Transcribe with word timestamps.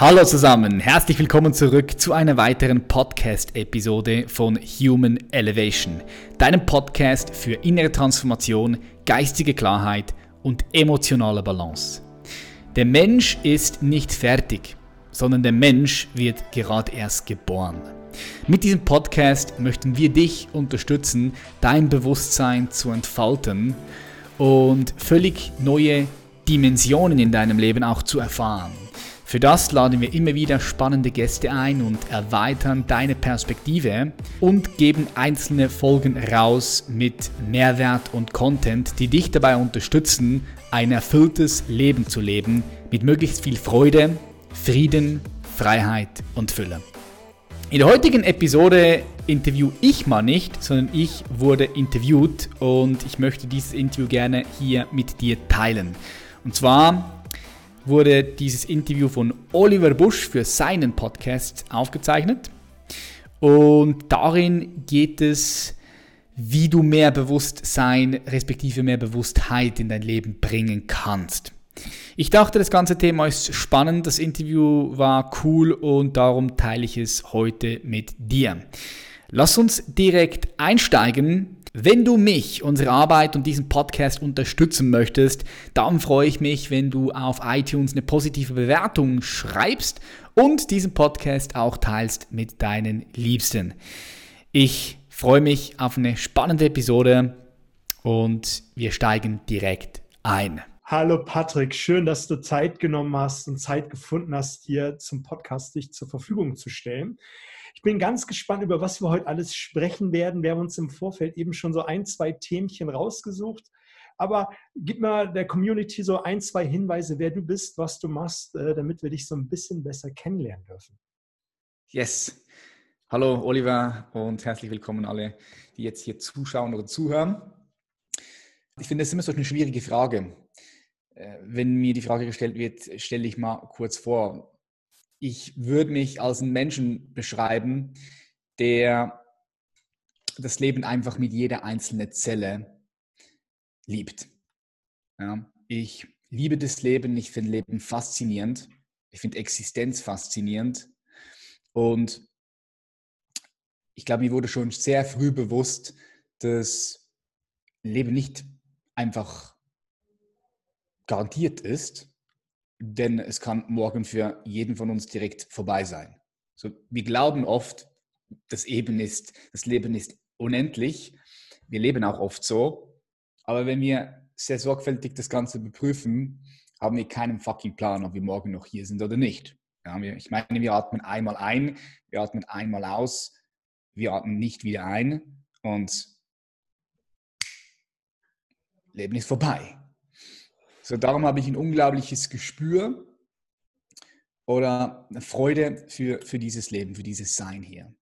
Hallo 0.00 0.24
zusammen, 0.24 0.80
herzlich 0.80 1.18
willkommen 1.18 1.52
zurück 1.52 2.00
zu 2.00 2.14
einer 2.14 2.38
weiteren 2.38 2.88
Podcast-Episode 2.88 4.24
von 4.28 4.56
Human 4.56 5.18
Elevation, 5.30 6.00
deinem 6.38 6.64
Podcast 6.64 7.36
für 7.36 7.52
innere 7.52 7.92
Transformation, 7.92 8.78
geistige 9.04 9.52
Klarheit 9.52 10.14
und 10.42 10.64
emotionale 10.72 11.42
Balance. 11.42 12.00
Der 12.76 12.86
Mensch 12.86 13.36
ist 13.42 13.82
nicht 13.82 14.10
fertig, 14.10 14.74
sondern 15.10 15.42
der 15.42 15.52
Mensch 15.52 16.08
wird 16.14 16.50
gerade 16.50 16.92
erst 16.92 17.26
geboren. 17.26 17.82
Mit 18.48 18.64
diesem 18.64 18.80
Podcast 18.80 19.60
möchten 19.60 19.98
wir 19.98 20.08
dich 20.08 20.48
unterstützen, 20.54 21.34
dein 21.60 21.90
Bewusstsein 21.90 22.70
zu 22.70 22.90
entfalten 22.90 23.74
und 24.38 24.94
völlig 24.96 25.52
neue 25.58 26.06
Dimensionen 26.48 27.18
in 27.18 27.30
deinem 27.32 27.58
Leben 27.58 27.84
auch 27.84 28.02
zu 28.02 28.18
erfahren. 28.18 28.72
Für 29.30 29.38
das 29.38 29.70
laden 29.70 30.00
wir 30.00 30.12
immer 30.12 30.34
wieder 30.34 30.58
spannende 30.58 31.12
Gäste 31.12 31.52
ein 31.52 31.82
und 31.82 31.98
erweitern 32.10 32.82
deine 32.88 33.14
Perspektive 33.14 34.10
und 34.40 34.76
geben 34.76 35.06
einzelne 35.14 35.68
Folgen 35.68 36.18
raus 36.18 36.86
mit 36.88 37.30
Mehrwert 37.48 38.12
und 38.12 38.32
Content, 38.32 38.98
die 38.98 39.06
dich 39.06 39.30
dabei 39.30 39.54
unterstützen, 39.54 40.44
ein 40.72 40.90
erfülltes 40.90 41.62
Leben 41.68 42.08
zu 42.08 42.20
leben 42.20 42.64
mit 42.90 43.04
möglichst 43.04 43.44
viel 43.44 43.56
Freude, 43.56 44.18
Frieden, 44.52 45.20
Freiheit 45.56 46.24
und 46.34 46.50
Fülle. 46.50 46.80
In 47.70 47.78
der 47.78 47.86
heutigen 47.86 48.24
Episode 48.24 49.04
interview 49.28 49.70
ich 49.80 50.08
mal 50.08 50.22
nicht, 50.22 50.60
sondern 50.60 50.88
ich 50.92 51.22
wurde 51.38 51.66
interviewt 51.66 52.50
und 52.58 53.06
ich 53.06 53.20
möchte 53.20 53.46
dieses 53.46 53.74
Interview 53.74 54.08
gerne 54.08 54.42
hier 54.58 54.88
mit 54.90 55.20
dir 55.20 55.36
teilen. 55.46 55.94
Und 56.42 56.56
zwar 56.56 57.19
wurde 57.84 58.22
dieses 58.24 58.64
Interview 58.64 59.08
von 59.08 59.34
Oliver 59.52 59.94
Busch 59.94 60.28
für 60.28 60.44
seinen 60.44 60.94
Podcast 60.94 61.64
aufgezeichnet. 61.70 62.50
Und 63.40 64.04
darin 64.10 64.84
geht 64.86 65.20
es, 65.20 65.76
wie 66.36 66.68
du 66.68 66.82
mehr 66.82 67.10
Bewusstsein 67.10 68.20
respektive 68.26 68.82
mehr 68.82 68.96
Bewusstheit 68.96 69.80
in 69.80 69.88
dein 69.88 70.02
Leben 70.02 70.40
bringen 70.40 70.86
kannst. 70.86 71.52
Ich 72.16 72.30
dachte, 72.30 72.58
das 72.58 72.70
ganze 72.70 72.98
Thema 72.98 73.26
ist 73.26 73.54
spannend, 73.54 74.06
das 74.06 74.18
Interview 74.18 74.96
war 74.96 75.30
cool 75.44 75.72
und 75.72 76.16
darum 76.16 76.56
teile 76.56 76.84
ich 76.84 76.98
es 76.98 77.32
heute 77.32 77.80
mit 77.82 78.14
dir. 78.18 78.58
Lass 79.30 79.56
uns 79.58 79.84
direkt 79.86 80.48
einsteigen 80.58 81.56
wenn 81.72 82.04
du 82.04 82.16
mich, 82.16 82.64
unsere 82.64 82.90
Arbeit 82.90 83.36
und 83.36 83.46
diesen 83.46 83.68
Podcast 83.68 84.22
unterstützen 84.22 84.90
möchtest, 84.90 85.44
dann 85.72 86.00
freue 86.00 86.26
ich 86.26 86.40
mich, 86.40 86.72
wenn 86.72 86.90
du 86.90 87.12
auf 87.12 87.40
iTunes 87.44 87.92
eine 87.92 88.02
positive 88.02 88.54
Bewertung 88.54 89.22
schreibst 89.22 90.00
und 90.34 90.72
diesen 90.72 90.94
Podcast 90.94 91.54
auch 91.54 91.76
teilst 91.76 92.32
mit 92.32 92.60
deinen 92.60 93.06
Liebsten. 93.14 93.74
Ich 94.50 94.98
freue 95.08 95.40
mich 95.40 95.78
auf 95.78 95.96
eine 95.96 96.16
spannende 96.16 96.64
Episode 96.64 97.36
und 98.02 98.64
wir 98.74 98.90
steigen 98.90 99.40
direkt 99.48 100.02
ein. 100.24 100.62
Hallo 100.84 101.24
Patrick, 101.24 101.72
schön, 101.72 102.04
dass 102.04 102.26
du 102.26 102.40
Zeit 102.40 102.80
genommen 102.80 103.14
hast 103.14 103.46
und 103.46 103.58
Zeit 103.58 103.90
gefunden 103.90 104.34
hast, 104.34 104.64
hier 104.64 104.98
zum 104.98 105.22
Podcast 105.22 105.76
dich 105.76 105.92
zur 105.92 106.08
Verfügung 106.08 106.56
zu 106.56 106.68
stellen. 106.68 107.16
Ich 107.74 107.82
bin 107.82 107.98
ganz 107.98 108.26
gespannt, 108.26 108.62
über 108.62 108.80
was 108.80 109.00
wir 109.00 109.08
heute 109.08 109.26
alles 109.26 109.54
sprechen 109.54 110.12
werden. 110.12 110.42
Wir 110.42 110.52
haben 110.52 110.60
uns 110.60 110.78
im 110.78 110.90
Vorfeld 110.90 111.36
eben 111.36 111.52
schon 111.52 111.72
so 111.72 111.84
ein, 111.84 112.04
zwei 112.04 112.32
Themchen 112.32 112.88
rausgesucht. 112.88 113.70
Aber 114.18 114.50
gib 114.76 115.00
mal 115.00 115.32
der 115.32 115.46
Community 115.46 116.02
so 116.02 116.22
ein, 116.22 116.40
zwei 116.40 116.66
Hinweise, 116.66 117.18
wer 117.18 117.30
du 117.30 117.40
bist, 117.40 117.78
was 117.78 117.98
du 117.98 118.08
machst, 118.08 118.54
äh, 118.54 118.74
damit 118.74 119.02
wir 119.02 119.10
dich 119.10 119.26
so 119.26 119.34
ein 119.34 119.48
bisschen 119.48 119.82
besser 119.82 120.10
kennenlernen 120.10 120.66
dürfen. 120.66 120.98
Yes. 121.88 122.44
Hallo 123.08 123.42
Oliver 123.42 124.10
und 124.12 124.44
herzlich 124.44 124.70
willkommen 124.70 125.04
alle, 125.04 125.38
die 125.76 125.84
jetzt 125.84 126.04
hier 126.04 126.18
zuschauen 126.18 126.74
oder 126.74 126.86
zuhören. 126.86 127.40
Ich 128.78 128.88
finde, 128.88 129.02
das 129.02 129.08
ist 129.08 129.14
immer 129.14 129.22
so 129.22 129.32
eine 129.32 129.44
schwierige 129.44 129.80
Frage. 129.80 130.36
Äh, 131.14 131.38
wenn 131.42 131.74
mir 131.74 131.94
die 131.94 132.02
Frage 132.02 132.26
gestellt 132.26 132.56
wird, 132.56 133.00
stelle 133.00 133.26
ich 133.26 133.38
mal 133.38 133.56
kurz 133.70 133.96
vor, 133.96 134.49
ich 135.20 135.56
würde 135.56 135.92
mich 135.92 136.20
als 136.20 136.40
einen 136.40 136.52
Menschen 136.52 137.12
beschreiben, 137.12 137.94
der 138.58 139.24
das 140.38 140.58
Leben 140.58 140.82
einfach 140.82 141.18
mit 141.18 141.32
jeder 141.32 141.62
einzelnen 141.62 142.10
Zelle 142.10 142.80
liebt. 143.86 144.28
Ja, 145.18 145.50
ich 145.68 146.08
liebe 146.30 146.56
das 146.56 146.82
Leben, 146.82 147.16
ich 147.16 147.30
finde 147.30 147.50
Leben 147.50 147.80
faszinierend, 147.80 148.68
ich 149.10 149.20
finde 149.20 149.38
Existenz 149.38 150.00
faszinierend 150.00 150.88
und 151.72 152.26
ich 153.94 154.06
glaube, 154.06 154.22
mir 154.22 154.32
wurde 154.32 154.48
schon 154.48 154.70
sehr 154.70 155.04
früh 155.04 155.30
bewusst, 155.30 155.94
dass 156.38 157.10
Leben 157.82 158.14
nicht 158.14 158.44
einfach 158.94 159.54
garantiert 161.06 161.60
ist, 161.60 162.09
denn 162.80 163.18
es 163.18 163.40
kann 163.40 163.64
morgen 163.68 164.04
für 164.04 164.42
jeden 164.44 164.74
von 164.74 164.90
uns 164.90 165.06
direkt 165.06 165.46
vorbei 165.50 165.84
sein. 165.84 166.16
So, 166.56 166.70
wir 166.88 167.04
glauben 167.04 167.44
oft, 167.44 167.88
das, 168.48 168.66
Leben 168.66 169.00
ist, 169.00 169.32
das 169.52 169.66
Leben 169.66 169.94
ist 169.94 170.18
unendlich. 170.38 171.14
Wir 171.68 171.80
leben 171.80 172.04
auch 172.04 172.18
oft 172.18 172.42
so. 172.42 173.00
Aber 173.44 173.66
wenn 173.66 173.80
wir 173.80 174.26
sehr 174.34 174.58
sorgfältig 174.58 175.14
das 175.14 175.28
Ganze 175.28 175.60
beprüfen, 175.60 176.42
haben 176.80 176.96
wir 176.96 177.06
keinen 177.06 177.40
fucking 177.40 177.76
Plan, 177.76 178.04
ob 178.04 178.14
wir 178.14 178.22
morgen 178.22 178.52
noch 178.52 178.64
hier 178.64 178.86
sind 178.86 179.02
oder 179.02 179.16
nicht. 179.16 179.58
Ja, 179.84 179.98
ich 180.00 180.30
meine, 180.30 180.60
wir 180.60 180.72
atmen 180.72 181.00
einmal 181.00 181.36
ein, 181.36 181.76
wir 182.08 182.22
atmen 182.22 182.44
einmal 182.44 182.84
aus, 182.84 183.34
wir 183.94 184.12
atmen 184.12 184.38
nicht 184.38 184.64
wieder 184.64 184.84
ein 184.84 185.44
und 185.62 186.06
Leben 188.92 189.16
ist 189.16 189.28
vorbei. 189.28 189.79
So, 190.90 190.96
darum 190.96 191.24
habe 191.24 191.38
ich 191.38 191.46
ein 191.46 191.54
unglaubliches 191.54 192.30
Gespür 192.30 193.06
oder 194.44 195.08
Freude 195.20 195.86
für, 195.86 196.20
für 196.20 196.40
dieses 196.40 196.72
Leben, 196.72 196.96
für 196.96 197.04
dieses 197.04 197.36
Sein 197.36 197.62
hier. 197.62 197.94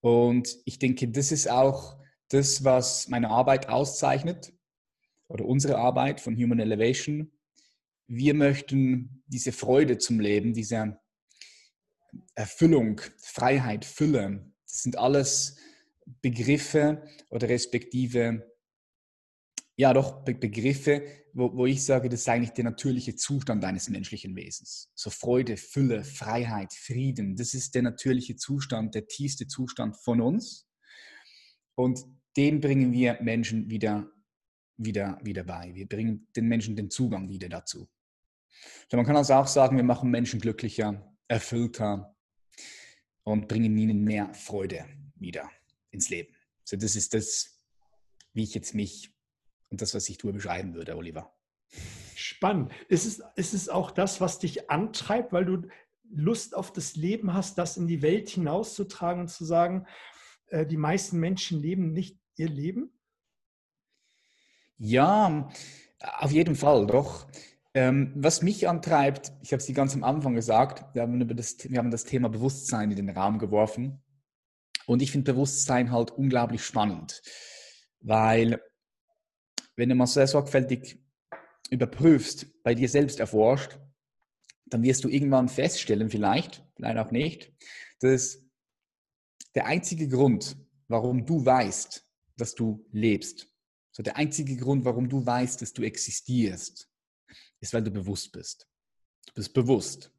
Und 0.00 0.56
ich 0.64 0.78
denke, 0.78 1.06
das 1.08 1.32
ist 1.32 1.50
auch 1.50 1.98
das, 2.30 2.64
was 2.64 3.08
meine 3.08 3.28
Arbeit 3.28 3.68
auszeichnet 3.68 4.54
oder 5.28 5.44
unsere 5.44 5.76
Arbeit 5.76 6.22
von 6.22 6.34
Human 6.34 6.60
Elevation. 6.60 7.30
Wir 8.06 8.32
möchten 8.32 9.22
diese 9.26 9.52
Freude 9.52 9.98
zum 9.98 10.18
Leben, 10.18 10.54
diese 10.54 10.98
Erfüllung, 12.36 13.02
Freiheit, 13.18 13.84
Fülle, 13.84 14.50
das 14.64 14.84
sind 14.84 14.96
alles 14.96 15.56
Begriffe 16.22 17.06
oder 17.28 17.50
respektive 17.50 18.49
ja 19.80 19.94
doch 19.94 20.22
Begriffe, 20.24 21.02
wo, 21.32 21.56
wo 21.56 21.64
ich 21.64 21.82
sage, 21.82 22.10
das 22.10 22.20
ist 22.20 22.28
eigentlich 22.28 22.50
der 22.50 22.64
natürliche 22.64 23.16
Zustand 23.16 23.64
eines 23.64 23.88
menschlichen 23.88 24.36
Wesens. 24.36 24.92
So 24.94 25.08
Freude, 25.08 25.56
Fülle, 25.56 26.04
Freiheit, 26.04 26.74
Frieden, 26.74 27.34
das 27.34 27.54
ist 27.54 27.74
der 27.74 27.80
natürliche 27.82 28.36
Zustand, 28.36 28.94
der 28.94 29.06
tiefste 29.06 29.46
Zustand 29.46 29.96
von 29.96 30.20
uns. 30.20 30.68
Und 31.76 32.04
den 32.36 32.60
bringen 32.60 32.92
wir 32.92 33.22
Menschen 33.22 33.70
wieder, 33.70 34.10
wieder, 34.76 35.18
wieder 35.22 35.44
bei. 35.44 35.74
Wir 35.74 35.88
bringen 35.88 36.28
den 36.36 36.46
Menschen 36.46 36.76
den 36.76 36.90
Zugang 36.90 37.30
wieder 37.30 37.48
dazu. 37.48 37.88
So, 38.90 38.98
man 38.98 39.06
kann 39.06 39.16
also 39.16 39.32
auch 39.32 39.46
sagen, 39.46 39.78
wir 39.78 39.84
machen 39.84 40.10
Menschen 40.10 40.40
glücklicher, 40.40 41.16
erfüllter 41.26 42.14
und 43.22 43.48
bringen 43.48 43.78
ihnen 43.78 44.04
mehr 44.04 44.34
Freude 44.34 44.84
wieder 45.14 45.50
ins 45.90 46.10
Leben. 46.10 46.36
So, 46.64 46.76
das 46.76 46.96
ist 46.96 47.14
das, 47.14 47.62
wie 48.34 48.42
ich 48.42 48.52
jetzt 48.52 48.74
mich 48.74 49.10
und 49.70 49.80
das, 49.80 49.94
was 49.94 50.08
ich 50.08 50.18
tue, 50.18 50.32
beschreiben 50.32 50.74
würde, 50.74 50.96
Oliver. 50.96 51.32
Spannend. 52.16 52.72
Ist 52.88 53.06
es, 53.06 53.22
ist 53.36 53.54
es 53.54 53.68
auch 53.68 53.90
das, 53.90 54.20
was 54.20 54.38
dich 54.38 54.70
antreibt, 54.70 55.32
weil 55.32 55.44
du 55.44 55.68
Lust 56.12 56.56
auf 56.56 56.72
das 56.72 56.96
Leben 56.96 57.32
hast, 57.32 57.56
das 57.56 57.76
in 57.76 57.86
die 57.86 58.02
Welt 58.02 58.28
hinauszutragen 58.28 59.22
und 59.22 59.28
zu 59.28 59.44
sagen, 59.44 59.86
äh, 60.48 60.66
die 60.66 60.76
meisten 60.76 61.18
Menschen 61.18 61.60
leben 61.60 61.92
nicht 61.92 62.18
ihr 62.36 62.48
Leben? 62.48 62.92
Ja, 64.76 65.48
auf 66.00 66.32
jeden 66.32 66.56
Fall, 66.56 66.86
doch. 66.86 67.26
Ähm, 67.72 68.12
was 68.16 68.42
mich 68.42 68.68
antreibt, 68.68 69.32
ich 69.42 69.52
habe 69.52 69.60
es 69.60 69.66
dir 69.66 69.74
ganz 69.74 69.94
am 69.94 70.02
Anfang 70.02 70.34
gesagt, 70.34 70.94
wir 70.94 71.02
haben, 71.02 71.20
über 71.20 71.34
das, 71.34 71.56
wir 71.70 71.78
haben 71.78 71.92
das 71.92 72.04
Thema 72.04 72.28
Bewusstsein 72.28 72.90
in 72.90 72.96
den 72.96 73.16
Raum 73.16 73.38
geworfen. 73.38 74.02
Und 74.86 75.02
ich 75.02 75.12
finde 75.12 75.32
Bewusstsein 75.32 75.92
halt 75.92 76.10
unglaublich 76.10 76.64
spannend, 76.64 77.22
weil 78.00 78.60
wenn 79.80 79.88
du 79.88 79.94
mal 79.94 80.06
sehr 80.06 80.26
sorgfältig 80.26 81.02
überprüfst, 81.70 82.62
bei 82.62 82.74
dir 82.74 82.86
selbst 82.86 83.18
erforscht, 83.18 83.78
dann 84.66 84.82
wirst 84.82 85.04
du 85.04 85.08
irgendwann 85.08 85.48
feststellen, 85.48 86.10
vielleicht, 86.10 86.62
vielleicht 86.76 86.98
auch 86.98 87.10
nicht, 87.10 87.50
dass 88.00 88.44
der 89.54 89.64
einzige 89.64 90.06
Grund, 90.06 90.58
warum 90.88 91.24
du 91.24 91.46
weißt, 91.46 92.06
dass 92.36 92.54
du 92.54 92.86
lebst, 92.92 93.48
so 93.90 94.02
der 94.02 94.18
einzige 94.18 94.54
Grund, 94.58 94.84
warum 94.84 95.08
du 95.08 95.24
weißt, 95.24 95.62
dass 95.62 95.72
du 95.72 95.82
existierst, 95.82 96.90
ist, 97.60 97.72
weil 97.72 97.82
du 97.82 97.90
bewusst 97.90 98.32
bist. 98.32 98.68
Du 99.28 99.32
bist 99.36 99.54
bewusst. 99.54 100.12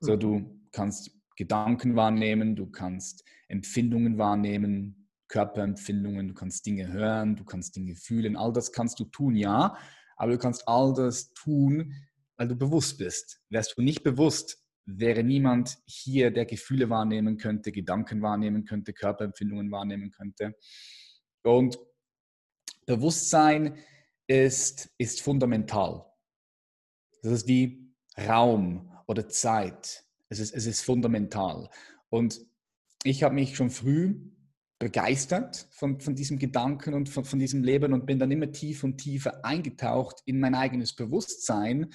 So, 0.00 0.14
mhm. 0.14 0.20
du 0.20 0.60
kannst 0.72 1.10
Gedanken 1.36 1.94
wahrnehmen, 1.94 2.56
du 2.56 2.70
kannst 2.70 3.22
Empfindungen 3.48 4.16
wahrnehmen, 4.16 4.97
Körperempfindungen, 5.28 6.28
du 6.28 6.34
kannst 6.34 6.66
Dinge 6.66 6.92
hören, 6.92 7.36
du 7.36 7.44
kannst 7.44 7.76
Dinge 7.76 7.94
fühlen, 7.94 8.36
all 8.36 8.52
das 8.52 8.72
kannst 8.72 8.98
du 8.98 9.04
tun, 9.04 9.36
ja, 9.36 9.76
aber 10.16 10.32
du 10.32 10.38
kannst 10.38 10.66
all 10.66 10.92
das 10.94 11.32
tun, 11.32 11.94
weil 12.36 12.48
du 12.48 12.56
bewusst 12.56 12.98
bist. 12.98 13.40
Wärst 13.50 13.76
du 13.76 13.82
nicht 13.82 14.02
bewusst, 14.02 14.64
wäre 14.86 15.22
niemand 15.22 15.78
hier, 15.84 16.30
der 16.30 16.46
Gefühle 16.46 16.88
wahrnehmen 16.88 17.36
könnte, 17.36 17.72
Gedanken 17.72 18.22
wahrnehmen 18.22 18.64
könnte, 18.64 18.92
Körperempfindungen 18.92 19.70
wahrnehmen 19.70 20.10
könnte. 20.10 20.54
Und 21.42 21.78
Bewusstsein 22.86 23.76
ist, 24.26 24.90
ist 24.96 25.20
fundamental. 25.20 26.06
Das 27.22 27.32
ist 27.32 27.48
wie 27.48 27.92
Raum 28.16 28.90
oder 29.06 29.28
Zeit. 29.28 30.04
Es 30.30 30.38
ist, 30.38 30.54
es 30.54 30.66
ist 30.66 30.80
fundamental. 30.82 31.68
Und 32.08 32.40
ich 33.04 33.22
habe 33.22 33.34
mich 33.34 33.56
schon 33.56 33.70
früh 33.70 34.30
begeistert 34.78 35.66
von, 35.70 36.00
von 36.00 36.14
diesem 36.14 36.38
Gedanken 36.38 36.94
und 36.94 37.08
von, 37.08 37.24
von 37.24 37.38
diesem 37.38 37.64
Leben 37.64 37.92
und 37.92 38.06
bin 38.06 38.18
dann 38.18 38.30
immer 38.30 38.52
tiefer 38.52 38.84
und 38.84 38.98
tiefer 38.98 39.44
eingetaucht 39.44 40.22
in 40.24 40.38
mein 40.38 40.54
eigenes 40.54 40.94
Bewusstsein 40.94 41.92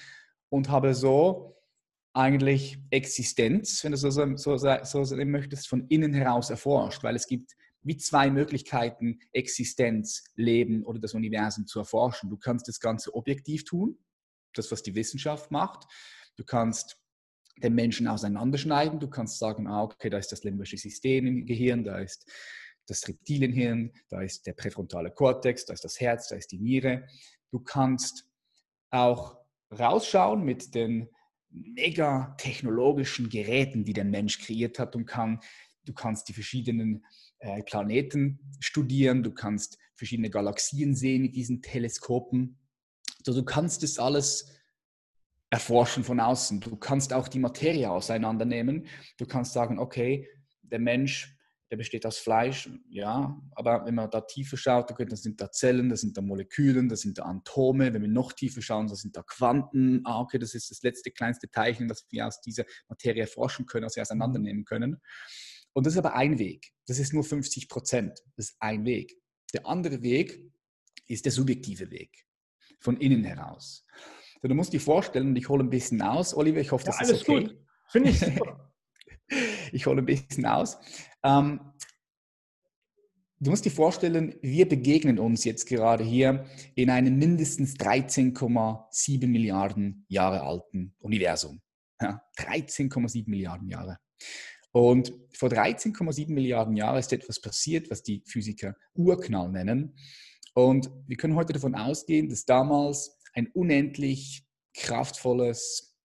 und 0.50 0.68
habe 0.68 0.94
so 0.94 1.56
eigentlich 2.12 2.78
Existenz, 2.90 3.82
wenn 3.82 3.92
du 3.92 3.98
so, 3.98 4.10
so, 4.10 4.26
so, 4.36 4.56
so 4.56 5.04
sehen 5.04 5.30
möchtest, 5.30 5.66
von 5.66 5.86
innen 5.88 6.12
heraus 6.12 6.50
erforscht, 6.50 7.02
weil 7.02 7.16
es 7.16 7.26
gibt 7.26 7.52
wie 7.82 7.96
zwei 7.96 8.30
Möglichkeiten, 8.30 9.18
Existenz, 9.32 10.24
Leben 10.36 10.84
oder 10.84 11.00
das 11.00 11.14
Universum 11.14 11.66
zu 11.66 11.80
erforschen. 11.80 12.30
Du 12.30 12.36
kannst 12.36 12.68
das 12.68 12.80
Ganze 12.80 13.14
objektiv 13.14 13.64
tun, 13.64 13.98
das, 14.54 14.70
was 14.70 14.82
die 14.82 14.94
Wissenschaft 14.94 15.50
macht. 15.50 15.86
Du 16.36 16.44
kannst 16.44 16.98
den 17.62 17.74
Menschen 17.74 18.08
auseinanderschneiden. 18.08 19.00
Du 19.00 19.08
kannst 19.08 19.38
sagen, 19.38 19.66
ah, 19.66 19.82
okay, 19.82 20.08
da 20.08 20.18
ist 20.18 20.32
das 20.32 20.44
limbische 20.44 20.78
System 20.78 21.26
im 21.26 21.46
Gehirn, 21.46 21.84
da 21.84 21.98
ist 21.98 22.30
das 22.86 23.06
Reptilienhirn, 23.08 23.92
da 24.08 24.22
ist 24.22 24.46
der 24.46 24.52
präfrontale 24.52 25.10
Kortex, 25.10 25.64
da 25.64 25.72
ist 25.72 25.84
das 25.84 26.00
Herz, 26.00 26.28
da 26.28 26.36
ist 26.36 26.52
die 26.52 26.58
Niere. 26.58 27.06
Du 27.50 27.60
kannst 27.60 28.28
auch 28.90 29.38
rausschauen 29.70 30.44
mit 30.44 30.74
den 30.74 31.08
mega 31.50 32.34
technologischen 32.38 33.28
Geräten, 33.28 33.84
die 33.84 33.92
der 33.92 34.04
Mensch 34.04 34.38
kreiert 34.38 34.78
hat 34.78 34.96
und 34.96 35.06
kann. 35.06 35.40
Du 35.84 35.92
kannst 35.92 36.28
die 36.28 36.32
verschiedenen 36.32 37.04
äh, 37.38 37.62
Planeten 37.62 38.40
studieren, 38.60 39.22
du 39.22 39.32
kannst 39.32 39.78
verschiedene 39.94 40.30
Galaxien 40.30 40.94
sehen 40.94 41.22
mit 41.22 41.36
diesen 41.36 41.62
Teleskopen. 41.62 42.58
Also 43.26 43.40
du 43.40 43.44
kannst 43.44 43.82
das 43.82 43.98
alles 43.98 44.54
erforschen 45.50 46.02
von 46.02 46.18
außen. 46.18 46.60
Du 46.60 46.76
kannst 46.76 47.12
auch 47.12 47.28
die 47.28 47.38
Materie 47.38 47.90
auseinandernehmen. 47.90 48.86
Du 49.18 49.26
kannst 49.26 49.52
sagen, 49.52 49.78
okay, 49.78 50.28
der 50.62 50.80
Mensch, 50.80 51.36
der 51.70 51.76
besteht 51.76 52.04
aus 52.06 52.18
Fleisch, 52.18 52.68
ja, 52.88 53.40
aber 53.52 53.84
wenn 53.86 53.94
man 53.94 54.10
da 54.10 54.20
tiefer 54.20 54.56
schaut, 54.56 54.90
dann 54.98 55.16
sind 55.16 55.40
da 55.40 55.50
Zellen, 55.50 55.88
das 55.88 56.02
sind 56.02 56.16
da 56.16 56.20
Molekülen, 56.20 56.88
das 56.88 57.00
sind 57.00 57.18
da 57.18 57.24
Atome. 57.24 57.92
Wenn 57.92 58.02
wir 58.02 58.08
noch 58.08 58.32
tiefer 58.32 58.62
schauen, 58.62 58.86
das 58.86 59.00
sind 59.00 59.16
da 59.16 59.22
Quanten. 59.22 60.02
Ah, 60.04 60.20
okay, 60.20 60.38
das 60.38 60.54
ist 60.54 60.70
das 60.70 60.82
letzte 60.82 61.10
kleinste 61.10 61.50
Teilchen, 61.50 61.88
das 61.88 62.06
wir 62.10 62.26
aus 62.26 62.40
dieser 62.40 62.64
Materie 62.88 63.22
erforschen 63.22 63.66
können, 63.66 63.84
also 63.84 64.00
auseinandernehmen 64.00 64.64
können. 64.64 65.00
Und 65.72 65.86
das 65.86 65.94
ist 65.94 65.98
aber 65.98 66.14
ein 66.14 66.38
Weg. 66.38 66.72
Das 66.86 66.98
ist 66.98 67.12
nur 67.12 67.24
50 67.24 67.68
Prozent. 67.68 68.20
Das 68.36 68.50
ist 68.50 68.56
ein 68.60 68.84
Weg. 68.84 69.16
Der 69.52 69.66
andere 69.66 70.02
Weg 70.02 70.40
ist 71.06 71.24
der 71.24 71.32
subjektive 71.32 71.90
Weg, 71.90 72.26
von 72.80 72.96
innen 72.96 73.24
heraus. 73.24 73.86
So, 74.42 74.48
du 74.48 74.54
musst 74.54 74.72
dir 74.72 74.80
vorstellen, 74.80 75.28
und 75.28 75.36
ich 75.36 75.48
hole 75.48 75.64
ein 75.64 75.70
bisschen 75.70 76.02
aus, 76.02 76.34
Oliver, 76.34 76.60
ich 76.60 76.72
hoffe, 76.72 76.84
das 76.84 77.00
ja, 77.00 77.06
ist 77.06 77.28
okay. 77.28 77.44
Gut. 77.44 77.56
Finde 77.88 78.10
ich 78.10 78.20
super. 78.20 78.74
ich 79.72 79.86
hole 79.86 80.02
ein 80.02 80.06
bisschen 80.06 80.46
aus. 80.46 80.78
Ähm, 81.24 81.60
du 83.40 83.50
musst 83.50 83.64
dir 83.64 83.70
vorstellen, 83.70 84.36
wir 84.42 84.68
begegnen 84.68 85.18
uns 85.18 85.44
jetzt 85.44 85.66
gerade 85.66 86.04
hier 86.04 86.44
in 86.74 86.90
einem 86.90 87.18
mindestens 87.18 87.74
13,7 87.76 89.26
Milliarden 89.26 90.04
Jahre 90.08 90.42
alten 90.42 90.94
Universum. 91.00 91.60
Ja, 92.00 92.22
13,7 92.36 93.28
Milliarden 93.28 93.68
Jahre. 93.68 93.98
Und 94.72 95.14
vor 95.32 95.48
13,7 95.48 96.32
Milliarden 96.32 96.76
Jahren 96.76 96.98
ist 96.98 97.12
etwas 97.12 97.40
passiert, 97.40 97.90
was 97.90 98.02
die 98.02 98.22
Physiker 98.26 98.76
Urknall 98.94 99.50
nennen. 99.50 99.96
Und 100.54 100.90
wir 101.06 101.16
können 101.16 101.36
heute 101.36 101.52
davon 101.52 101.74
ausgehen, 101.74 102.28
dass 102.28 102.44
damals 102.44 103.16
ein 103.34 103.48
unendlich 103.54 104.44
kraftvolles, 104.76 105.96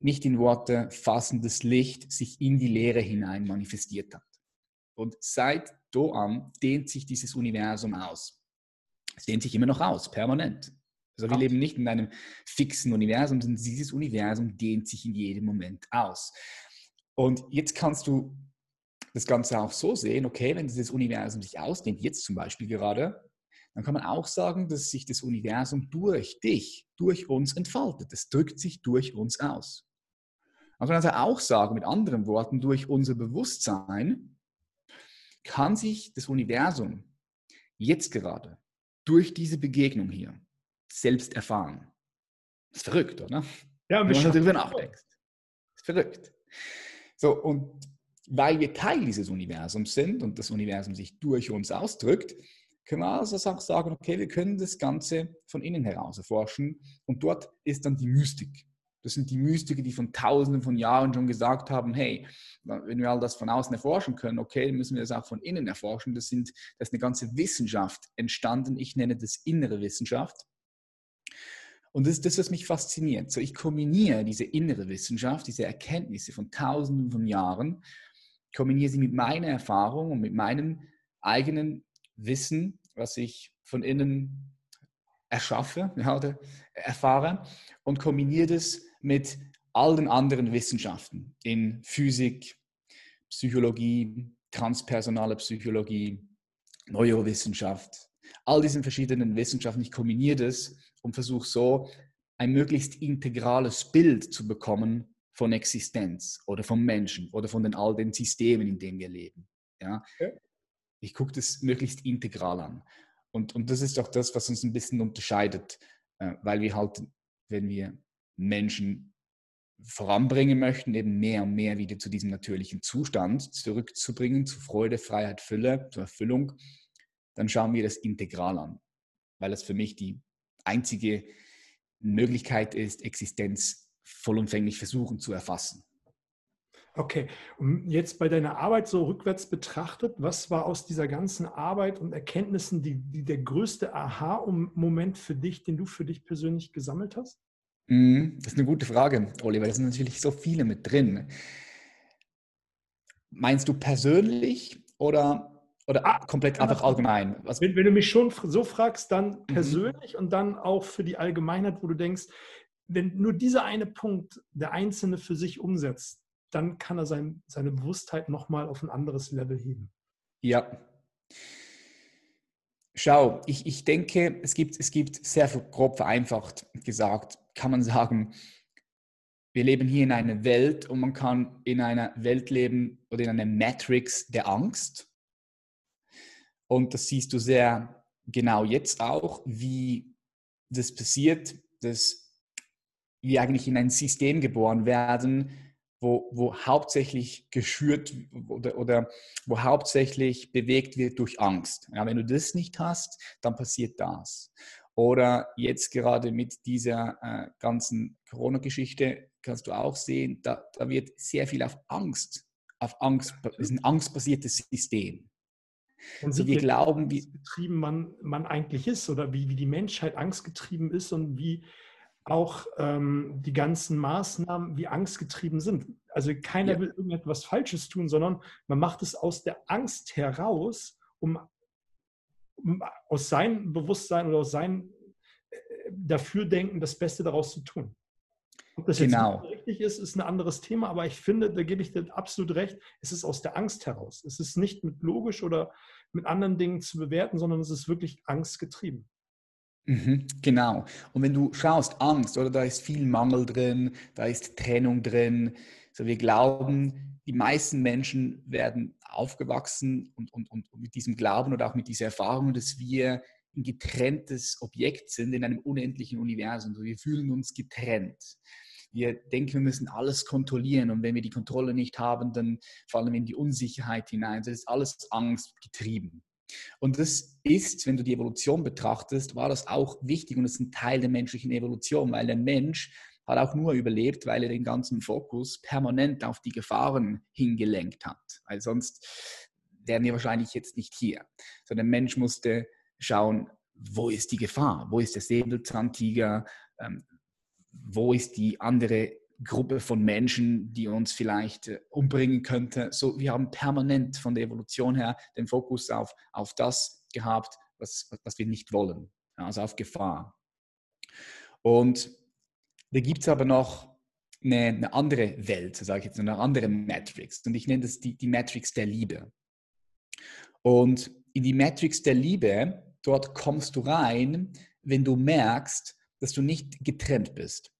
nicht 0.00 0.24
in 0.24 0.38
Worte 0.38 0.90
fassendes 0.90 1.62
Licht 1.62 2.10
sich 2.12 2.40
in 2.40 2.58
die 2.58 2.68
Leere 2.68 3.00
hinein 3.00 3.44
manifestiert 3.44 4.14
hat. 4.14 4.31
Und 4.94 5.16
seit 5.20 5.72
da 5.90 6.00
an 6.12 6.52
dehnt 6.62 6.88
sich 6.88 7.06
dieses 7.06 7.34
Universum 7.34 7.94
aus. 7.94 8.42
Es 9.16 9.24
dehnt 9.24 9.42
sich 9.42 9.54
immer 9.54 9.66
noch 9.66 9.80
aus, 9.80 10.10
permanent. 10.10 10.72
Also 11.18 11.30
wir 11.30 11.38
leben 11.38 11.58
nicht 11.58 11.76
in 11.76 11.86
einem 11.86 12.08
fixen 12.46 12.92
Universum, 12.92 13.40
sondern 13.40 13.62
dieses 13.62 13.92
Universum 13.92 14.56
dehnt 14.56 14.88
sich 14.88 15.04
in 15.04 15.14
jedem 15.14 15.44
Moment 15.44 15.86
aus. 15.90 16.32
Und 17.14 17.44
jetzt 17.50 17.74
kannst 17.74 18.06
du 18.06 18.36
das 19.12 19.26
Ganze 19.26 19.60
auch 19.60 19.72
so 19.72 19.94
sehen, 19.94 20.24
okay, 20.24 20.56
wenn 20.56 20.66
dieses 20.66 20.90
Universum 20.90 21.42
sich 21.42 21.58
ausdehnt, 21.58 22.00
jetzt 22.00 22.24
zum 22.24 22.34
Beispiel 22.34 22.66
gerade, 22.66 23.30
dann 23.74 23.84
kann 23.84 23.94
man 23.94 24.04
auch 24.04 24.26
sagen, 24.26 24.68
dass 24.68 24.90
sich 24.90 25.04
das 25.04 25.22
Universum 25.22 25.90
durch 25.90 26.40
dich, 26.40 26.86
durch 26.96 27.28
uns 27.28 27.54
entfaltet. 27.54 28.12
Es 28.12 28.28
drückt 28.28 28.58
sich 28.58 28.82
durch 28.82 29.14
uns 29.14 29.40
aus. 29.40 29.86
Man 30.78 30.88
kann 30.88 30.96
also 30.96 31.10
auch 31.10 31.40
sagen, 31.40 31.74
mit 31.74 31.84
anderen 31.84 32.26
Worten, 32.26 32.60
durch 32.60 32.88
unser 32.88 33.14
Bewusstsein 33.14 34.36
kann 35.44 35.76
sich 35.76 36.12
das 36.14 36.28
Universum 36.28 37.04
jetzt 37.78 38.12
gerade 38.12 38.58
durch 39.04 39.34
diese 39.34 39.58
Begegnung 39.58 40.10
hier 40.10 40.40
selbst 40.90 41.34
erfahren. 41.34 41.90
Das 42.70 42.78
ist 42.78 42.84
verrückt, 42.84 43.20
oder? 43.20 43.44
Ja, 43.88 44.06
wenn 44.06 44.14
du 44.14 44.30
darüber 44.30 44.52
nachdenkst. 44.52 45.02
Das 45.02 45.76
ist 45.76 45.84
verrückt. 45.84 46.32
So, 47.16 47.42
und 47.42 47.86
weil 48.28 48.60
wir 48.60 48.72
Teil 48.72 49.04
dieses 49.04 49.28
Universums 49.28 49.94
sind 49.94 50.22
und 50.22 50.38
das 50.38 50.50
Universum 50.50 50.94
sich 50.94 51.18
durch 51.18 51.50
uns 51.50 51.70
ausdrückt, 51.70 52.34
können 52.84 53.02
wir 53.02 53.20
also 53.20 53.36
auch 53.50 53.60
sagen, 53.60 53.92
okay, 53.92 54.18
wir 54.18 54.28
können 54.28 54.58
das 54.58 54.78
Ganze 54.78 55.36
von 55.46 55.62
innen 55.62 55.84
heraus 55.84 56.18
erforschen 56.18 56.80
und 57.04 57.22
dort 57.22 57.50
ist 57.64 57.84
dann 57.84 57.96
die 57.96 58.08
Mystik. 58.08 58.66
Das 59.02 59.14
sind 59.14 59.30
die 59.30 59.38
Mystiker, 59.38 59.82
die 59.82 59.92
von 59.92 60.12
Tausenden 60.12 60.62
von 60.62 60.76
Jahren 60.76 61.12
schon 61.12 61.26
gesagt 61.26 61.70
haben, 61.70 61.92
hey, 61.92 62.26
wenn 62.64 62.98
wir 62.98 63.10
all 63.10 63.20
das 63.20 63.34
von 63.34 63.48
außen 63.48 63.74
erforschen 63.74 64.14
können, 64.14 64.38
okay, 64.38 64.70
müssen 64.70 64.94
wir 64.94 65.02
das 65.02 65.10
auch 65.10 65.26
von 65.26 65.40
innen 65.40 65.66
erforschen. 65.66 66.14
Das, 66.14 66.28
sind, 66.28 66.50
das 66.78 66.88
ist 66.88 66.92
eine 66.92 67.00
ganze 67.00 67.36
Wissenschaft 67.36 68.08
entstanden. 68.16 68.76
Ich 68.76 68.96
nenne 68.96 69.16
das 69.16 69.36
innere 69.44 69.80
Wissenschaft. 69.80 70.46
Und 71.92 72.06
das 72.06 72.14
ist 72.14 72.24
das, 72.24 72.38
was 72.38 72.50
mich 72.50 72.66
fasziniert. 72.66 73.30
So, 73.30 73.40
ich 73.40 73.54
kombiniere 73.54 74.24
diese 74.24 74.44
innere 74.44 74.88
Wissenschaft, 74.88 75.46
diese 75.46 75.64
Erkenntnisse 75.64 76.32
von 76.32 76.50
Tausenden 76.50 77.10
von 77.10 77.26
Jahren, 77.26 77.84
kombiniere 78.56 78.90
sie 78.90 78.98
mit 78.98 79.12
meiner 79.12 79.48
Erfahrung 79.48 80.12
und 80.12 80.20
mit 80.20 80.32
meinem 80.32 80.80
eigenen 81.20 81.84
Wissen, 82.16 82.78
was 82.94 83.16
ich 83.16 83.52
von 83.64 83.82
innen 83.82 84.52
erschaffe, 85.28 85.92
ja, 85.96 86.16
oder 86.16 86.38
erfahre, 86.74 87.42
und 87.84 87.98
kombiniere 87.98 88.46
das 88.46 88.82
mit 89.02 89.38
all 89.72 89.96
den 89.96 90.08
anderen 90.08 90.52
Wissenschaften 90.52 91.34
in 91.42 91.82
Physik, 91.82 92.58
Psychologie, 93.30 94.30
transpersonale 94.50 95.36
Psychologie, 95.36 96.28
Neurowissenschaft, 96.86 98.10
all 98.44 98.60
diesen 98.60 98.82
verschiedenen 98.82 99.34
Wissenschaften. 99.36 99.82
Ich 99.82 99.92
kombiniere 99.92 100.36
das 100.36 100.76
und 101.00 101.14
versuche 101.14 101.46
so 101.46 101.90
ein 102.38 102.52
möglichst 102.52 102.96
integrales 102.96 103.90
Bild 103.90 104.32
zu 104.32 104.46
bekommen 104.46 105.14
von 105.34 105.52
Existenz 105.52 106.40
oder 106.46 106.62
vom 106.62 106.84
Menschen 106.84 107.30
oder 107.30 107.48
von 107.48 107.62
den 107.62 107.74
all 107.74 107.94
den 107.96 108.12
Systemen, 108.12 108.68
in 108.68 108.78
denen 108.78 108.98
wir 108.98 109.08
leben. 109.08 109.48
Ja? 109.80 110.02
Okay. 110.14 110.32
Ich 111.00 111.14
gucke 111.14 111.32
das 111.32 111.62
möglichst 111.62 112.04
integral 112.04 112.60
an. 112.60 112.82
Und, 113.32 113.54
und 113.54 113.70
das 113.70 113.80
ist 113.80 113.98
auch 113.98 114.08
das, 114.08 114.34
was 114.34 114.48
uns 114.50 114.62
ein 114.62 114.72
bisschen 114.72 115.00
unterscheidet, 115.00 115.78
äh, 116.18 116.34
weil 116.42 116.60
wir 116.60 116.76
halt, 116.76 117.02
wenn 117.48 117.68
wir 117.68 117.96
Menschen 118.46 119.12
voranbringen 119.84 120.58
möchten, 120.58 120.94
eben 120.94 121.18
mehr 121.18 121.42
und 121.42 121.54
mehr 121.54 121.78
wieder 121.78 121.98
zu 121.98 122.08
diesem 122.08 122.30
natürlichen 122.30 122.82
Zustand 122.82 123.54
zurückzubringen, 123.54 124.46
zu 124.46 124.60
Freude, 124.60 124.98
Freiheit, 124.98 125.40
Fülle, 125.40 125.88
zur 125.90 126.04
Erfüllung, 126.04 126.52
dann 127.34 127.48
schauen 127.48 127.72
wir 127.72 127.82
das 127.82 127.96
integral 127.96 128.58
an, 128.58 128.80
weil 129.38 129.50
das 129.50 129.62
für 129.62 129.74
mich 129.74 129.96
die 129.96 130.20
einzige 130.64 131.24
Möglichkeit 132.00 132.74
ist, 132.74 133.04
Existenz 133.04 133.88
vollumfänglich 134.04 134.78
versuchen 134.78 135.18
zu 135.18 135.32
erfassen. 135.32 135.84
Okay, 136.94 137.28
und 137.56 137.88
jetzt 137.88 138.18
bei 138.18 138.28
deiner 138.28 138.58
Arbeit 138.58 138.86
so 138.86 139.04
rückwärts 139.04 139.48
betrachtet, 139.48 140.14
was 140.18 140.50
war 140.50 140.66
aus 140.66 140.84
dieser 140.84 141.08
ganzen 141.08 141.46
Arbeit 141.46 141.98
und 141.98 142.12
Erkenntnissen 142.12 142.82
die, 142.82 142.96
die 142.96 143.24
der 143.24 143.38
größte 143.38 143.94
Aha-Moment 143.94 145.16
für 145.16 145.34
dich, 145.34 145.64
den 145.64 145.78
du 145.78 145.86
für 145.86 146.04
dich 146.04 146.22
persönlich 146.22 146.72
gesammelt 146.72 147.16
hast? 147.16 147.40
Mhm, 147.92 148.38
das 148.38 148.54
ist 148.54 148.58
eine 148.58 148.66
gute 148.66 148.86
Frage, 148.86 149.30
Oliver. 149.42 149.66
Da 149.66 149.74
sind 149.74 149.84
natürlich 149.84 150.18
so 150.18 150.30
viele 150.30 150.64
mit 150.64 150.90
drin. 150.90 151.28
Meinst 153.28 153.68
du 153.68 153.74
persönlich 153.74 154.82
oder, 154.96 155.62
oder 155.86 156.06
ah, 156.06 156.20
komplett 156.20 156.58
einfach 156.58 156.82
allgemein? 156.82 157.36
Wenn, 157.44 157.76
wenn, 157.76 157.84
du 157.84 157.90
mich 157.90 158.08
schon 158.08 158.30
so 158.30 158.64
fragst, 158.64 159.12
dann 159.12 159.30
mhm. 159.40 159.46
persönlich 159.46 160.14
mhm. 160.14 160.20
und 160.20 160.32
dann 160.32 160.56
auch 160.56 160.84
für 160.84 161.04
die 161.04 161.18
Allgemeinheit, 161.18 161.82
wo 161.82 161.86
du 161.86 161.94
denkst, 161.94 162.28
wenn 162.88 163.14
nur 163.18 163.34
dieser 163.34 163.64
eine 163.64 163.84
Punkt 163.84 164.40
der 164.52 164.72
Einzelne 164.72 165.18
für 165.18 165.36
sich 165.36 165.60
umsetzt, 165.60 166.22
dann 166.50 166.78
kann 166.78 166.96
er 166.96 167.04
sein, 167.04 167.42
seine 167.46 167.72
Bewusstheit 167.72 168.30
nochmal 168.30 168.68
auf 168.68 168.82
ein 168.82 168.88
anderes 168.88 169.32
Level 169.32 169.58
heben. 169.58 169.92
Ja. 170.40 170.80
Schau, 172.94 173.42
ich, 173.44 173.66
ich 173.66 173.84
denke, 173.84 174.40
es 174.42 174.54
gibt, 174.54 174.80
es 174.80 174.90
gibt 174.90 175.26
sehr 175.26 175.48
grob 175.48 175.98
vereinfacht 175.98 176.66
gesagt, 176.84 177.38
kann 177.54 177.70
man 177.70 177.82
sagen, 177.82 178.34
wir 179.52 179.64
leben 179.64 179.86
hier 179.86 180.04
in 180.04 180.12
einer 180.12 180.44
Welt 180.44 180.86
und 180.86 181.00
man 181.00 181.12
kann 181.12 181.60
in 181.64 181.80
einer 181.80 182.12
Welt 182.16 182.50
leben 182.50 183.04
oder 183.10 183.24
in 183.24 183.30
einer 183.30 183.46
Matrix 183.46 184.26
der 184.28 184.48
Angst. 184.48 185.08
Und 186.68 186.94
das 186.94 187.06
siehst 187.06 187.32
du 187.32 187.38
sehr 187.38 188.02
genau 188.26 188.64
jetzt 188.64 189.00
auch, 189.00 189.42
wie 189.44 190.14
das 190.70 190.94
passiert, 190.94 191.54
dass 191.82 192.34
wir 193.20 193.42
eigentlich 193.42 193.68
in 193.68 193.76
ein 193.76 193.90
System 193.90 194.40
geboren 194.40 194.86
werden, 194.86 195.74
wo, 196.00 196.30
wo 196.32 196.56
hauptsächlich 196.56 197.48
geschürt 197.50 198.12
oder, 198.48 198.76
oder 198.76 199.08
wo 199.46 199.60
hauptsächlich 199.60 200.50
bewegt 200.50 200.96
wird 200.96 201.18
durch 201.18 201.40
Angst. 201.40 201.88
Ja, 201.94 202.04
wenn 202.06 202.16
du 202.16 202.24
das 202.24 202.54
nicht 202.54 202.78
hast, 202.78 203.20
dann 203.40 203.54
passiert 203.54 204.00
das. 204.00 204.52
Oder 204.94 205.48
jetzt 205.56 205.90
gerade 205.90 206.32
mit 206.32 206.66
dieser 206.66 207.16
äh, 207.22 207.50
ganzen 207.58 208.18
Corona-Geschichte 208.30 209.30
kannst 209.42 209.66
du 209.66 209.72
auch 209.72 209.96
sehen, 209.96 210.40
da, 210.42 210.64
da 210.74 210.88
wird 210.88 211.18
sehr 211.18 211.46
viel 211.46 211.62
auf 211.62 211.78
Angst, 211.88 212.46
auf 212.78 213.00
Angst, 213.00 213.34
das 213.42 213.58
ist 213.58 213.70
ein 213.70 213.84
angstbasiertes 213.84 214.68
System. 214.70 215.28
Und 216.20 216.28
also 216.28 216.46
wir 216.46 216.58
glauben, 216.58 217.10
wie 217.10 217.30
getrieben 217.30 217.76
man, 217.76 218.14
man 218.20 218.46
eigentlich 218.46 218.86
ist 218.88 219.08
oder 219.08 219.32
wie, 219.32 219.48
wie 219.48 219.56
die 219.56 219.66
Menschheit 219.66 220.16
angstgetrieben 220.16 220.90
ist 220.90 221.12
und 221.12 221.38
wie 221.38 221.64
auch 222.24 222.66
ähm, 222.78 223.40
die 223.42 223.52
ganzen 223.52 223.98
Maßnahmen 223.98 224.76
wie 224.76 224.86
angstgetrieben 224.86 225.60
sind. 225.60 225.96
Also 226.08 226.32
keiner 226.40 226.74
ja. 226.74 226.80
will 226.80 226.88
irgendetwas 226.88 227.44
Falsches 227.44 227.88
tun, 227.88 228.08
sondern 228.08 228.40
man 228.68 228.78
macht 228.78 229.02
es 229.02 229.14
aus 229.14 229.42
der 229.42 229.58
Angst 229.66 230.16
heraus, 230.16 230.98
um, 231.18 231.36
um 231.36 231.48
aus 233.08 233.28
seinem 233.28 233.72
Bewusstsein 233.72 234.26
oder 234.26 234.38
aus 234.38 234.50
seinem 234.50 234.92
äh, 235.50 235.56
Dafürdenken 235.90 236.80
das 236.80 236.98
Beste 236.98 237.22
daraus 237.22 237.52
zu 237.52 237.60
tun. 237.60 237.94
Ob 238.76 238.86
das 238.86 238.98
genau. 238.98 239.42
jetzt 239.44 239.52
richtig 239.52 239.80
ist, 239.80 239.98
ist 239.98 240.16
ein 240.16 240.22
anderes 240.22 240.60
Thema, 240.60 240.88
aber 240.88 241.04
ich 241.04 241.20
finde, 241.20 241.52
da 241.52 241.62
gebe 241.62 241.82
ich 241.82 241.92
dir 241.92 242.06
absolut 242.16 242.54
recht, 242.54 242.78
es 243.02 243.12
ist 243.12 243.24
aus 243.24 243.42
der 243.42 243.56
Angst 243.56 243.86
heraus. 243.86 244.24
Es 244.24 244.40
ist 244.40 244.56
nicht 244.56 244.82
mit 244.82 245.02
logisch 245.02 245.42
oder 245.42 245.72
mit 246.12 246.26
anderen 246.26 246.56
Dingen 246.56 246.80
zu 246.80 246.98
bewerten, 246.98 247.38
sondern 247.38 247.60
es 247.60 247.70
ist 247.70 247.88
wirklich 247.88 248.22
angstgetrieben. 248.24 249.08
Mhm, 249.84 250.26
genau. 250.40 250.84
Und 251.12 251.22
wenn 251.22 251.34
du 251.34 251.52
schaust, 251.52 252.00
Angst, 252.00 252.38
oder 252.38 252.50
da 252.50 252.62
ist 252.62 252.82
viel 252.82 253.04
Mangel 253.04 253.44
drin, 253.44 253.92
da 254.14 254.26
ist 254.26 254.56
Trennung 254.56 255.02
drin. 255.02 255.56
So, 255.92 256.06
wir 256.06 256.16
glauben, 256.16 257.11
die 257.26 257.32
meisten 257.32 257.82
Menschen 257.82 258.42
werden 258.46 258.96
aufgewachsen 259.04 260.12
und, 260.16 260.32
und, 260.32 260.50
und 260.50 260.66
mit 260.76 260.94
diesem 260.94 261.16
Glauben 261.16 261.52
oder 261.52 261.70
auch 261.70 261.74
mit 261.74 261.88
dieser 261.88 262.06
Erfahrung, 262.06 262.52
dass 262.52 262.78
wir 262.78 263.22
ein 263.56 263.62
getrenntes 263.62 264.58
Objekt 264.60 265.10
sind 265.10 265.32
in 265.32 265.44
einem 265.44 265.58
unendlichen 265.58 266.18
Universum. 266.18 266.74
Wir 266.80 266.98
fühlen 266.98 267.30
uns 267.30 267.54
getrennt. 267.54 268.38
Wir 268.92 269.14
denken, 269.14 269.54
wir 269.54 269.60
müssen 269.60 269.88
alles 269.88 270.24
kontrollieren 270.24 270.90
und 270.90 271.02
wenn 271.02 271.14
wir 271.14 271.22
die 271.22 271.30
Kontrolle 271.30 271.74
nicht 271.74 271.98
haben, 271.98 272.32
dann 272.32 272.58
fallen 272.90 273.12
wir 273.12 273.18
in 273.18 273.24
die 273.24 273.34
Unsicherheit 273.34 274.10
hinein. 274.10 274.42
Das 274.42 274.52
ist 274.52 274.68
alles 274.68 275.06
angstgetrieben. 275.10 276.22
Und 276.80 276.98
das 276.98 277.38
ist, 277.44 277.86
wenn 277.86 277.96
du 277.96 278.04
die 278.04 278.12
Evolution 278.12 278.62
betrachtest, 278.62 279.34
war 279.34 279.48
das 279.48 279.66
auch 279.66 279.96
wichtig 280.02 280.36
und 280.36 280.44
ist 280.44 280.60
ein 280.60 280.70
Teil 280.70 281.00
der 281.00 281.08
menschlichen 281.08 281.50
Evolution, 281.50 282.12
weil 282.12 282.26
der 282.26 282.36
Mensch 282.36 282.92
hat 283.26 283.38
auch 283.38 283.54
nur 283.54 283.72
überlebt, 283.72 284.26
weil 284.26 284.42
er 284.42 284.48
den 284.48 284.64
ganzen 284.64 285.00
Fokus 285.00 285.60
permanent 285.60 286.24
auf 286.24 286.40
die 286.40 286.50
Gefahren 286.50 287.24
hingelenkt 287.32 288.04
hat. 288.04 288.42
Weil 288.46 288.60
sonst 288.60 289.06
wären 289.84 290.04
wir 290.04 290.12
wahrscheinlich 290.12 290.54
jetzt 290.54 290.76
nicht 290.76 290.94
hier. 290.94 291.24
Sondern 291.64 291.86
der 291.86 292.00
Mensch 292.00 292.16
musste 292.16 292.66
schauen, 292.98 293.48
wo 293.74 294.10
ist 294.10 294.32
die 294.32 294.36
Gefahr? 294.36 294.86
Wo 294.90 295.00
ist 295.00 295.14
der 295.14 295.22
Säbelzahntiger? 295.22 296.44
Ähm, 296.78 297.04
wo 297.72 298.12
ist 298.12 298.36
die 298.36 298.60
andere 298.60 299.12
Gruppe 299.44 299.80
von 299.80 300.02
Menschen, 300.02 300.72
die 300.72 300.88
uns 300.88 301.12
vielleicht 301.12 301.68
äh, 301.68 301.80
umbringen 301.90 302.42
könnte? 302.42 302.90
So, 302.92 303.18
wir 303.18 303.32
haben 303.32 303.50
permanent 303.50 304.16
von 304.16 304.34
der 304.34 304.44
Evolution 304.44 304.94
her 304.94 305.16
den 305.36 305.46
Fokus 305.46 305.90
auf, 305.90 306.14
auf 306.32 306.54
das 306.54 307.06
gehabt, 307.12 307.56
was, 307.78 308.10
was 308.24 308.38
wir 308.38 308.46
nicht 308.46 308.72
wollen, 308.72 309.10
also 309.36 309.62
auf 309.62 309.76
Gefahr. 309.76 310.36
Und 311.62 312.10
da 312.92 313.00
gibt 313.00 313.22
es 313.22 313.28
aber 313.28 313.44
noch 313.44 313.90
eine, 314.44 314.66
eine, 314.66 314.92
andere 314.92 315.34
Welt, 315.48 315.76
sage 315.76 316.00
ich 316.00 316.04
jetzt, 316.06 316.20
eine 316.20 316.38
andere 316.38 316.68
Matrix. 316.68 317.42
Und 317.46 317.54
ich 317.54 317.66
nenne 317.66 317.82
das 317.82 318.00
die, 318.00 318.16
die 318.16 318.26
Matrix 318.26 318.72
der 318.72 318.86
Liebe. 318.86 319.32
Und 320.62 321.10
in 321.32 321.42
die 321.42 321.54
Matrix 321.54 322.02
der 322.02 322.14
Liebe 322.14 322.94
dort 323.02 323.34
kommst 323.34 323.76
du 323.76 323.80
rein, 323.80 324.52
wenn 324.82 325.04
du 325.04 325.16
merkst, 325.16 325.96
dass 326.20 326.32
du 326.32 326.42
nicht 326.42 326.84
getrennt 326.84 327.34
bist. 327.34 327.72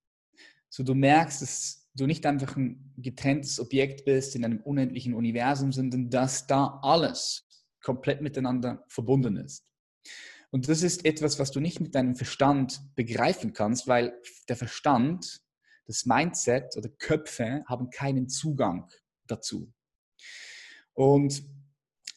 So 0.69 0.83
du 0.83 0.95
merkst, 0.95 1.43
dass 1.43 1.89
du 1.95 2.07
nicht 2.07 2.25
einfach 2.25 2.57
ein 2.57 2.95
getrenntes 2.97 3.61
Objekt 3.61 4.05
bist 4.05 4.35
in 4.35 4.45
einem 4.45 4.61
unendlichen 4.61 5.15
Universum, 5.15 5.73
sondern 5.73 6.09
dass 6.11 6.47
da 6.47 6.81
alles 6.83 7.47
komplett 7.83 8.23
miteinander 8.23 8.85
verbunden 8.89 9.37
ist. 9.37 9.67
Und 10.53 10.69
das 10.69 10.83
ist 10.83 11.05
etwas, 11.05 11.39
was 11.39 11.51
du 11.51 11.59
nicht 11.59 11.81
mit 11.81 11.95
deinem 11.95 12.15
Verstand 12.15 12.81
begreifen 12.95 13.53
kannst, 13.53 13.89
weil 13.89 14.13
der 14.49 14.57
Verstand, 14.57 15.41
das 15.87 16.07
Mindset 16.07 16.77
oder 16.77 16.89
Köpfe 16.89 17.65
haben 17.67 17.91
keinen 17.91 18.29
Zugang 18.29 18.89
dazu. 19.27 19.73
Und 20.95 21.43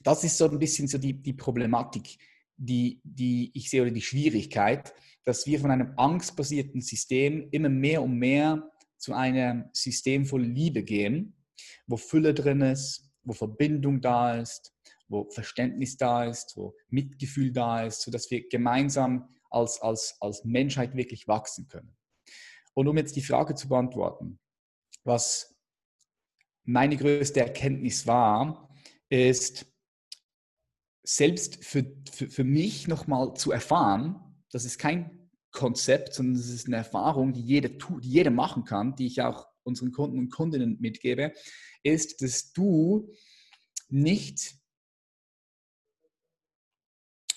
das 0.02 0.24
ist 0.24 0.38
so 0.38 0.50
ein 0.50 0.60
bisschen 0.60 0.88
so 0.88 0.98
die, 0.98 1.14
die 1.14 1.34
Problematik 1.34 2.18
die, 2.58 3.02
die 3.04 3.52
ich 3.54 3.70
sehe 3.70 3.82
oder 3.82 3.92
die 3.92 4.02
Schwierigkeit, 4.02 4.94
dass 5.24 5.46
wir 5.46 5.60
von 5.60 5.72
einem 5.72 5.94
angstbasierten 5.98 6.82
System 6.82 7.48
immer 7.52 7.70
mehr 7.70 8.02
und 8.02 8.18
mehr 8.18 8.70
zu 8.98 9.14
einem 9.14 9.66
System 9.74 10.26
voll 10.26 10.44
Liebe 10.44 10.84
gehen, 10.84 11.36
wo 11.88 11.98
Fülle 11.98 12.34
drin 12.34 12.62
ist, 12.62 13.10
wo 13.24 13.34
Verbindung 13.34 14.02
da 14.02 14.40
ist, 14.40 14.75
wo 15.08 15.30
Verständnis 15.30 15.98
da 15.98 16.26
ist, 16.26 16.56
wo 16.56 16.76
Mitgefühl 16.90 17.52
da 17.52 17.84
ist, 17.84 18.02
sodass 18.02 18.30
wir 18.32 18.48
gemeinsam 18.48 19.30
als, 19.50 19.82
als, 19.82 20.18
als 20.20 20.44
Menschheit 20.44 20.96
wirklich 20.96 21.28
wachsen 21.28 21.68
können. 21.68 21.96
Und 22.74 22.88
um 22.88 22.98
jetzt 22.98 23.16
die 23.16 23.22
Frage 23.22 23.56
zu 23.56 23.70
beantworten, 23.70 24.40
was 25.04 25.56
meine 26.64 26.98
größte 26.98 27.40
Erkenntnis 27.40 28.08
war, 28.08 28.70
ist, 29.10 29.66
selbst 31.04 31.64
für, 31.64 31.86
für, 32.12 32.30
für 32.30 32.44
mich 32.44 32.88
nochmal 32.88 33.36
zu 33.36 33.52
erfahren, 33.52 34.20
das 34.52 34.66
ist 34.66 34.80
kein 34.80 35.30
Konzept, 35.52 36.14
sondern 36.14 36.36
es 36.36 36.50
ist 36.50 36.68
eine 36.68 36.78
Erfahrung, 36.78 37.32
die 37.34 37.42
jeder, 37.42 37.70
die 37.70 38.10
jeder 38.10 38.32
machen 38.32 38.66
kann, 38.66 38.96
die 38.96 39.08
ich 39.08 39.22
auch 39.22 39.48
unseren 39.64 39.92
Kunden 39.92 40.20
und 40.20 40.30
Kundinnen 40.30 40.78
mitgebe, 40.80 41.32
ist, 41.84 42.22
dass 42.22 42.52
du 42.52 43.12
nicht, 43.90 44.56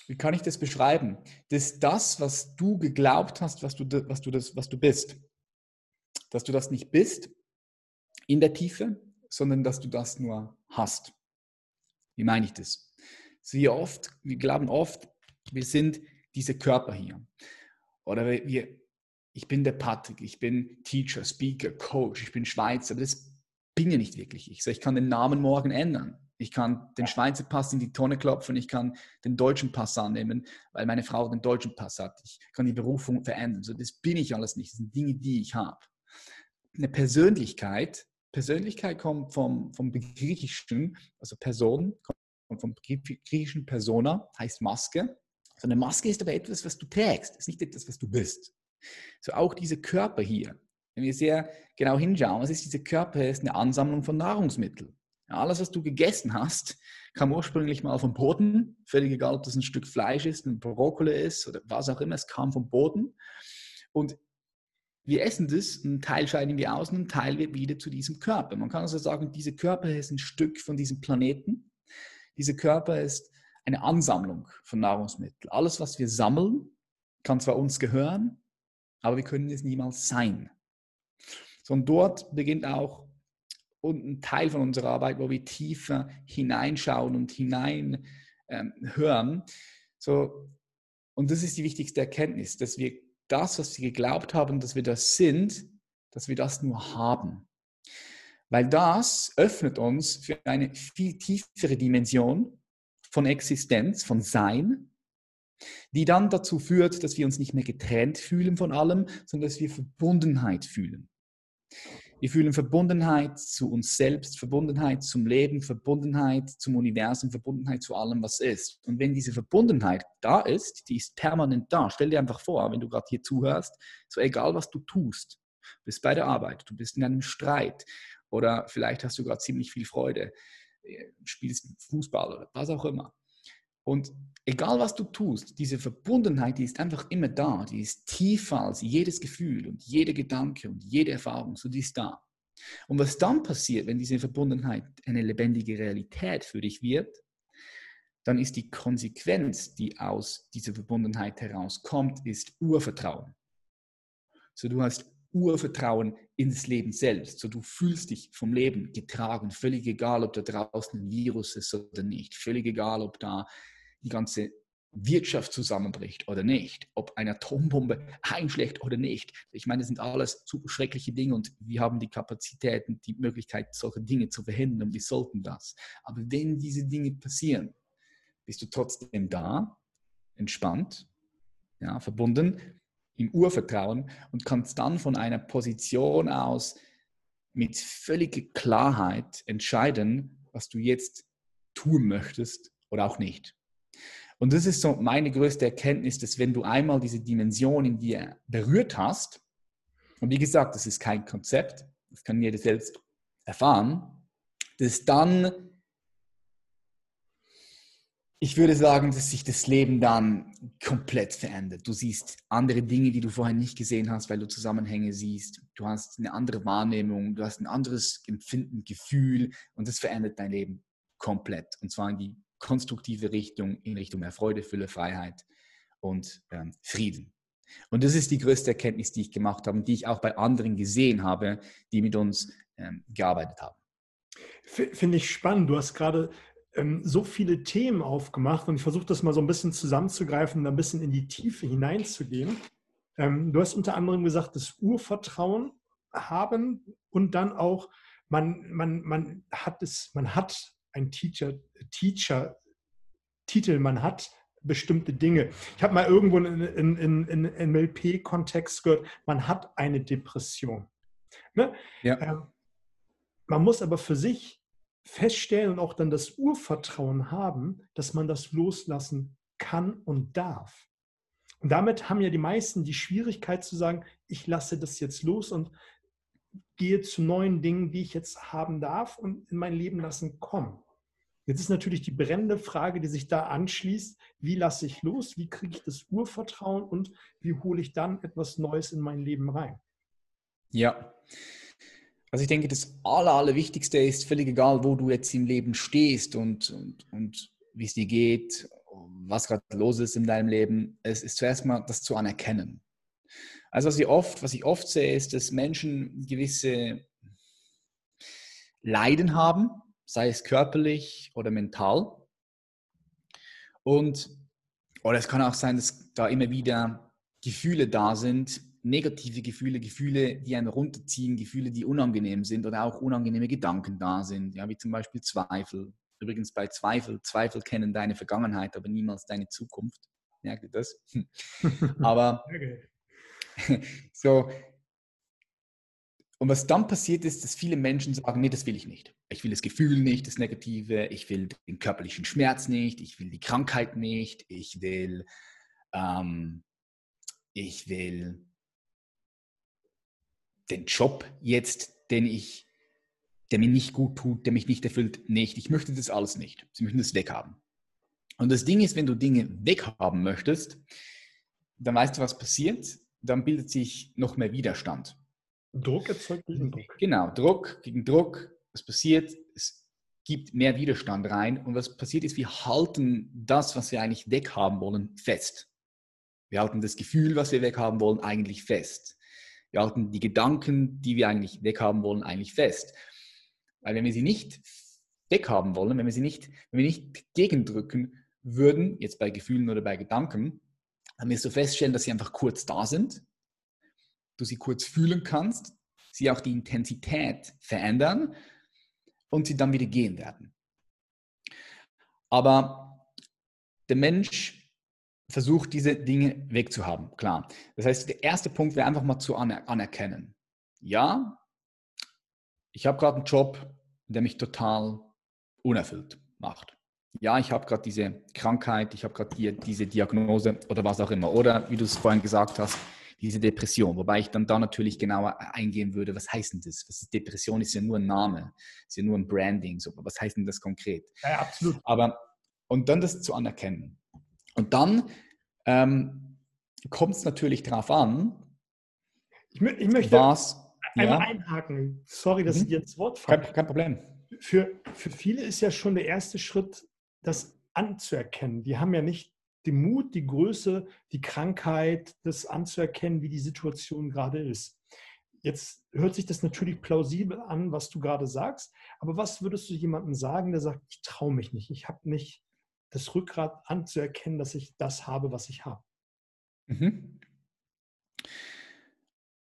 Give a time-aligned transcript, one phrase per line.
[0.09, 1.19] wie kann ich das beschreiben,
[1.51, 5.17] dass das, was du geglaubt hast, was du, was du, das, was du bist,
[6.31, 7.31] dass du das nicht bist
[8.27, 11.15] in der Tiefe, sondern dass du das nur hast.
[12.17, 12.89] Wie meine ich das?
[13.49, 15.09] sehr oft, wir glauben oft,
[15.53, 16.01] wir sind
[16.35, 17.27] diese Körper hier.
[18.05, 18.69] Oder wir,
[19.33, 23.33] ich bin der Patrick, ich bin Teacher, Speaker, Coach, ich bin Schweizer, aber das
[23.75, 24.63] bin ja nicht wirklich ich.
[24.63, 26.19] So, ich kann den Namen morgen ändern.
[26.39, 30.47] Ich kann den Schweizer Pass in die Tonne klopfen, ich kann den deutschen Pass annehmen,
[30.73, 32.21] weil meine Frau den deutschen Pass hat.
[32.25, 33.63] Ich kann die Berufung verändern.
[33.63, 34.73] So, das bin ich alles nicht.
[34.73, 35.79] Das sind Dinge, die ich habe.
[36.77, 41.95] Eine Persönlichkeit, Persönlichkeit kommt vom, vom Griechischen, also Person,
[42.49, 45.19] und vom griechischen Persona heißt Maske.
[45.59, 48.55] So eine Maske ist aber etwas, was du trägst, ist nicht etwas, was du bist.
[49.21, 50.59] So auch dieser Körper hier,
[50.95, 53.21] wenn wir sehr genau hinschauen, was ist dieser Körper?
[53.21, 54.98] Er ist eine Ansammlung von Nahrungsmitteln.
[55.29, 56.79] Ja, alles, was du gegessen hast,
[57.15, 58.77] kam ursprünglich mal vom Boden.
[58.87, 62.15] Völlig egal, ob das ein Stück Fleisch ist, ein Brokkoli ist oder was auch immer,
[62.15, 63.15] es kam vom Boden.
[63.93, 64.17] Und
[65.05, 68.19] wir essen das, ein Teil scheiden wir aus und ein Teil wird wieder zu diesem
[68.19, 68.57] Körper.
[68.57, 71.71] Man kann also sagen, dieser Körper ist ein Stück von diesem Planeten.
[72.37, 73.31] Dieser Körper ist
[73.65, 75.51] eine Ansammlung von Nahrungsmitteln.
[75.51, 76.71] Alles, was wir sammeln,
[77.23, 78.43] kann zwar uns gehören,
[79.01, 80.51] aber wir können es niemals sein.
[81.63, 83.08] So, und dort beginnt auch
[83.81, 88.07] und ein Teil von unserer Arbeit, wo wir tiefer hineinschauen und hinein
[88.49, 89.43] ähm.
[89.99, 90.49] So,
[91.15, 92.93] und das ist die wichtigste Erkenntnis, dass wir
[93.29, 95.69] das, was wir geglaubt haben, dass wir das sind,
[96.13, 97.49] dass wir das nur haben.
[98.49, 102.63] Weil das öffnet uns für eine viel tiefere Dimension
[103.11, 104.91] von Existenz, von Sein,
[105.91, 109.61] die dann dazu führt, dass wir uns nicht mehr getrennt fühlen von allem, sondern dass
[109.61, 111.09] wir Verbundenheit fühlen.
[112.21, 118.21] Wir fühlen Verbundenheit zu uns selbst, Verbundenheit zum Leben, Verbundenheit zum Universum, Verbundenheit zu allem,
[118.23, 118.81] was ist.
[118.87, 121.89] Und wenn diese Verbundenheit da ist, die ist permanent da.
[121.91, 123.73] Stell dir einfach vor, wenn du gerade hier zuhörst,
[124.09, 127.85] so egal was du tust, du bist bei der Arbeit, du bist in einem Streit
[128.31, 130.33] oder vielleicht hast du gerade ziemlich viel Freude,
[130.83, 133.15] äh, spielst Fußball oder was auch immer.
[133.85, 134.13] Und
[134.49, 137.67] egal was du tust, diese Verbundenheit, die ist einfach immer da.
[137.67, 141.55] Die ist tiefer als jedes Gefühl und jeder Gedanke und jede Erfahrung.
[141.57, 142.23] So, die ist da.
[142.89, 147.15] Und was dann passiert, wenn diese Verbundenheit eine lebendige Realität für dich wird,
[148.25, 153.35] dann ist die Konsequenz, die aus dieser Verbundenheit herauskommt, ist Urvertrauen.
[154.55, 157.39] So, du hast Urvertrauen ins Leben selbst.
[157.39, 161.75] So, du fühlst dich vom Leben getragen, völlig egal, ob da draußen ein Virus ist
[161.75, 163.47] oder nicht, völlig egal, ob da
[164.03, 164.51] die ganze
[164.93, 169.33] Wirtschaft zusammenbricht oder nicht, ob eine Atombombe einschlägt oder nicht.
[169.51, 173.75] Ich meine, das sind alles super schreckliche Dinge und wir haben die Kapazitäten, die Möglichkeit,
[173.75, 175.75] solche Dinge zu verhindern und wir sollten das.
[176.03, 177.75] Aber wenn diese Dinge passieren,
[178.47, 179.77] bist du trotzdem da,
[180.37, 181.07] entspannt,
[181.81, 182.61] ja, verbunden,
[183.17, 186.77] im Urvertrauen und kannst dann von einer Position aus
[187.53, 191.27] mit völliger Klarheit entscheiden, was du jetzt
[191.75, 193.58] tun möchtest oder auch nicht.
[194.39, 198.39] Und das ist so meine größte Erkenntnis, dass wenn du einmal diese Dimension in dir
[198.47, 199.41] berührt hast,
[200.21, 203.01] und wie gesagt, das ist kein Konzept, das kann jeder selbst
[203.45, 204.27] erfahren,
[204.79, 205.53] dass dann,
[208.41, 210.53] ich würde sagen, dass sich das Leben dann
[210.85, 211.87] komplett verändert.
[211.87, 215.63] Du siehst andere Dinge, die du vorher nicht gesehen hast, weil du Zusammenhänge siehst.
[215.75, 220.53] Du hast eine andere Wahrnehmung, du hast ein anderes Empfinden, Gefühl und das verändert dein
[220.53, 220.85] Leben
[221.19, 221.77] komplett.
[221.81, 225.45] Und zwar in die konstruktive Richtung, in Richtung mehr Freude, Fülle, Freiheit
[226.01, 227.33] und ähm, Frieden.
[227.91, 230.37] Und das ist die größte Erkenntnis, die ich gemacht habe und die ich auch bei
[230.37, 231.61] anderen gesehen habe,
[231.93, 233.77] die mit uns ähm, gearbeitet haben.
[234.63, 235.69] Finde ich spannend.
[235.69, 236.31] Du hast gerade
[236.75, 240.77] ähm, so viele Themen aufgemacht und ich versuche das mal so ein bisschen zusammenzugreifen, ein
[240.77, 242.57] bisschen in die Tiefe hineinzugehen.
[243.17, 245.73] Ähm, du hast unter anderem gesagt, das Urvertrauen
[246.13, 247.89] haben und dann auch,
[248.29, 251.55] man, man, man hat es, man hat ein Teacher,
[251.91, 252.57] Teacher
[253.47, 254.31] Titel, man hat
[254.63, 255.51] bestimmte Dinge.
[255.77, 260.87] Ich habe mal irgendwo in, in, in, in MLP-Kontext gehört, man hat eine Depression.
[261.55, 261.73] Ne?
[262.03, 262.21] Ja.
[262.21, 262.43] Ähm,
[263.47, 264.63] man muss aber für sich
[265.05, 270.89] feststellen und auch dann das Urvertrauen haben, dass man das loslassen kann und darf.
[271.61, 275.51] Und damit haben ja die meisten die Schwierigkeit zu sagen, ich lasse das jetzt los
[275.51, 275.71] und
[276.79, 280.79] gehe zu neuen Dingen, die ich jetzt haben darf und in mein Leben lassen kommen.
[281.45, 285.49] Jetzt ist natürlich die brennende Frage, die sich da anschließt, wie lasse ich los, wie
[285.49, 287.11] kriege ich das Urvertrauen und
[287.41, 289.79] wie hole ich dann etwas Neues in mein Leben rein?
[290.71, 291.15] Ja,
[292.31, 296.37] also ich denke, das Aller, Allerwichtigste ist, völlig egal, wo du jetzt im Leben stehst
[296.37, 298.69] und, und, und wie es dir geht,
[299.27, 302.83] was gerade los ist in deinem Leben, es ist zuerst mal das zu anerkennen.
[303.71, 307.05] Also was ich oft, was ich oft sehe, ist, dass Menschen gewisse
[308.83, 309.71] Leiden haben,
[310.07, 312.17] sei es körperlich oder mental.
[313.83, 314.31] Und
[315.03, 320.41] oder es kann auch sein, dass da immer wieder Gefühle da sind, negative Gefühle, Gefühle,
[320.41, 324.77] die einen runterziehen, Gefühle, die unangenehm sind oder auch unangenehme Gedanken da sind, ja, wie
[324.77, 325.93] zum Beispiel Zweifel.
[326.21, 330.01] Übrigens bei Zweifel, Zweifel kennen deine Vergangenheit, aber niemals deine Zukunft.
[330.43, 331.01] Merkt ihr das?
[332.01, 332.45] aber
[334.13, 334.51] so,
[336.39, 339.15] und was dann passiert ist, dass viele Menschen sagen, nee, das will ich nicht.
[339.29, 343.29] Ich will das Gefühl nicht, das Negative, ich will den körperlichen Schmerz nicht, ich will
[343.29, 345.27] die Krankheit nicht, ich will,
[345.93, 346.63] ähm,
[347.55, 348.47] ich will
[350.71, 352.69] den Job jetzt, den ich,
[353.51, 355.59] der mir nicht gut tut, der mich nicht erfüllt, nicht.
[355.59, 356.69] Ich möchte das alles nicht.
[356.73, 357.57] Sie möchten das weghaben.
[358.37, 360.79] Und das Ding ist, wenn du Dinge weghaben möchtest,
[361.79, 362.87] dann weißt du, was passiert.
[363.23, 365.17] Dann bildet sich noch mehr Widerstand.
[365.73, 366.99] Druck erzeugt gegen Druck.
[366.99, 368.51] Genau, Druck gegen Druck.
[368.73, 369.35] Was passiert?
[369.55, 369.87] Es
[370.25, 371.65] gibt mehr Widerstand rein.
[371.65, 375.71] Und was passiert ist, wir halten das, was wir eigentlich weghaben wollen, fest.
[376.51, 379.19] Wir halten das Gefühl, was wir weghaben wollen, eigentlich fest.
[379.71, 382.95] Wir halten die Gedanken, die wir eigentlich weghaben wollen, eigentlich fest.
[383.81, 384.61] Weil wenn wir sie nicht
[385.29, 389.83] weghaben wollen, wenn wir sie nicht, wenn wir nicht gegendrücken würden, jetzt bei Gefühlen oder
[389.83, 390.61] bei Gedanken,
[391.19, 393.23] dann wirst du feststellen, dass sie einfach kurz da sind,
[394.37, 395.75] du sie kurz fühlen kannst,
[396.13, 398.35] sie auch die Intensität verändern
[399.29, 400.55] und sie dann wieder gehen werden.
[402.31, 403.05] Aber
[403.89, 404.71] der Mensch
[405.29, 407.49] versucht, diese Dinge wegzuhaben, klar.
[407.77, 410.35] Das heißt, der erste Punkt wäre einfach mal zu anerkennen.
[410.81, 411.39] Ja,
[412.73, 413.75] ich habe gerade einen Job,
[414.07, 415.01] der mich total
[415.63, 416.78] unerfüllt macht.
[417.21, 421.11] Ja, ich habe gerade diese Krankheit, ich habe gerade die, diese Diagnose oder was auch
[421.11, 421.33] immer.
[421.33, 422.79] Oder wie du es vorhin gesagt hast,
[423.21, 423.97] diese Depression.
[423.97, 426.85] Wobei ich dann da natürlich genauer eingehen würde, was heißt denn das?
[426.89, 428.53] Was ist Depression ist ja nur ein Name,
[428.87, 429.81] ist ja nur ein Branding.
[429.81, 431.05] So, was heißt denn das konkret?
[431.23, 431.81] Ja, absolut.
[431.85, 432.19] Aber,
[432.69, 433.99] und dann das zu anerkennen.
[434.55, 435.11] Und dann
[435.67, 436.39] ähm,
[436.91, 438.45] kommt es natürlich darauf an,
[439.51, 440.57] ich, ich möchte was,
[440.95, 441.27] einmal ja.
[441.27, 442.03] einhaken.
[442.07, 442.63] Sorry, dass mhm.
[442.63, 443.41] ich dir ins Wort falle.
[443.41, 443.99] Kein, kein Problem.
[444.41, 446.87] Für, für viele ist ja schon der erste Schritt,
[447.23, 448.63] das anzuerkennen.
[448.63, 449.33] Die haben ja nicht
[449.67, 454.79] den Mut, die Größe, die Krankheit, das anzuerkennen, wie die Situation gerade ist.
[455.43, 459.75] Jetzt hört sich das natürlich plausibel an, was du gerade sagst, aber was würdest du
[459.75, 462.43] jemandem sagen, der sagt, ich traue mich nicht, ich habe nicht
[462.91, 465.83] das Rückgrat anzuerkennen, dass ich das habe, was ich habe?
[466.67, 467.21] Mhm.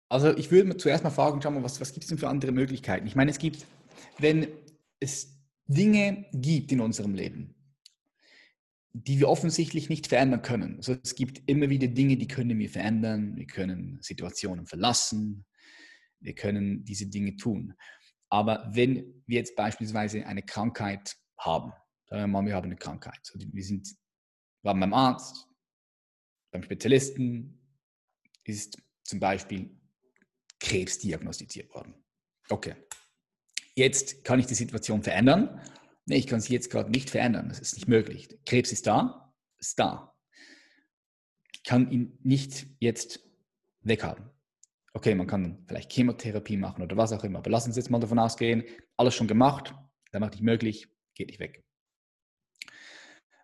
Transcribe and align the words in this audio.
Also 0.10 0.36
ich 0.36 0.52
würde 0.52 0.76
zuerst 0.78 1.04
mal 1.04 1.10
fragen, 1.10 1.42
schau 1.42 1.52
mal, 1.52 1.64
was, 1.64 1.82
was 1.82 1.92
gibt 1.94 2.04
es 2.04 2.10
denn 2.10 2.18
für 2.18 2.30
andere 2.30 2.52
Möglichkeiten? 2.52 3.08
Ich 3.08 3.16
meine, 3.16 3.32
es 3.32 3.40
gibt, 3.40 3.66
wenn 4.20 4.48
es 5.00 5.38
Dinge 5.68 6.26
gibt 6.32 6.72
in 6.72 6.80
unserem 6.80 7.14
Leben, 7.14 7.57
die 9.06 9.20
wir 9.20 9.30
offensichtlich 9.30 9.90
nicht 9.90 10.08
verändern 10.08 10.42
können. 10.42 10.78
Also 10.78 10.96
es 11.04 11.16
gibt 11.16 11.48
immer 11.50 11.70
wieder 11.70 11.88
Dinge, 11.88 12.18
die 12.18 12.28
können 12.28 12.58
wir 12.58 12.70
verändern. 12.70 13.36
Wir 13.36 13.46
können 13.46 14.00
Situationen 14.02 14.66
verlassen. 14.66 15.46
Wir 16.20 16.34
können 16.34 16.84
diese 16.84 17.08
Dinge 17.08 17.36
tun. 17.36 17.74
Aber 18.30 18.70
wenn 18.74 19.24
wir 19.28 19.38
jetzt 19.38 19.56
beispielsweise 19.56 20.26
eine 20.26 20.42
Krankheit 20.42 21.16
haben, 21.38 21.72
sagen 22.08 22.24
wir 22.24 22.28
mal, 22.28 22.46
wir 22.46 22.56
haben 22.56 22.66
eine 22.66 22.76
Krankheit. 22.76 23.20
Wir 23.36 23.64
sind, 23.64 23.88
waren 24.64 24.80
beim 24.80 24.94
Arzt, 24.94 25.48
beim 26.52 26.64
Spezialisten, 26.64 27.62
ist 28.44 28.82
zum 29.04 29.20
Beispiel 29.20 29.80
Krebs 30.60 30.98
diagnostiziert 30.98 31.74
worden. 31.74 31.94
Okay. 32.50 32.76
Jetzt 33.76 34.24
kann 34.24 34.40
ich 34.40 34.48
die 34.48 34.56
Situation 34.56 35.04
verändern 35.04 35.62
nee, 36.08 36.18
ich 36.18 36.28
kann 36.28 36.42
sie 36.42 36.54
jetzt 36.54 36.72
gerade 36.72 36.90
nicht 36.90 37.10
verändern, 37.10 37.50
das 37.50 37.60
ist 37.60 37.76
nicht 37.76 37.88
möglich. 37.88 38.30
Krebs 38.46 38.72
ist 38.72 38.88
da, 38.88 39.34
ist 39.60 39.78
da. 39.78 40.16
Ich 41.54 41.64
kann 41.64 41.92
ihn 41.92 42.18
nicht 42.24 42.68
jetzt 42.80 43.20
weghaben. 43.82 44.30
Okay, 44.94 45.14
man 45.14 45.28
kann 45.28 45.64
vielleicht 45.68 45.92
Chemotherapie 45.92 46.58
machen 46.58 46.82
oder 46.82 46.98
was 46.98 47.12
auch 47.12 47.24
immer, 47.24 47.40
aber 47.40 47.52
lass 47.52 47.68
uns 47.68 47.76
jetzt 47.76 47.92
mal 47.92 48.00
davon 48.00 48.20
ausgehen, 48.20 48.64
alles 48.96 49.14
schon 49.14 49.28
gemacht, 49.28 49.76
dann 50.12 50.22
macht 50.22 50.32
nicht 50.32 50.44
möglich, 50.44 50.88
geht 51.14 51.28
nicht 51.28 51.40
weg. 51.40 51.64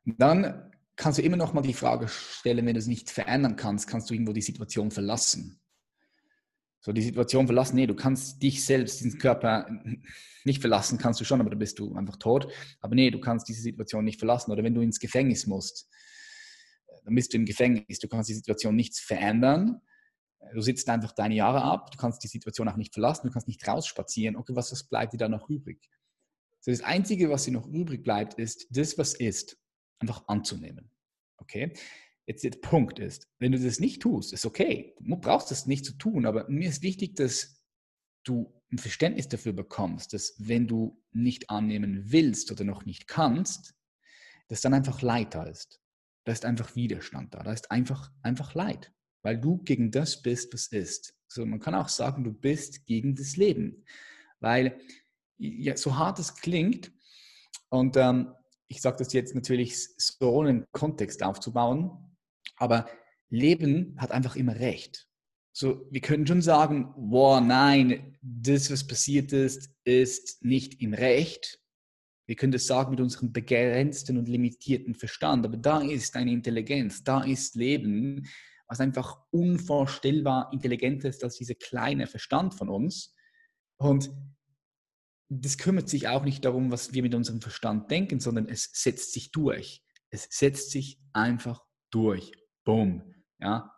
Dann 0.05 0.71
kannst 0.95 1.19
du 1.19 1.23
immer 1.23 1.37
noch 1.37 1.53
mal 1.53 1.61
die 1.61 1.73
Frage 1.73 2.07
stellen, 2.07 2.65
wenn 2.65 2.73
du 2.73 2.79
es 2.79 2.87
nicht 2.87 3.09
verändern 3.09 3.55
kannst, 3.55 3.87
kannst 3.87 4.09
du 4.09 4.13
irgendwo 4.13 4.33
die 4.33 4.41
Situation 4.41 4.89
verlassen. 4.89 5.59
So 6.83 6.91
die 6.91 7.01
Situation 7.01 7.45
verlassen, 7.45 7.77
nee, 7.77 7.87
du 7.87 7.95
kannst 7.95 8.43
dich 8.43 8.65
selbst, 8.65 8.99
diesen 8.99 9.17
Körper 9.17 9.67
nicht 10.43 10.59
verlassen 10.59 10.97
kannst 10.97 11.21
du 11.21 11.23
schon, 11.23 11.39
aber 11.39 11.49
dann 11.49 11.59
bist 11.59 11.79
du 11.79 11.95
einfach 11.95 12.17
tot. 12.17 12.51
Aber 12.81 12.93
nee, 12.93 13.09
du 13.09 13.21
kannst 13.21 13.47
diese 13.47 13.61
Situation 13.61 14.03
nicht 14.03 14.19
verlassen. 14.19 14.51
Oder 14.51 14.63
wenn 14.63 14.75
du 14.75 14.81
ins 14.81 14.99
Gefängnis 14.99 15.47
musst, 15.47 15.89
dann 17.05 17.15
bist 17.15 17.31
du 17.31 17.37
im 17.37 17.45
Gefängnis. 17.45 17.99
Du 17.99 18.09
kannst 18.09 18.29
die 18.29 18.33
Situation 18.33 18.75
nicht 18.75 18.97
verändern. 18.97 19.81
Du 20.53 20.59
sitzt 20.59 20.89
einfach 20.89 21.13
deine 21.13 21.35
Jahre 21.35 21.61
ab. 21.61 21.89
Du 21.91 21.97
kannst 21.97 22.21
die 22.21 22.27
Situation 22.27 22.67
auch 22.67 22.75
nicht 22.75 22.93
verlassen. 22.93 23.27
Du 23.27 23.31
kannst 23.31 23.47
nicht 23.47 23.65
rausspazieren. 23.65 24.35
Okay, 24.35 24.53
was, 24.53 24.73
was 24.73 24.83
bleibt 24.83 25.13
dir 25.13 25.17
da 25.17 25.29
noch 25.29 25.49
übrig? 25.49 25.89
So, 26.59 26.71
das 26.71 26.81
Einzige, 26.81 27.29
was 27.29 27.45
dir 27.45 27.51
noch 27.51 27.65
übrig 27.65 28.03
bleibt, 28.03 28.33
ist, 28.33 28.67
das, 28.71 28.97
was 28.97 29.13
ist, 29.13 29.57
einfach 29.99 30.27
anzunehmen. 30.27 30.91
Okay? 31.37 31.73
Jetzt 32.25 32.43
der 32.43 32.51
Punkt 32.51 32.99
ist, 32.99 33.27
wenn 33.39 33.51
du 33.51 33.59
das 33.59 33.79
nicht 33.79 34.01
tust, 34.01 34.31
ist 34.31 34.45
okay. 34.45 34.95
Du 34.99 35.17
brauchst 35.17 35.51
das 35.51 35.65
nicht 35.65 35.85
zu 35.85 35.93
tun, 35.93 36.25
aber 36.25 36.49
mir 36.49 36.69
ist 36.69 36.81
wichtig, 36.81 37.15
dass 37.15 37.61
du 38.23 38.53
ein 38.71 38.77
Verständnis 38.77 39.27
dafür 39.27 39.53
bekommst, 39.53 40.13
dass 40.13 40.35
wenn 40.37 40.67
du 40.67 41.01
nicht 41.11 41.49
annehmen 41.49 42.11
willst 42.11 42.51
oder 42.51 42.63
noch 42.63 42.85
nicht 42.85 43.07
kannst, 43.07 43.75
dass 44.47 44.61
dann 44.61 44.73
einfach 44.73 45.01
Leid 45.01 45.35
da 45.35 45.43
ist. 45.43 45.81
Da 46.25 46.31
ist 46.31 46.45
einfach 46.45 46.75
Widerstand 46.75 47.33
da. 47.33 47.43
Da 47.43 47.51
ist 47.51 47.71
einfach, 47.71 48.11
einfach 48.21 48.53
Leid, 48.53 48.93
weil 49.21 49.39
du 49.39 49.57
gegen 49.57 49.91
das 49.91 50.21
bist, 50.21 50.53
was 50.53 50.67
ist. 50.67 51.15
So, 51.27 51.45
man 51.45 51.59
kann 51.59 51.75
auch 51.75 51.89
sagen, 51.89 52.23
du 52.23 52.31
bist 52.31 52.85
gegen 52.85 53.15
das 53.15 53.35
Leben, 53.35 53.83
weil 54.39 54.79
ja, 55.37 55.75
so 55.75 55.97
hart 55.97 56.19
es 56.19 56.35
klingt 56.35 56.91
und 57.69 57.97
ähm, 57.97 58.33
ich 58.67 58.81
sage 58.81 58.97
das 58.97 59.13
jetzt 59.13 59.35
natürlich 59.35 59.89
so 59.97 60.41
einen 60.41 60.65
Kontext 60.71 61.21
aufzubauen, 61.23 62.12
aber 62.63 62.87
Leben 63.29 63.95
hat 63.99 64.11
einfach 64.11 64.35
immer 64.35 64.55
Recht. 64.55 65.07
So, 65.55 65.85
wir 65.91 66.01
können 66.01 66.25
schon 66.25 66.41
sagen, 66.41 66.93
wow, 66.97 67.39
nein, 67.39 68.17
das, 68.21 68.71
was 68.71 68.87
passiert 68.87 69.33
ist, 69.33 69.69
ist 69.83 70.43
nicht 70.43 70.81
im 70.81 70.93
Recht. 70.93 71.59
Wir 72.25 72.35
können 72.35 72.53
das 72.53 72.65
sagen 72.65 72.91
mit 72.91 73.01
unserem 73.01 73.31
begrenzten 73.33 74.17
und 74.17 74.29
limitierten 74.29 74.95
Verstand, 74.95 75.45
aber 75.45 75.57
da 75.57 75.81
ist 75.81 76.15
eine 76.15 76.31
Intelligenz, 76.31 77.03
da 77.03 77.21
ist 77.21 77.55
Leben, 77.55 78.27
was 78.67 78.79
einfach 78.79 79.21
unvorstellbar 79.29 80.49
intelligenter 80.53 81.09
ist 81.09 81.23
als 81.23 81.37
dieser 81.37 81.55
kleine 81.55 82.07
Verstand 82.07 82.55
von 82.55 82.69
uns. 82.69 83.13
Und 83.77 84.09
das 85.29 85.57
kümmert 85.57 85.89
sich 85.89 86.07
auch 86.07 86.23
nicht 86.23 86.45
darum, 86.45 86.71
was 86.71 86.93
wir 86.93 87.03
mit 87.03 87.13
unserem 87.13 87.41
Verstand 87.41 87.91
denken, 87.91 88.19
sondern 88.19 88.47
es 88.47 88.69
setzt 88.73 89.13
sich 89.13 89.31
durch. 89.31 89.83
Es 90.09 90.27
setzt 90.31 90.71
sich 90.71 90.99
einfach 91.11 91.63
durch. 91.91 92.31
Boom. 92.63 93.01
Ja, 93.39 93.73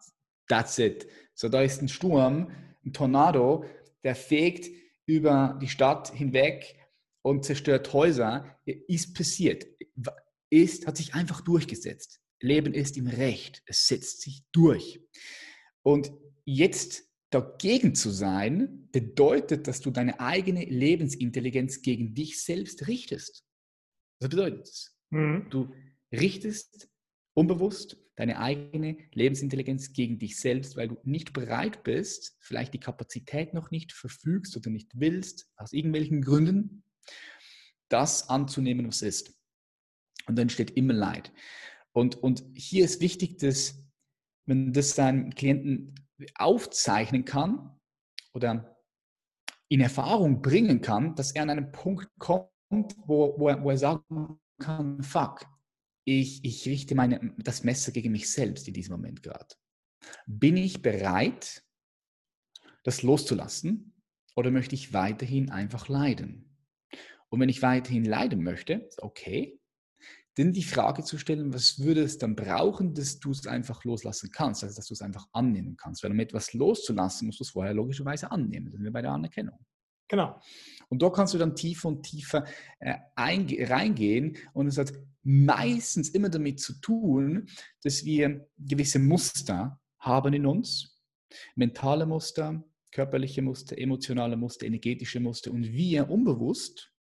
that's 0.48 0.78
it. 0.78 1.08
So, 1.34 1.50
da 1.50 1.62
ist 1.62 1.82
ein 1.82 1.90
Sturm, 1.90 2.52
ein 2.86 2.94
Tornado, 2.94 3.66
der 4.04 4.16
fegt 4.16 4.70
über 5.06 5.58
die 5.62 5.68
Stadt 5.68 6.14
hinweg 6.14 6.76
und 7.22 7.46
zerstört 7.46 7.92
Häuser. 7.94 8.58
Ist 8.66 9.16
passiert. 9.16 9.66
Ist, 10.50 10.88
hat 10.88 10.98
sich 10.98 11.14
einfach 11.14 11.42
durchgesetzt. 11.42 12.22
Leben 12.40 12.74
ist 12.74 12.98
im 12.98 13.08
Recht. 13.08 13.64
Es 13.66 13.88
setzt 13.88 14.22
sich 14.22 14.44
durch. 14.52 15.02
Und 15.82 16.12
jetzt 16.46 17.04
dagegen 17.32 17.96
zu 17.96 18.12
sein, 18.12 18.88
bedeutet, 18.92 19.68
dass 19.68 19.82
du 19.82 19.92
deine 19.92 20.20
eigene 20.20 20.64
Lebensintelligenz 20.64 21.82
gegen 21.82 22.14
dich 22.14 22.42
selbst 22.42 22.88
richtest. 22.88 23.44
Was 24.20 24.30
bedeutet 24.30 24.62
das? 24.62 24.98
Mhm. 25.10 25.48
Du 25.50 25.74
richtest 26.12 26.90
unbewusst 27.34 27.98
deine 28.16 28.40
eigene 28.40 28.98
Lebensintelligenz 29.14 29.94
gegen 29.94 30.20
dich 30.20 30.40
selbst, 30.40 30.78
weil 30.78 30.88
du 30.88 30.98
nicht 31.04 31.34
bereit 31.34 31.84
bist, 31.84 32.38
vielleicht 32.40 32.74
die 32.74 32.80
Kapazität 32.80 33.54
noch 33.54 33.72
nicht 33.72 33.92
verfügst 33.92 34.56
oder 34.56 34.70
nicht 34.70 34.92
willst, 34.96 35.50
aus 35.58 35.74
irgendwelchen 35.74 36.22
Gründen, 36.22 36.84
das 37.90 38.30
anzunehmen, 38.30 38.88
was 38.88 39.02
ist. 39.02 39.34
Und 40.28 40.38
dann 40.38 40.44
entsteht 40.44 40.72
immer 40.72 40.94
Leid. 40.94 41.32
Und, 41.92 42.16
und 42.16 42.44
hier 42.56 42.86
ist 42.86 43.02
wichtig, 43.02 43.38
dass 43.38 43.84
man 44.46 44.74
das 44.74 44.96
seinem 44.96 45.32
Klienten 45.32 45.96
aufzeichnen 46.36 47.26
kann 47.26 47.78
oder 48.34 48.76
in 49.68 49.82
Erfahrung 49.82 50.42
bringen 50.42 50.82
kann, 50.82 51.16
dass 51.16 51.32
er 51.32 51.44
an 51.44 51.50
einen 51.50 51.72
Punkt 51.72 52.10
kommt, 52.18 52.50
wo, 53.06 53.38
wo, 53.38 53.50
er, 53.50 53.64
wo 53.64 53.70
er 53.70 53.78
sagen 53.78 54.40
kann, 54.60 55.02
fuck, 55.04 55.46
ich, 56.06 56.46
ich 56.46 56.66
richte 56.68 56.96
meine, 56.96 57.34
das 57.38 57.64
Messer 57.64 57.92
gegen 57.92 58.12
mich 58.12 58.32
selbst 58.32 58.68
in 58.68 58.74
diesem 58.74 58.94
Moment 58.94 59.24
gerade. 59.24 59.56
Bin 60.28 60.56
ich 60.56 60.82
bereit, 60.82 61.64
das 62.84 63.02
loszulassen 63.02 63.94
oder 64.36 64.52
möchte 64.52 64.76
ich 64.76 64.94
weiterhin 64.94 65.50
einfach 65.50 65.90
leiden? 65.90 66.58
Und 67.30 67.40
wenn 67.40 67.50
ich 67.50 67.64
weiterhin 67.64 68.06
leiden 68.06 68.44
möchte, 68.44 68.88
okay, 69.00 69.60
dann 70.36 70.54
die 70.54 70.64
Frage 70.64 71.04
zu 71.04 71.18
stellen, 71.18 71.54
was 71.54 71.80
würde 71.80 72.04
es 72.04 72.18
dann 72.18 72.36
brauchen, 72.36 72.94
dass 72.94 73.20
du 73.20 73.32
es 73.32 73.48
einfach 73.48 73.84
loslassen 73.84 74.30
kannst, 74.32 74.64
also 74.64 74.76
dass 74.76 74.88
du 74.88 74.94
es 74.94 75.02
einfach 75.02 75.28
annehmen 75.32 75.78
kannst. 75.78 76.04
Weil 76.04 76.12
um 76.12 76.20
etwas 76.20 76.54
loszulassen, 76.54 77.28
musst 77.28 77.40
du 77.40 77.46
es 77.46 77.52
vorher 77.52 77.74
logischerweise 77.74 78.32
annehmen. 78.32 78.68
Das 78.68 78.76
sind 78.76 78.84
wir 78.84 78.92
bei 78.92 79.02
der 79.02 79.12
Anerkennung. 79.12 79.66
Genau. 80.08 80.40
Und 80.90 81.02
da 81.02 81.10
kannst 81.10 81.34
du 81.34 81.38
dann 81.38 81.56
tiefer 81.56 81.88
und 81.88 82.04
tiefer 82.04 82.46
äh, 82.80 82.96
reingehen 83.18 84.38
und 84.54 84.68
es 84.68 84.78
hat 84.78 84.94
meistens 85.24 86.10
immer 86.10 86.30
damit 86.30 86.60
zu 86.60 86.80
tun, 86.80 87.48
dass 87.82 88.06
wir 88.06 88.48
gewisse 88.58 89.00
Muster 89.00 89.80
haben 90.00 90.34
in 90.34 90.46
uns, 90.46 91.02
mentale 91.56 92.06
Muster, 92.06 92.64
körperliche 92.92 93.42
Muster, 93.42 93.78
emotionale 93.78 94.38
Muster, 94.38 94.68
energetische 94.68 95.20
Muster 95.20 95.52
und 95.52 95.64
wir 95.64 96.10
unbewusst 96.10 96.94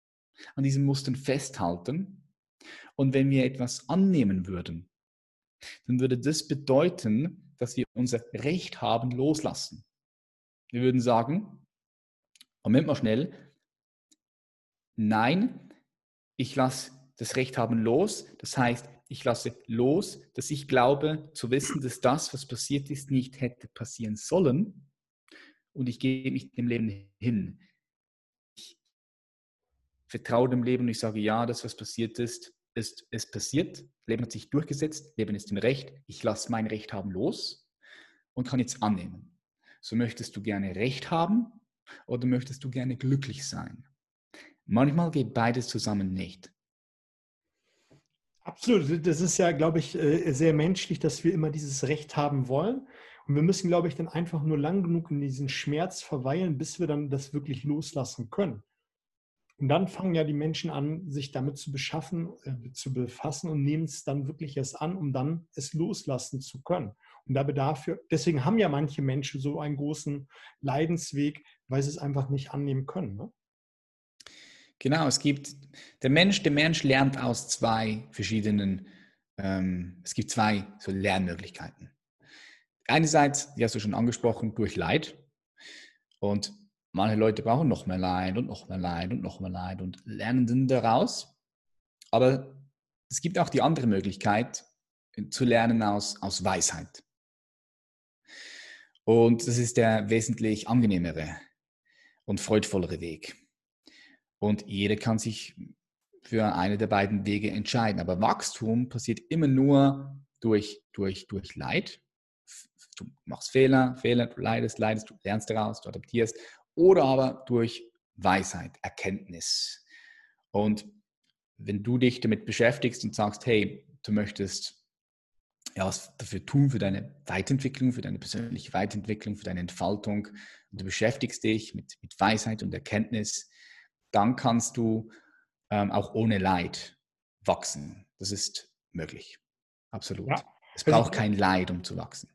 an 0.56 0.64
diesen 0.64 0.86
Mustern 0.86 1.16
festhalten. 1.16 2.24
Und 2.96 3.14
wenn 3.14 3.30
wir 3.30 3.46
etwas 3.46 3.90
annehmen 3.90 4.48
würden, 4.48 4.90
dann 5.86 6.00
würde 6.00 6.18
das 6.18 6.48
bedeuten, 6.48 7.54
dass 7.60 7.78
wir 7.78 7.86
unser 7.94 8.24
Recht 8.34 8.82
haben 8.82 9.12
loslassen. 9.12 9.86
Wir 10.72 10.82
würden 10.82 11.02
sagen, 11.02 11.63
Moment 12.64 12.88
mal 12.88 12.96
schnell. 12.96 13.34
Nein, 14.96 15.70
ich 16.38 16.56
lasse 16.56 16.92
das 17.18 17.36
Recht 17.36 17.58
haben 17.58 17.80
los. 17.80 18.26
Das 18.40 18.58
heißt, 18.58 18.90
ich 19.08 19.24
lasse 19.24 19.56
los, 19.68 20.20
dass 20.34 20.50
ich 20.50 20.68
glaube 20.68 21.30
zu 21.34 21.52
wissen, 21.52 21.82
dass 21.82 22.02
das, 22.02 22.34
was 22.34 22.48
passiert 22.48 22.90
ist, 22.90 23.12
nicht 23.12 23.42
hätte 23.42 23.68
passieren 23.68 24.16
sollen. 24.16 24.90
Und 25.74 25.90
ich 25.90 26.00
gebe 26.00 26.32
mich 26.32 26.52
dem 26.52 26.68
Leben 26.68 27.12
hin. 27.20 27.60
Ich 28.56 28.80
vertraue 30.08 30.50
dem 30.50 30.64
Leben 30.64 30.84
und 30.84 30.90
ich 30.90 31.00
sage, 31.00 31.20
ja, 31.20 31.46
das, 31.46 31.64
was 31.64 31.76
passiert 31.76 32.18
ist, 32.20 32.54
ist, 32.76 33.08
ist 33.12 33.32
passiert. 33.32 33.84
Leben 34.06 34.24
hat 34.24 34.32
sich 34.32 34.50
durchgesetzt. 34.50 35.18
Leben 35.18 35.36
ist 35.36 35.52
im 35.52 35.58
Recht. 35.58 35.94
Ich 36.08 36.24
lasse 36.24 36.52
mein 36.52 36.68
Recht 36.68 36.94
haben 36.94 37.12
los 37.12 37.70
und 38.34 38.48
kann 38.48 38.60
jetzt 38.60 38.82
annehmen. 38.82 39.38
So 39.82 39.96
möchtest 39.96 40.36
du 40.36 40.42
gerne 40.42 40.76
Recht 40.76 41.12
haben, 41.12 41.52
oder 42.08 42.28
möchtest 42.28 42.64
du 42.64 42.70
gerne 42.70 42.98
glücklich 42.98 43.48
sein? 43.48 43.86
Manchmal 44.66 45.12
geht 45.12 45.34
beides 45.34 45.68
zusammen 45.68 46.14
nicht. 46.14 46.54
Absolut. 48.42 49.06
Das 49.08 49.22
ist 49.22 49.38
ja, 49.38 49.52
glaube 49.52 49.80
ich, 49.80 49.96
äh, 49.96 50.32
sehr 50.32 50.54
menschlich, 50.54 51.00
dass 51.00 51.24
wir 51.24 51.34
immer 51.34 51.50
dieses 51.50 51.88
Recht 51.88 52.18
haben 52.18 52.48
wollen. 52.48 52.88
Und 53.26 53.36
wir 53.36 53.42
müssen, 53.42 53.70
glaube 53.70 53.88
ich, 53.88 53.96
dann 53.96 54.10
einfach 54.10 54.44
nur 54.44 54.58
lang 54.58 54.84
genug 54.84 55.12
in 55.12 55.22
diesen 55.22 55.48
Schmerz 55.48 56.02
verweilen, 56.02 56.58
bis 56.58 56.80
wir 56.80 56.88
dann 56.88 57.10
das 57.10 57.34
wirklich 57.34 57.64
loslassen 57.64 58.30
können. 58.30 58.64
Und 59.58 59.70
dann 59.70 59.88
fangen 59.88 60.16
ja 60.16 60.26
die 60.26 60.34
Menschen 60.34 60.70
an, 60.70 61.10
sich 61.10 61.32
damit 61.32 61.58
zu 61.58 61.72
beschaffen, 61.72 62.34
äh, 62.44 62.72
zu 62.72 62.94
befassen 62.94 63.50
und 63.50 63.64
nehmen 63.64 63.86
es 63.86 64.04
dann 64.04 64.28
wirklich 64.28 64.58
erst 64.58 64.82
an, 64.82 64.98
um 64.98 65.14
dann 65.14 65.48
es 65.56 65.74
loslassen 65.74 66.42
zu 66.42 66.62
können. 66.64 66.92
Und 67.28 67.36
da 67.36 67.44
bedarf, 67.44 67.90
deswegen 68.12 68.44
haben 68.44 68.60
ja 68.60 68.68
manche 68.70 69.02
Menschen 69.02 69.40
so 69.40 69.60
einen 69.60 69.78
großen 69.78 70.28
Leidensweg, 70.62 71.46
weil 71.68 71.82
sie 71.82 71.90
es 71.90 71.98
einfach 71.98 72.30
nicht 72.30 72.52
annehmen 72.52 72.86
können. 72.86 73.16
Ne? 73.16 73.32
Genau, 74.80 75.08
es 75.08 75.20
gibt, 75.20 75.56
der 76.02 76.10
Mensch, 76.10 76.44
der 76.44 76.52
Mensch 76.52 76.84
lernt 76.84 77.18
aus 77.18 77.48
zwei 77.48 78.06
verschiedenen, 78.12 78.88
ähm, 79.38 80.02
es 80.04 80.14
gibt 80.14 80.30
zwei 80.30 80.68
so 80.80 80.92
Lernmöglichkeiten. 80.92 81.90
Einerseits, 82.88 83.56
die 83.56 83.64
hast 83.64 83.76
du 83.76 83.80
schon 83.80 83.94
angesprochen, 83.94 84.56
durch 84.56 84.76
Leid. 84.76 85.18
Und 86.20 86.54
manche 86.92 87.16
Leute 87.16 87.42
brauchen 87.42 87.70
noch 87.70 87.86
mehr 87.86 87.98
Leid 87.98 88.38
und 88.38 88.48
noch 88.48 88.68
mehr 88.68 88.78
Leid 88.78 89.12
und 89.12 89.22
noch 89.22 89.40
mehr 89.40 89.50
Leid 89.50 89.82
und 89.82 90.02
lernen 90.06 90.46
dann 90.48 90.68
daraus. 90.68 91.40
Aber 92.12 92.54
es 93.10 93.22
gibt 93.22 93.40
auch 93.40 93.50
die 93.50 93.62
andere 93.62 93.88
Möglichkeit, 93.88 94.66
zu 95.30 95.46
lernen 95.46 95.82
aus, 95.84 96.22
aus 96.22 96.44
Weisheit. 96.44 97.03
Und 99.06 99.48
das 99.48 99.58
ist 99.58 99.78
der 99.78 100.10
wesentlich 100.10 100.68
angenehmere 100.68 101.36
und 102.26 102.40
freudvollere 102.40 103.02
Weg. 103.02 103.36
Und 104.40 104.66
jeder 104.68 104.96
kann 104.96 105.20
sich 105.20 105.56
für 106.22 106.56
eine 106.56 106.78
der 106.78 106.88
beiden 106.88 107.26
Wege 107.26 107.52
entscheiden. 107.52 108.00
Aber 108.00 108.22
Wachstum 108.22 108.90
passiert 108.90 109.20
immer 109.30 109.48
nur 109.48 110.18
durch, 110.40 110.82
durch, 110.94 111.28
durch 111.28 111.56
Leid. 111.56 112.02
Du 112.98 113.06
machst 113.26 113.52
Fehler, 113.52 113.96
Fehler, 113.98 114.28
du 114.28 114.42
leidest, 114.42 114.80
leidest, 114.80 115.10
du 115.10 115.16
lernst 115.24 115.50
daraus, 115.50 115.82
du 115.82 115.90
adaptierst. 115.90 116.38
Oder 116.76 117.04
aber 117.04 117.44
durch 117.48 117.84
Weisheit, 118.16 118.78
Erkenntnis. 118.82 119.86
Und 120.52 120.86
wenn 121.58 121.84
du 121.84 121.98
dich 121.98 122.20
damit 122.20 122.46
beschäftigst 122.46 123.04
und 123.04 123.16
sagst, 123.16 123.46
hey, 123.46 123.86
du 124.04 124.12
möchtest 124.12 124.83
ja, 125.76 125.86
was 125.86 126.16
dafür 126.18 126.46
tun 126.46 126.70
für 126.70 126.80
deine 126.80 127.16
Weiterentwicklung, 127.26 127.94
für 127.94 128.02
deine 128.02 128.20
persönliche 128.20 128.74
Weiterentwicklung, 128.74 129.36
für 129.36 129.44
deine 129.44 129.60
Entfaltung 129.60 130.28
und 130.72 130.82
du 130.82 130.86
beschäftigst 130.86 131.44
dich 131.44 131.74
mit, 131.74 131.98
mit 132.02 132.20
Weisheit 132.20 132.64
und 132.64 132.74
Erkenntnis, 132.74 133.50
dann 134.12 134.36
kannst 134.36 134.78
du 134.78 135.12
ähm, 135.72 135.92
auch 135.92 136.14
ohne 136.14 136.38
Leid 136.38 136.98
wachsen. 137.46 138.06
Das 138.20 138.32
ist 138.32 138.72
möglich. 138.92 139.40
Absolut. 139.92 140.30
Ja. 140.30 140.44
Es 140.76 140.84
braucht 140.84 141.14
kein 141.14 141.34
Leid, 141.34 141.72
um 141.72 141.84
zu 141.84 141.98
wachsen. 141.98 142.30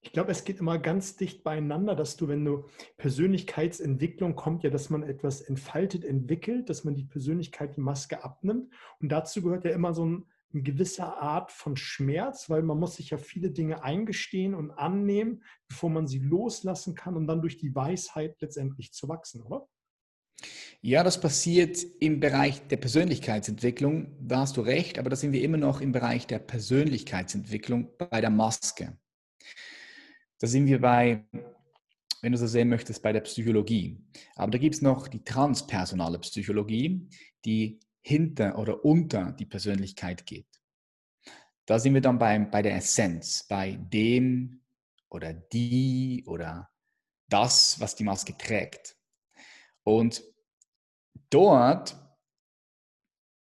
Ich 0.00 0.12
glaube, 0.12 0.30
es 0.30 0.44
geht 0.44 0.58
immer 0.58 0.78
ganz 0.78 1.16
dicht 1.16 1.42
beieinander, 1.44 1.96
dass 1.96 2.16
du, 2.16 2.28
wenn 2.28 2.44
du 2.44 2.68
Persönlichkeitsentwicklung 2.98 4.36
kommt 4.36 4.62
ja, 4.62 4.68
dass 4.68 4.90
man 4.90 5.02
etwas 5.02 5.40
entfaltet, 5.40 6.04
entwickelt, 6.04 6.68
dass 6.68 6.84
man 6.84 6.94
die 6.94 7.04
Persönlichkeit, 7.04 7.76
die 7.76 7.80
Maske 7.80 8.22
abnimmt. 8.22 8.70
Und 9.00 9.08
dazu 9.10 9.40
gehört 9.40 9.64
ja 9.64 9.70
immer 9.70 9.94
so 9.94 10.04
ein 10.04 10.26
eine 10.54 10.62
gewisse 10.62 11.04
Art 11.04 11.50
von 11.52 11.76
Schmerz, 11.76 12.48
weil 12.48 12.62
man 12.62 12.78
muss 12.78 12.96
sich 12.96 13.10
ja 13.10 13.18
viele 13.18 13.50
Dinge 13.50 13.82
eingestehen 13.82 14.54
und 14.54 14.70
annehmen, 14.70 15.42
bevor 15.68 15.90
man 15.90 16.06
sie 16.06 16.20
loslassen 16.20 16.94
kann 16.94 17.16
und 17.16 17.26
dann 17.26 17.42
durch 17.42 17.56
die 17.58 17.74
Weisheit 17.74 18.40
letztendlich 18.40 18.92
zu 18.92 19.08
wachsen, 19.08 19.42
oder? 19.42 19.68
Ja, 20.80 21.02
das 21.02 21.20
passiert 21.20 21.78
im 22.00 22.20
Bereich 22.20 22.66
der 22.68 22.76
Persönlichkeitsentwicklung, 22.76 24.16
da 24.20 24.40
hast 24.40 24.56
du 24.56 24.60
recht, 24.60 24.98
aber 24.98 25.10
da 25.10 25.16
sind 25.16 25.32
wir 25.32 25.42
immer 25.42 25.56
noch 25.56 25.80
im 25.80 25.92
Bereich 25.92 26.26
der 26.26 26.38
Persönlichkeitsentwicklung 26.38 27.88
bei 27.96 28.20
der 28.20 28.30
Maske. 28.30 28.98
Da 30.38 30.46
sind 30.46 30.66
wir 30.66 30.80
bei, 30.80 31.24
wenn 32.20 32.32
du 32.32 32.38
so 32.38 32.46
sehen 32.46 32.68
möchtest, 32.68 33.02
bei 33.02 33.12
der 33.12 33.22
Psychologie. 33.22 33.98
Aber 34.34 34.50
da 34.50 34.58
gibt 34.58 34.74
es 34.74 34.82
noch 34.82 35.08
die 35.08 35.24
transpersonale 35.24 36.18
Psychologie, 36.18 37.08
die 37.46 37.80
hinter 38.04 38.58
oder 38.58 38.84
unter 38.84 39.32
die 39.32 39.46
Persönlichkeit 39.46 40.26
geht. 40.26 40.60
Da 41.66 41.78
sind 41.78 41.94
wir 41.94 42.02
dann 42.02 42.18
bei, 42.18 42.38
bei 42.38 42.60
der 42.60 42.76
Essenz, 42.76 43.46
bei 43.48 43.76
dem 43.76 44.60
oder 45.08 45.32
die 45.32 46.22
oder 46.26 46.70
das, 47.28 47.80
was 47.80 47.96
die 47.96 48.04
Maske 48.04 48.36
trägt. 48.36 48.96
Und 49.82 50.22
dort 51.30 51.96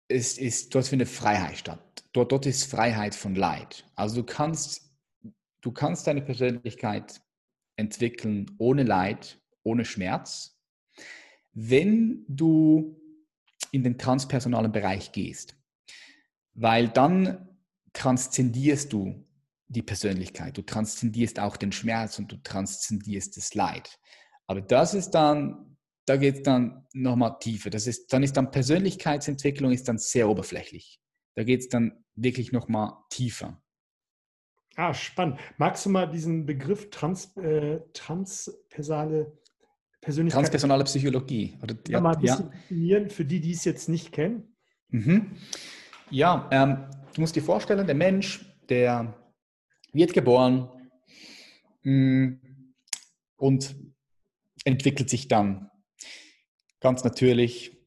ist, 0.07 0.39
ist 0.39 0.73
dort 0.73 0.87
findet 0.87 1.09
Freiheit 1.09 1.57
statt. 1.59 2.03
Dort, 2.13 2.31
dort 2.31 2.47
ist 2.47 2.63
Freiheit 2.63 3.13
von 3.13 3.35
Leid. 3.35 3.85
Also 3.95 4.21
du 4.21 4.23
kannst, 4.23 4.91
du 5.61 5.71
kannst 5.71 6.07
deine 6.07 6.23
Persönlichkeit 6.23 7.21
entwickeln 7.75 8.49
ohne 8.57 8.81
Leid, 8.81 9.39
ohne 9.61 9.85
Schmerz, 9.85 10.59
wenn 11.53 12.25
du 12.27 12.99
in 13.71 13.83
den 13.83 13.97
transpersonalen 13.97 14.71
Bereich 14.71 15.11
gehst. 15.11 15.55
Weil 16.53 16.89
dann 16.89 17.49
transzendierst 17.93 18.91
du 18.93 19.25
die 19.67 19.83
Persönlichkeit, 19.83 20.57
du 20.57 20.63
transzendierst 20.63 21.39
auch 21.39 21.57
den 21.57 21.71
Schmerz 21.71 22.17
und 22.19 22.31
du 22.31 22.37
transzendierst 22.37 23.37
das 23.37 23.53
Leid. 23.53 23.99
Aber 24.47 24.61
das 24.61 24.95
ist 24.95 25.11
dann, 25.11 25.77
da 26.05 26.17
geht 26.17 26.37
es 26.37 26.43
dann 26.43 26.87
nochmal 26.93 27.37
tiefer. 27.39 27.69
Das 27.69 27.85
ist, 27.85 28.11
dann 28.11 28.23
ist 28.23 28.35
dann 28.35 28.51
Persönlichkeitsentwicklung 28.51 29.71
ist 29.71 29.87
dann 29.87 29.99
sehr 29.99 30.27
oberflächlich. 30.27 30.99
Da 31.35 31.43
geht 31.43 31.61
es 31.61 31.69
dann 31.69 32.03
wirklich 32.15 32.51
nochmal 32.51 32.93
tiefer. 33.09 33.61
Ah, 34.75 34.93
spannend. 34.93 35.39
Magst 35.57 35.85
du 35.85 35.89
mal 35.89 36.09
diesen 36.09 36.45
Begriff 36.45 36.89
trans, 36.89 37.35
äh, 37.37 37.81
transpersonale 37.93 39.38
Persönlichkeit? 40.01 40.41
Transpersonale 40.41 40.83
Psychologie. 40.85 41.57
Oder, 41.61 41.75
ja, 41.87 42.01
mal 42.01 42.15
ein 42.15 42.21
bisschen 42.21 42.45
ja. 42.45 42.51
definieren 42.51 43.09
für 43.09 43.25
die, 43.25 43.39
die 43.41 43.51
es 43.51 43.65
jetzt 43.65 43.89
nicht 43.89 44.11
kennen. 44.11 44.55
Mhm. 44.89 45.35
Ja, 46.09 46.47
ähm, 46.51 46.85
du 47.13 47.21
musst 47.21 47.35
dir 47.35 47.43
vorstellen, 47.43 47.85
der 47.85 47.95
Mensch, 47.95 48.45
der 48.69 49.13
wird 49.93 50.13
geboren 50.13 50.69
mh, 51.83 51.91
mm, 51.91 52.41
und 53.37 53.75
entwickelt 54.63 55.09
sich 55.09 55.27
dann 55.27 55.69
ganz 56.79 57.03
natürlich 57.03 57.79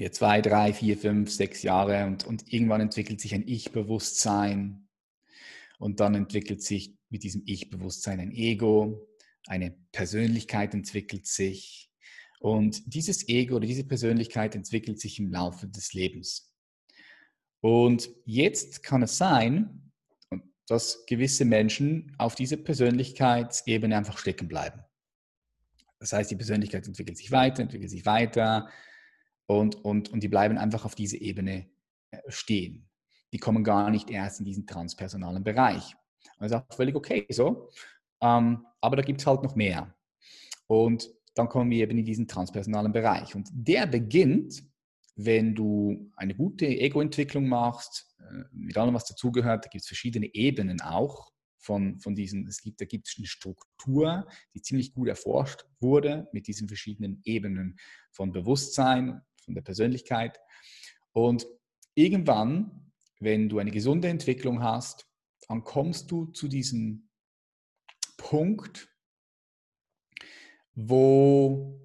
wir 0.00 0.12
zwei, 0.12 0.40
drei, 0.40 0.72
vier, 0.72 0.96
fünf, 0.96 1.30
sechs 1.30 1.62
Jahre 1.62 2.06
und, 2.06 2.26
und 2.26 2.50
irgendwann 2.50 2.80
entwickelt 2.80 3.20
sich 3.20 3.34
ein 3.34 3.46
Ich-Bewusstsein 3.46 4.88
und 5.78 6.00
dann 6.00 6.14
entwickelt 6.14 6.62
sich 6.62 6.96
mit 7.10 7.22
diesem 7.22 7.42
Ich-Bewusstsein 7.44 8.18
ein 8.18 8.32
Ego, 8.32 9.06
eine 9.46 9.72
Persönlichkeit 9.92 10.74
entwickelt 10.74 11.26
sich 11.26 11.90
und 12.40 12.94
dieses 12.94 13.28
Ego 13.28 13.56
oder 13.56 13.66
diese 13.66 13.84
Persönlichkeit 13.84 14.54
entwickelt 14.54 14.98
sich 14.98 15.18
im 15.18 15.30
Laufe 15.30 15.68
des 15.68 15.92
Lebens. 15.92 16.54
Und 17.60 18.08
jetzt 18.24 18.82
kann 18.82 19.02
es 19.02 19.18
sein, 19.18 19.92
dass 20.66 21.04
gewisse 21.06 21.44
Menschen 21.44 22.14
auf 22.16 22.34
dieser 22.34 22.56
Persönlichkeitsebene 22.56 23.96
einfach 23.96 24.18
stecken 24.18 24.48
bleiben. 24.48 24.82
Das 25.98 26.12
heißt, 26.14 26.30
die 26.30 26.36
Persönlichkeit 26.36 26.86
entwickelt 26.86 27.18
sich 27.18 27.30
weiter, 27.30 27.62
entwickelt 27.62 27.90
sich 27.90 28.06
weiter 28.06 28.70
und, 29.46 29.74
und, 29.84 30.08
und 30.08 30.22
die 30.22 30.28
bleiben 30.28 30.56
einfach 30.56 30.84
auf 30.84 30.94
dieser 30.94 31.20
Ebene 31.20 31.68
äh, 32.10 32.18
stehen. 32.28 32.88
Die 33.32 33.38
kommen 33.38 33.64
gar 33.64 33.90
nicht 33.90 34.10
erst 34.10 34.38
in 34.38 34.46
diesen 34.46 34.66
transpersonalen 34.66 35.44
Bereich. 35.44 35.94
Und 36.38 36.50
das 36.50 36.52
ist 36.52 36.56
auch 36.56 36.74
völlig 36.76 36.94
okay 36.94 37.26
so. 37.28 37.68
Ähm, 38.20 38.66
aber 38.80 38.96
da 38.96 39.02
gibt 39.02 39.20
es 39.20 39.26
halt 39.26 39.42
noch 39.42 39.56
mehr. 39.56 39.94
Und 40.66 41.10
dann 41.34 41.48
kommen 41.48 41.70
wir 41.70 41.82
eben 41.82 41.98
in 41.98 42.04
diesen 42.04 42.28
transpersonalen 42.28 42.92
Bereich. 42.92 43.34
Und 43.34 43.48
der 43.52 43.86
beginnt, 43.86 44.62
wenn 45.16 45.54
du 45.54 46.10
eine 46.16 46.34
gute 46.34 46.66
Ego-Entwicklung 46.66 47.48
machst, 47.48 48.14
äh, 48.18 48.44
mit 48.52 48.76
allem, 48.76 48.94
was 48.94 49.04
dazugehört, 49.04 49.64
da 49.64 49.68
gibt 49.68 49.82
es 49.82 49.88
verschiedene 49.88 50.32
Ebenen 50.34 50.80
auch 50.80 51.32
von, 51.58 52.00
von 52.00 52.14
diesen, 52.14 52.46
es 52.48 52.60
gibt, 52.62 52.80
da 52.80 52.86
gibt 52.86 53.08
es 53.08 53.16
eine 53.18 53.26
Struktur, 53.26 54.26
die 54.54 54.62
ziemlich 54.62 54.94
gut 54.94 55.08
erforscht 55.08 55.64
wurde 55.78 56.28
mit 56.32 56.46
diesen 56.46 56.68
verschiedenen 56.68 57.20
Ebenen 57.24 57.78
von 58.12 58.32
Bewusstsein, 58.32 59.20
von 59.44 59.54
der 59.54 59.62
Persönlichkeit. 59.62 60.38
Und 61.12 61.46
irgendwann, 61.94 62.92
wenn 63.20 63.48
du 63.48 63.58
eine 63.58 63.70
gesunde 63.70 64.08
Entwicklung 64.08 64.62
hast, 64.62 65.06
dann 65.48 65.64
kommst 65.64 66.10
du 66.10 66.26
zu 66.26 66.48
diesem 66.48 67.09
Punkt, 68.20 68.88
wo 70.74 71.80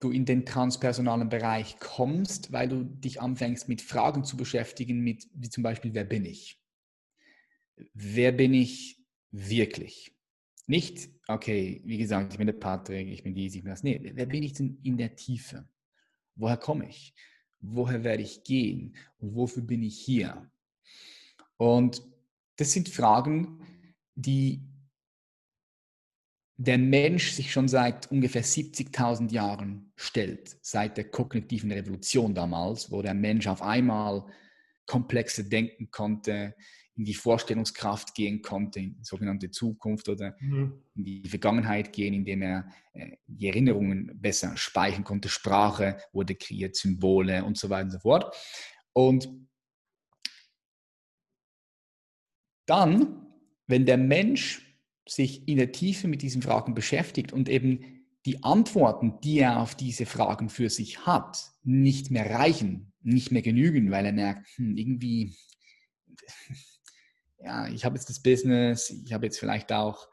du 0.00 0.10
in 0.10 0.24
den 0.24 0.44
transpersonalen 0.44 1.28
Bereich 1.28 1.78
kommst, 1.78 2.52
weil 2.52 2.68
du 2.68 2.84
dich 2.84 3.20
anfängst 3.20 3.68
mit 3.68 3.82
Fragen 3.82 4.24
zu 4.24 4.36
beschäftigen, 4.36 5.00
mit, 5.00 5.28
wie 5.34 5.48
zum 5.48 5.62
Beispiel, 5.62 5.94
wer 5.94 6.04
bin 6.04 6.24
ich? 6.24 6.62
wer 7.94 8.32
bin 8.32 8.54
ich 8.54 9.02
wirklich? 9.30 10.14
Nicht, 10.66 11.10
okay, 11.26 11.82
wie 11.84 11.98
gesagt, 11.98 12.32
ich 12.32 12.38
bin 12.38 12.46
der 12.46 12.54
Patrick, 12.54 13.08
ich 13.08 13.22
bin 13.22 13.34
dies, 13.34 13.54
ich 13.54 13.62
bin 13.62 13.70
das. 13.70 13.82
Nee, 13.82 14.00
wer 14.14 14.26
bin 14.26 14.42
ich 14.42 14.52
denn 14.54 14.78
in 14.82 14.96
der 14.96 15.16
Tiefe? 15.16 15.68
Woher 16.36 16.56
komme 16.56 16.88
ich? 16.88 17.14
Woher 17.60 18.04
werde 18.04 18.22
ich 18.22 18.44
gehen? 18.44 18.96
Und 19.18 19.34
wofür 19.34 19.62
bin 19.62 19.82
ich 19.82 19.98
hier? 19.98 20.50
Und 21.56 22.02
das 22.56 22.72
sind 22.72 22.88
Fragen, 22.88 23.60
die 24.14 24.62
der 26.64 26.78
Mensch 26.78 27.32
sich 27.32 27.50
schon 27.50 27.66
seit 27.66 28.10
ungefähr 28.12 28.44
70.000 28.44 29.32
Jahren 29.32 29.92
stellt, 29.96 30.56
seit 30.62 30.96
der 30.96 31.10
kognitiven 31.10 31.72
Revolution 31.72 32.36
damals, 32.36 32.92
wo 32.92 33.02
der 33.02 33.14
Mensch 33.14 33.48
auf 33.48 33.62
einmal 33.62 34.24
komplexe 34.86 35.48
denken 35.48 35.90
konnte, 35.90 36.54
in 36.94 37.04
die 37.04 37.14
Vorstellungskraft 37.14 38.14
gehen 38.14 38.42
konnte, 38.42 38.78
in 38.78 38.94
die 38.94 39.04
sogenannte 39.04 39.50
Zukunft 39.50 40.08
oder 40.08 40.36
mhm. 40.38 40.84
in 40.94 41.04
die 41.04 41.28
Vergangenheit 41.28 41.92
gehen, 41.92 42.14
indem 42.14 42.42
er 42.42 42.70
äh, 42.92 43.16
die 43.26 43.48
Erinnerungen 43.48 44.12
besser 44.14 44.56
speichern 44.56 45.02
konnte. 45.02 45.28
Sprache 45.28 45.96
wurde 46.12 46.36
kreiert, 46.36 46.76
Symbole 46.76 47.44
und 47.44 47.58
so 47.58 47.70
weiter 47.70 47.86
und 47.86 47.90
so 47.90 47.98
fort. 47.98 48.36
Und 48.92 49.28
dann, 52.66 53.26
wenn 53.66 53.84
der 53.84 53.98
Mensch 53.98 54.71
sich 55.08 55.48
in 55.48 55.58
der 55.58 55.72
Tiefe 55.72 56.08
mit 56.08 56.22
diesen 56.22 56.42
Fragen 56.42 56.74
beschäftigt 56.74 57.32
und 57.32 57.48
eben 57.48 58.06
die 58.24 58.44
Antworten, 58.44 59.20
die 59.22 59.40
er 59.40 59.60
auf 59.60 59.74
diese 59.74 60.06
Fragen 60.06 60.48
für 60.48 60.70
sich 60.70 61.06
hat, 61.06 61.50
nicht 61.64 62.10
mehr 62.10 62.30
reichen, 62.30 62.92
nicht 63.02 63.32
mehr 63.32 63.42
genügen, 63.42 63.90
weil 63.90 64.06
er 64.06 64.12
merkt, 64.12 64.46
hm, 64.56 64.76
irgendwie 64.76 65.36
ja, 67.38 67.68
ich 67.68 67.84
habe 67.84 67.96
jetzt 67.96 68.08
das 68.08 68.22
Business, 68.22 68.90
ich 68.90 69.12
habe 69.12 69.26
jetzt 69.26 69.38
vielleicht 69.38 69.72
auch 69.72 70.08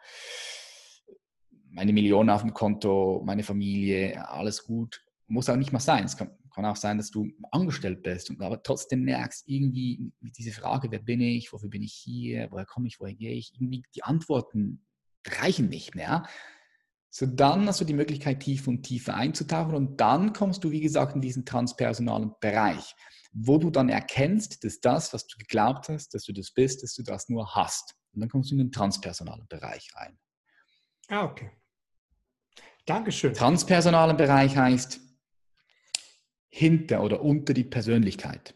meine 1.72 1.94
Millionen 1.94 2.30
auf 2.30 2.42
dem 2.42 2.54
Konto, 2.54 3.22
meine 3.26 3.44
Familie, 3.44 4.28
alles 4.28 4.66
gut. 4.66 5.06
Muss 5.28 5.50
auch 5.50 5.56
nicht 5.56 5.72
mal 5.72 5.80
sein. 5.80 6.06
Es 6.06 6.18
kann, 6.18 6.32
kann 6.50 6.66
auch 6.66 6.76
sein, 6.76 6.98
dass 6.98 7.12
du 7.12 7.28
angestellt 7.52 8.04
bist 8.04 8.30
und 8.30 8.42
aber 8.42 8.62
trotzdem 8.64 9.04
merkst, 9.04 9.48
irgendwie 9.48 10.12
mit 10.20 10.38
dieser 10.38 10.60
Frage, 10.60 10.92
wer 10.92 11.00
bin 11.00 11.22
ich, 11.22 11.52
wofür 11.54 11.70
bin 11.70 11.84
ich 11.84 11.94
hier, 11.94 12.48
woher 12.52 12.66
komme 12.66 12.88
ich, 12.88 13.00
woher 13.00 13.16
gehe 13.16 13.34
ich, 13.34 13.54
irgendwie 13.54 13.84
die 13.96 14.04
Antworten 14.04 14.86
reichen 15.28 15.70
nicht 15.70 15.96
mehr. 15.96 16.24
So 17.12 17.26
dann 17.26 17.68
hast 17.68 17.82
du 17.82 17.86
die 17.86 17.94
Möglichkeit, 17.94 18.40
tiefer 18.42 18.70
und 18.70 18.84
tiefer 18.84 19.16
einzutauchen 19.16 19.76
und 19.76 20.00
dann 20.00 20.34
kommst 20.34 20.64
du, 20.64 20.72
wie 20.72 20.82
gesagt, 20.82 21.16
in 21.16 21.22
diesen 21.22 21.46
transpersonalen 21.46 22.32
Bereich 22.40 22.96
wo 23.32 23.58
du 23.58 23.70
dann 23.70 23.90
erkennst, 23.90 24.64
dass 24.64 24.80
das, 24.80 25.14
was 25.14 25.28
du 25.28 25.38
geglaubt 25.38 25.90
hast, 25.90 26.14
dass 26.14 26.24
du 26.24 26.34
das 26.34 26.52
bist, 26.52 26.84
dass 26.84 26.96
du 26.96 27.04
das 27.04 27.30
nur 27.30 27.56
hast. 27.56 27.96
Und 28.14 28.22
dann 28.22 28.30
kommst 28.30 28.50
du 28.50 28.56
in 28.56 28.60
den 28.60 28.72
transpersonalen 28.72 29.48
Bereich 29.48 29.90
rein. 29.96 30.18
Ah, 31.10 31.26
okay. 31.26 31.52
Dankeschön. 32.86 33.34
Transpersonalen 33.34 34.18
Bereich 34.18 34.56
heißt 34.56 35.00
hinter 36.50 37.04
oder 37.04 37.22
unter 37.22 37.54
die 37.54 37.64
Persönlichkeit. 37.64 38.56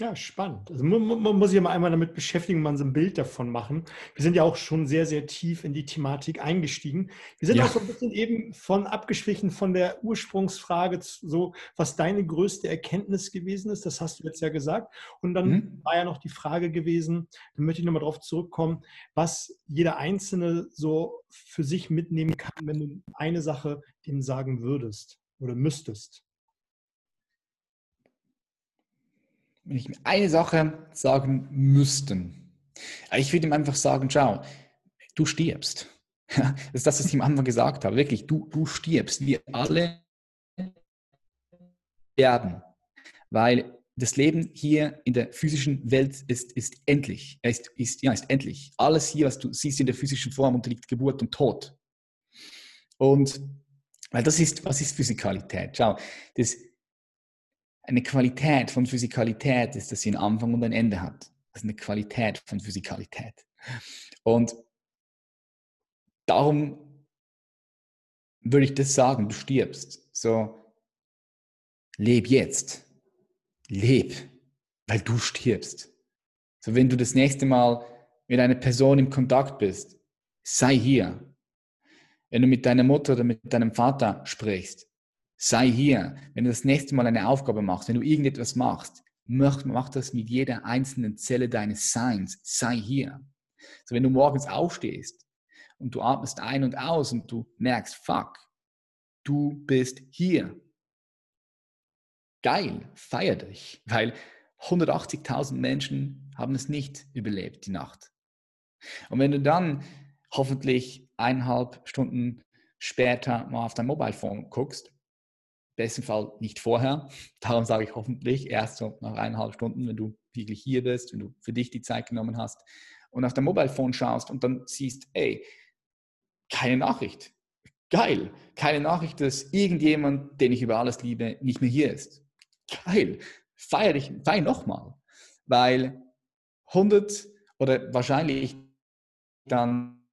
Ja, 0.00 0.16
spannend. 0.16 0.72
Also 0.72 0.82
man, 0.82 1.22
man 1.22 1.38
muss 1.38 1.50
sich 1.50 1.54
ja 1.54 1.60
mal 1.60 1.70
einmal 1.70 1.92
damit 1.92 2.14
beschäftigen, 2.14 2.60
man 2.60 2.76
so 2.76 2.82
ein 2.82 2.92
Bild 2.92 3.16
davon 3.16 3.48
machen. 3.48 3.84
Wir 4.16 4.24
sind 4.24 4.34
ja 4.34 4.42
auch 4.42 4.56
schon 4.56 4.88
sehr, 4.88 5.06
sehr 5.06 5.26
tief 5.26 5.62
in 5.62 5.72
die 5.72 5.84
Thematik 5.84 6.42
eingestiegen. 6.42 7.12
Wir 7.38 7.46
sind 7.46 7.58
ja. 7.58 7.64
auch 7.64 7.68
so 7.68 7.78
ein 7.78 7.86
bisschen 7.86 8.10
eben 8.10 8.52
von 8.54 8.88
abgeschwichen 8.88 9.52
von 9.52 9.72
der 9.72 10.02
Ursprungsfrage, 10.02 10.98
so 11.00 11.54
was 11.76 11.94
deine 11.94 12.26
größte 12.26 12.66
Erkenntnis 12.66 13.30
gewesen 13.30 13.70
ist. 13.70 13.86
Das 13.86 14.00
hast 14.00 14.18
du 14.18 14.24
jetzt 14.24 14.40
ja 14.40 14.48
gesagt. 14.48 14.92
Und 15.20 15.34
dann 15.34 15.48
mhm. 15.48 15.80
war 15.84 15.94
ja 15.94 16.04
noch 16.04 16.18
die 16.18 16.28
Frage 16.28 16.72
gewesen, 16.72 17.28
da 17.54 17.62
möchte 17.62 17.80
ich 17.80 17.86
nochmal 17.86 18.00
darauf 18.00 18.18
zurückkommen, 18.18 18.82
was 19.14 19.56
jeder 19.68 19.96
Einzelne 19.96 20.66
so 20.72 21.20
für 21.28 21.62
sich 21.62 21.88
mitnehmen 21.88 22.36
kann, 22.36 22.66
wenn 22.66 22.80
du 22.80 23.02
eine 23.12 23.42
Sache 23.42 23.80
dem 24.08 24.22
sagen 24.22 24.60
würdest 24.60 25.20
oder 25.38 25.54
müsstest. 25.54 26.24
Wenn 29.64 29.76
ich 29.76 29.88
mir 29.88 29.96
eine 30.04 30.28
Sache 30.28 30.86
sagen 30.92 31.48
müssten, 31.50 32.44
ich 33.16 33.32
würde 33.32 33.46
ihm 33.46 33.52
einfach 33.52 33.74
sagen, 33.74 34.10
schau, 34.10 34.42
du 35.14 35.26
stirbst. 35.26 35.88
das 36.28 36.54
ist 36.72 36.86
das, 36.86 36.98
was 36.98 37.06
ich 37.06 37.14
am 37.14 37.20
Anfang 37.20 37.44
gesagt 37.44 37.84
habe. 37.84 37.96
Wirklich, 37.96 38.26
du, 38.26 38.48
du 38.50 38.66
stirbst. 38.66 39.24
Wir 39.24 39.40
alle 39.52 40.02
werden. 42.16 42.62
Weil 43.30 43.78
das 43.96 44.16
Leben 44.16 44.50
hier 44.54 45.00
in 45.04 45.12
der 45.12 45.32
physischen 45.32 45.88
Welt 45.90 46.24
ist, 46.26 46.52
ist 46.52 46.76
endlich. 46.86 47.38
Ist, 47.42 47.68
ist, 47.76 48.02
ja, 48.02 48.12
ist 48.12 48.28
endlich. 48.28 48.72
Alles 48.76 49.08
hier, 49.08 49.26
was 49.26 49.38
du 49.38 49.52
siehst 49.52 49.80
in 49.80 49.86
der 49.86 49.94
physischen 49.94 50.32
Form, 50.32 50.54
unterliegt 50.54 50.88
Geburt 50.88 51.22
und 51.22 51.32
Tod. 51.32 51.76
Und 52.98 53.40
weil 54.10 54.22
das 54.22 54.40
ist, 54.40 54.64
was 54.64 54.80
ist 54.80 54.96
Physikalität? 54.96 55.76
Schau, 55.76 55.96
das, 56.36 56.56
eine 57.86 58.02
Qualität 58.02 58.70
von 58.70 58.86
Physikalität 58.86 59.76
ist, 59.76 59.92
dass 59.92 60.00
sie 60.00 60.10
einen 60.10 60.22
Anfang 60.22 60.54
und 60.54 60.64
ein 60.64 60.72
Ende 60.72 61.00
hat. 61.00 61.30
Das 61.52 61.62
ist 61.62 61.64
eine 61.64 61.76
Qualität 61.76 62.42
von 62.46 62.60
Physikalität. 62.60 63.46
Und 64.22 64.54
darum 66.26 67.06
würde 68.40 68.64
ich 68.64 68.74
das 68.74 68.94
sagen, 68.94 69.28
du 69.28 69.34
stirbst. 69.34 70.08
So, 70.12 70.74
leb 71.96 72.28
jetzt. 72.28 72.84
Leb, 73.68 74.14
weil 74.86 75.00
du 75.00 75.18
stirbst. 75.18 75.90
So, 76.60 76.74
wenn 76.74 76.88
du 76.88 76.96
das 76.96 77.14
nächste 77.14 77.46
Mal 77.46 77.86
mit 78.26 78.40
einer 78.40 78.54
Person 78.54 78.98
im 78.98 79.10
Kontakt 79.10 79.58
bist, 79.58 79.98
sei 80.42 80.76
hier. 80.76 81.34
Wenn 82.30 82.42
du 82.42 82.48
mit 82.48 82.66
deiner 82.66 82.82
Mutter 82.82 83.12
oder 83.12 83.24
mit 83.24 83.40
deinem 83.44 83.74
Vater 83.74 84.22
sprichst, 84.24 84.88
sei 85.44 85.70
hier. 85.70 86.16
Wenn 86.32 86.44
du 86.44 86.50
das 86.50 86.64
nächste 86.64 86.94
Mal 86.94 87.06
eine 87.06 87.28
Aufgabe 87.28 87.60
machst, 87.60 87.88
wenn 87.88 87.96
du 87.96 88.02
irgendetwas 88.02 88.56
machst, 88.56 89.04
mach, 89.26 89.62
mach 89.66 89.90
das 89.90 90.14
mit 90.14 90.30
jeder 90.30 90.64
einzelnen 90.64 91.18
Zelle 91.18 91.50
deines 91.50 91.92
Seins. 91.92 92.40
Sei 92.42 92.76
hier. 92.76 93.20
So, 93.84 93.94
wenn 93.94 94.02
du 94.02 94.08
morgens 94.08 94.46
aufstehst 94.46 95.26
und 95.76 95.94
du 95.94 96.00
atmest 96.00 96.40
ein 96.40 96.64
und 96.64 96.78
aus 96.78 97.12
und 97.12 97.30
du 97.30 97.46
merkst, 97.58 97.94
fuck, 97.94 98.38
du 99.22 99.62
bist 99.66 100.00
hier. 100.10 100.58
Geil, 102.42 102.90
feier 102.94 103.36
dich, 103.36 103.82
weil 103.84 104.14
180.000 104.60 105.56
Menschen 105.56 106.32
haben 106.38 106.54
es 106.54 106.70
nicht 106.70 107.06
überlebt, 107.12 107.66
die 107.66 107.70
Nacht. 107.70 108.12
Und 109.10 109.18
wenn 109.18 109.30
du 109.30 109.40
dann 109.40 109.84
hoffentlich 110.32 111.06
eineinhalb 111.18 111.86
Stunden 111.86 112.42
später 112.78 113.46
mal 113.48 113.66
auf 113.66 113.74
dein 113.74 113.86
Mobilephone 113.86 114.48
guckst, 114.48 114.88
im 114.88 114.93
besten 115.76 116.02
Fall 116.02 116.32
nicht 116.40 116.58
vorher, 116.58 117.08
darum 117.40 117.64
sage 117.64 117.84
ich 117.84 117.94
hoffentlich 117.94 118.50
erst 118.50 118.78
so 118.78 118.98
nach 119.00 119.14
eineinhalb 119.14 119.54
Stunden, 119.54 119.86
wenn 119.88 119.96
du 119.96 120.16
wirklich 120.32 120.62
hier 120.62 120.82
bist, 120.82 121.12
wenn 121.12 121.20
du 121.20 121.34
für 121.40 121.52
dich 121.52 121.70
die 121.70 121.82
Zeit 121.82 122.08
genommen 122.08 122.36
hast 122.36 122.62
und 123.10 123.24
auf 123.24 123.34
dein 123.34 123.44
Mobilephone 123.44 123.92
schaust 123.92 124.30
und 124.30 124.44
dann 124.44 124.62
siehst, 124.66 125.08
ey, 125.12 125.44
keine 126.50 126.76
Nachricht. 126.76 127.32
Geil. 127.90 128.32
Keine 128.56 128.80
Nachricht, 128.80 129.20
dass 129.20 129.52
irgendjemand, 129.52 130.40
den 130.40 130.52
ich 130.52 130.62
über 130.62 130.78
alles 130.78 131.02
liebe, 131.02 131.38
nicht 131.40 131.60
mehr 131.60 131.70
hier 131.70 131.92
ist. 131.92 132.24
Geil. 132.84 133.18
Feier 133.54 133.92
dich, 133.92 134.12
feier 134.24 134.42
nochmal. 134.42 134.94
Weil 135.46 136.02
100 136.66 137.28
oder 137.58 137.92
wahrscheinlich 137.94 138.56
dann 139.46 140.08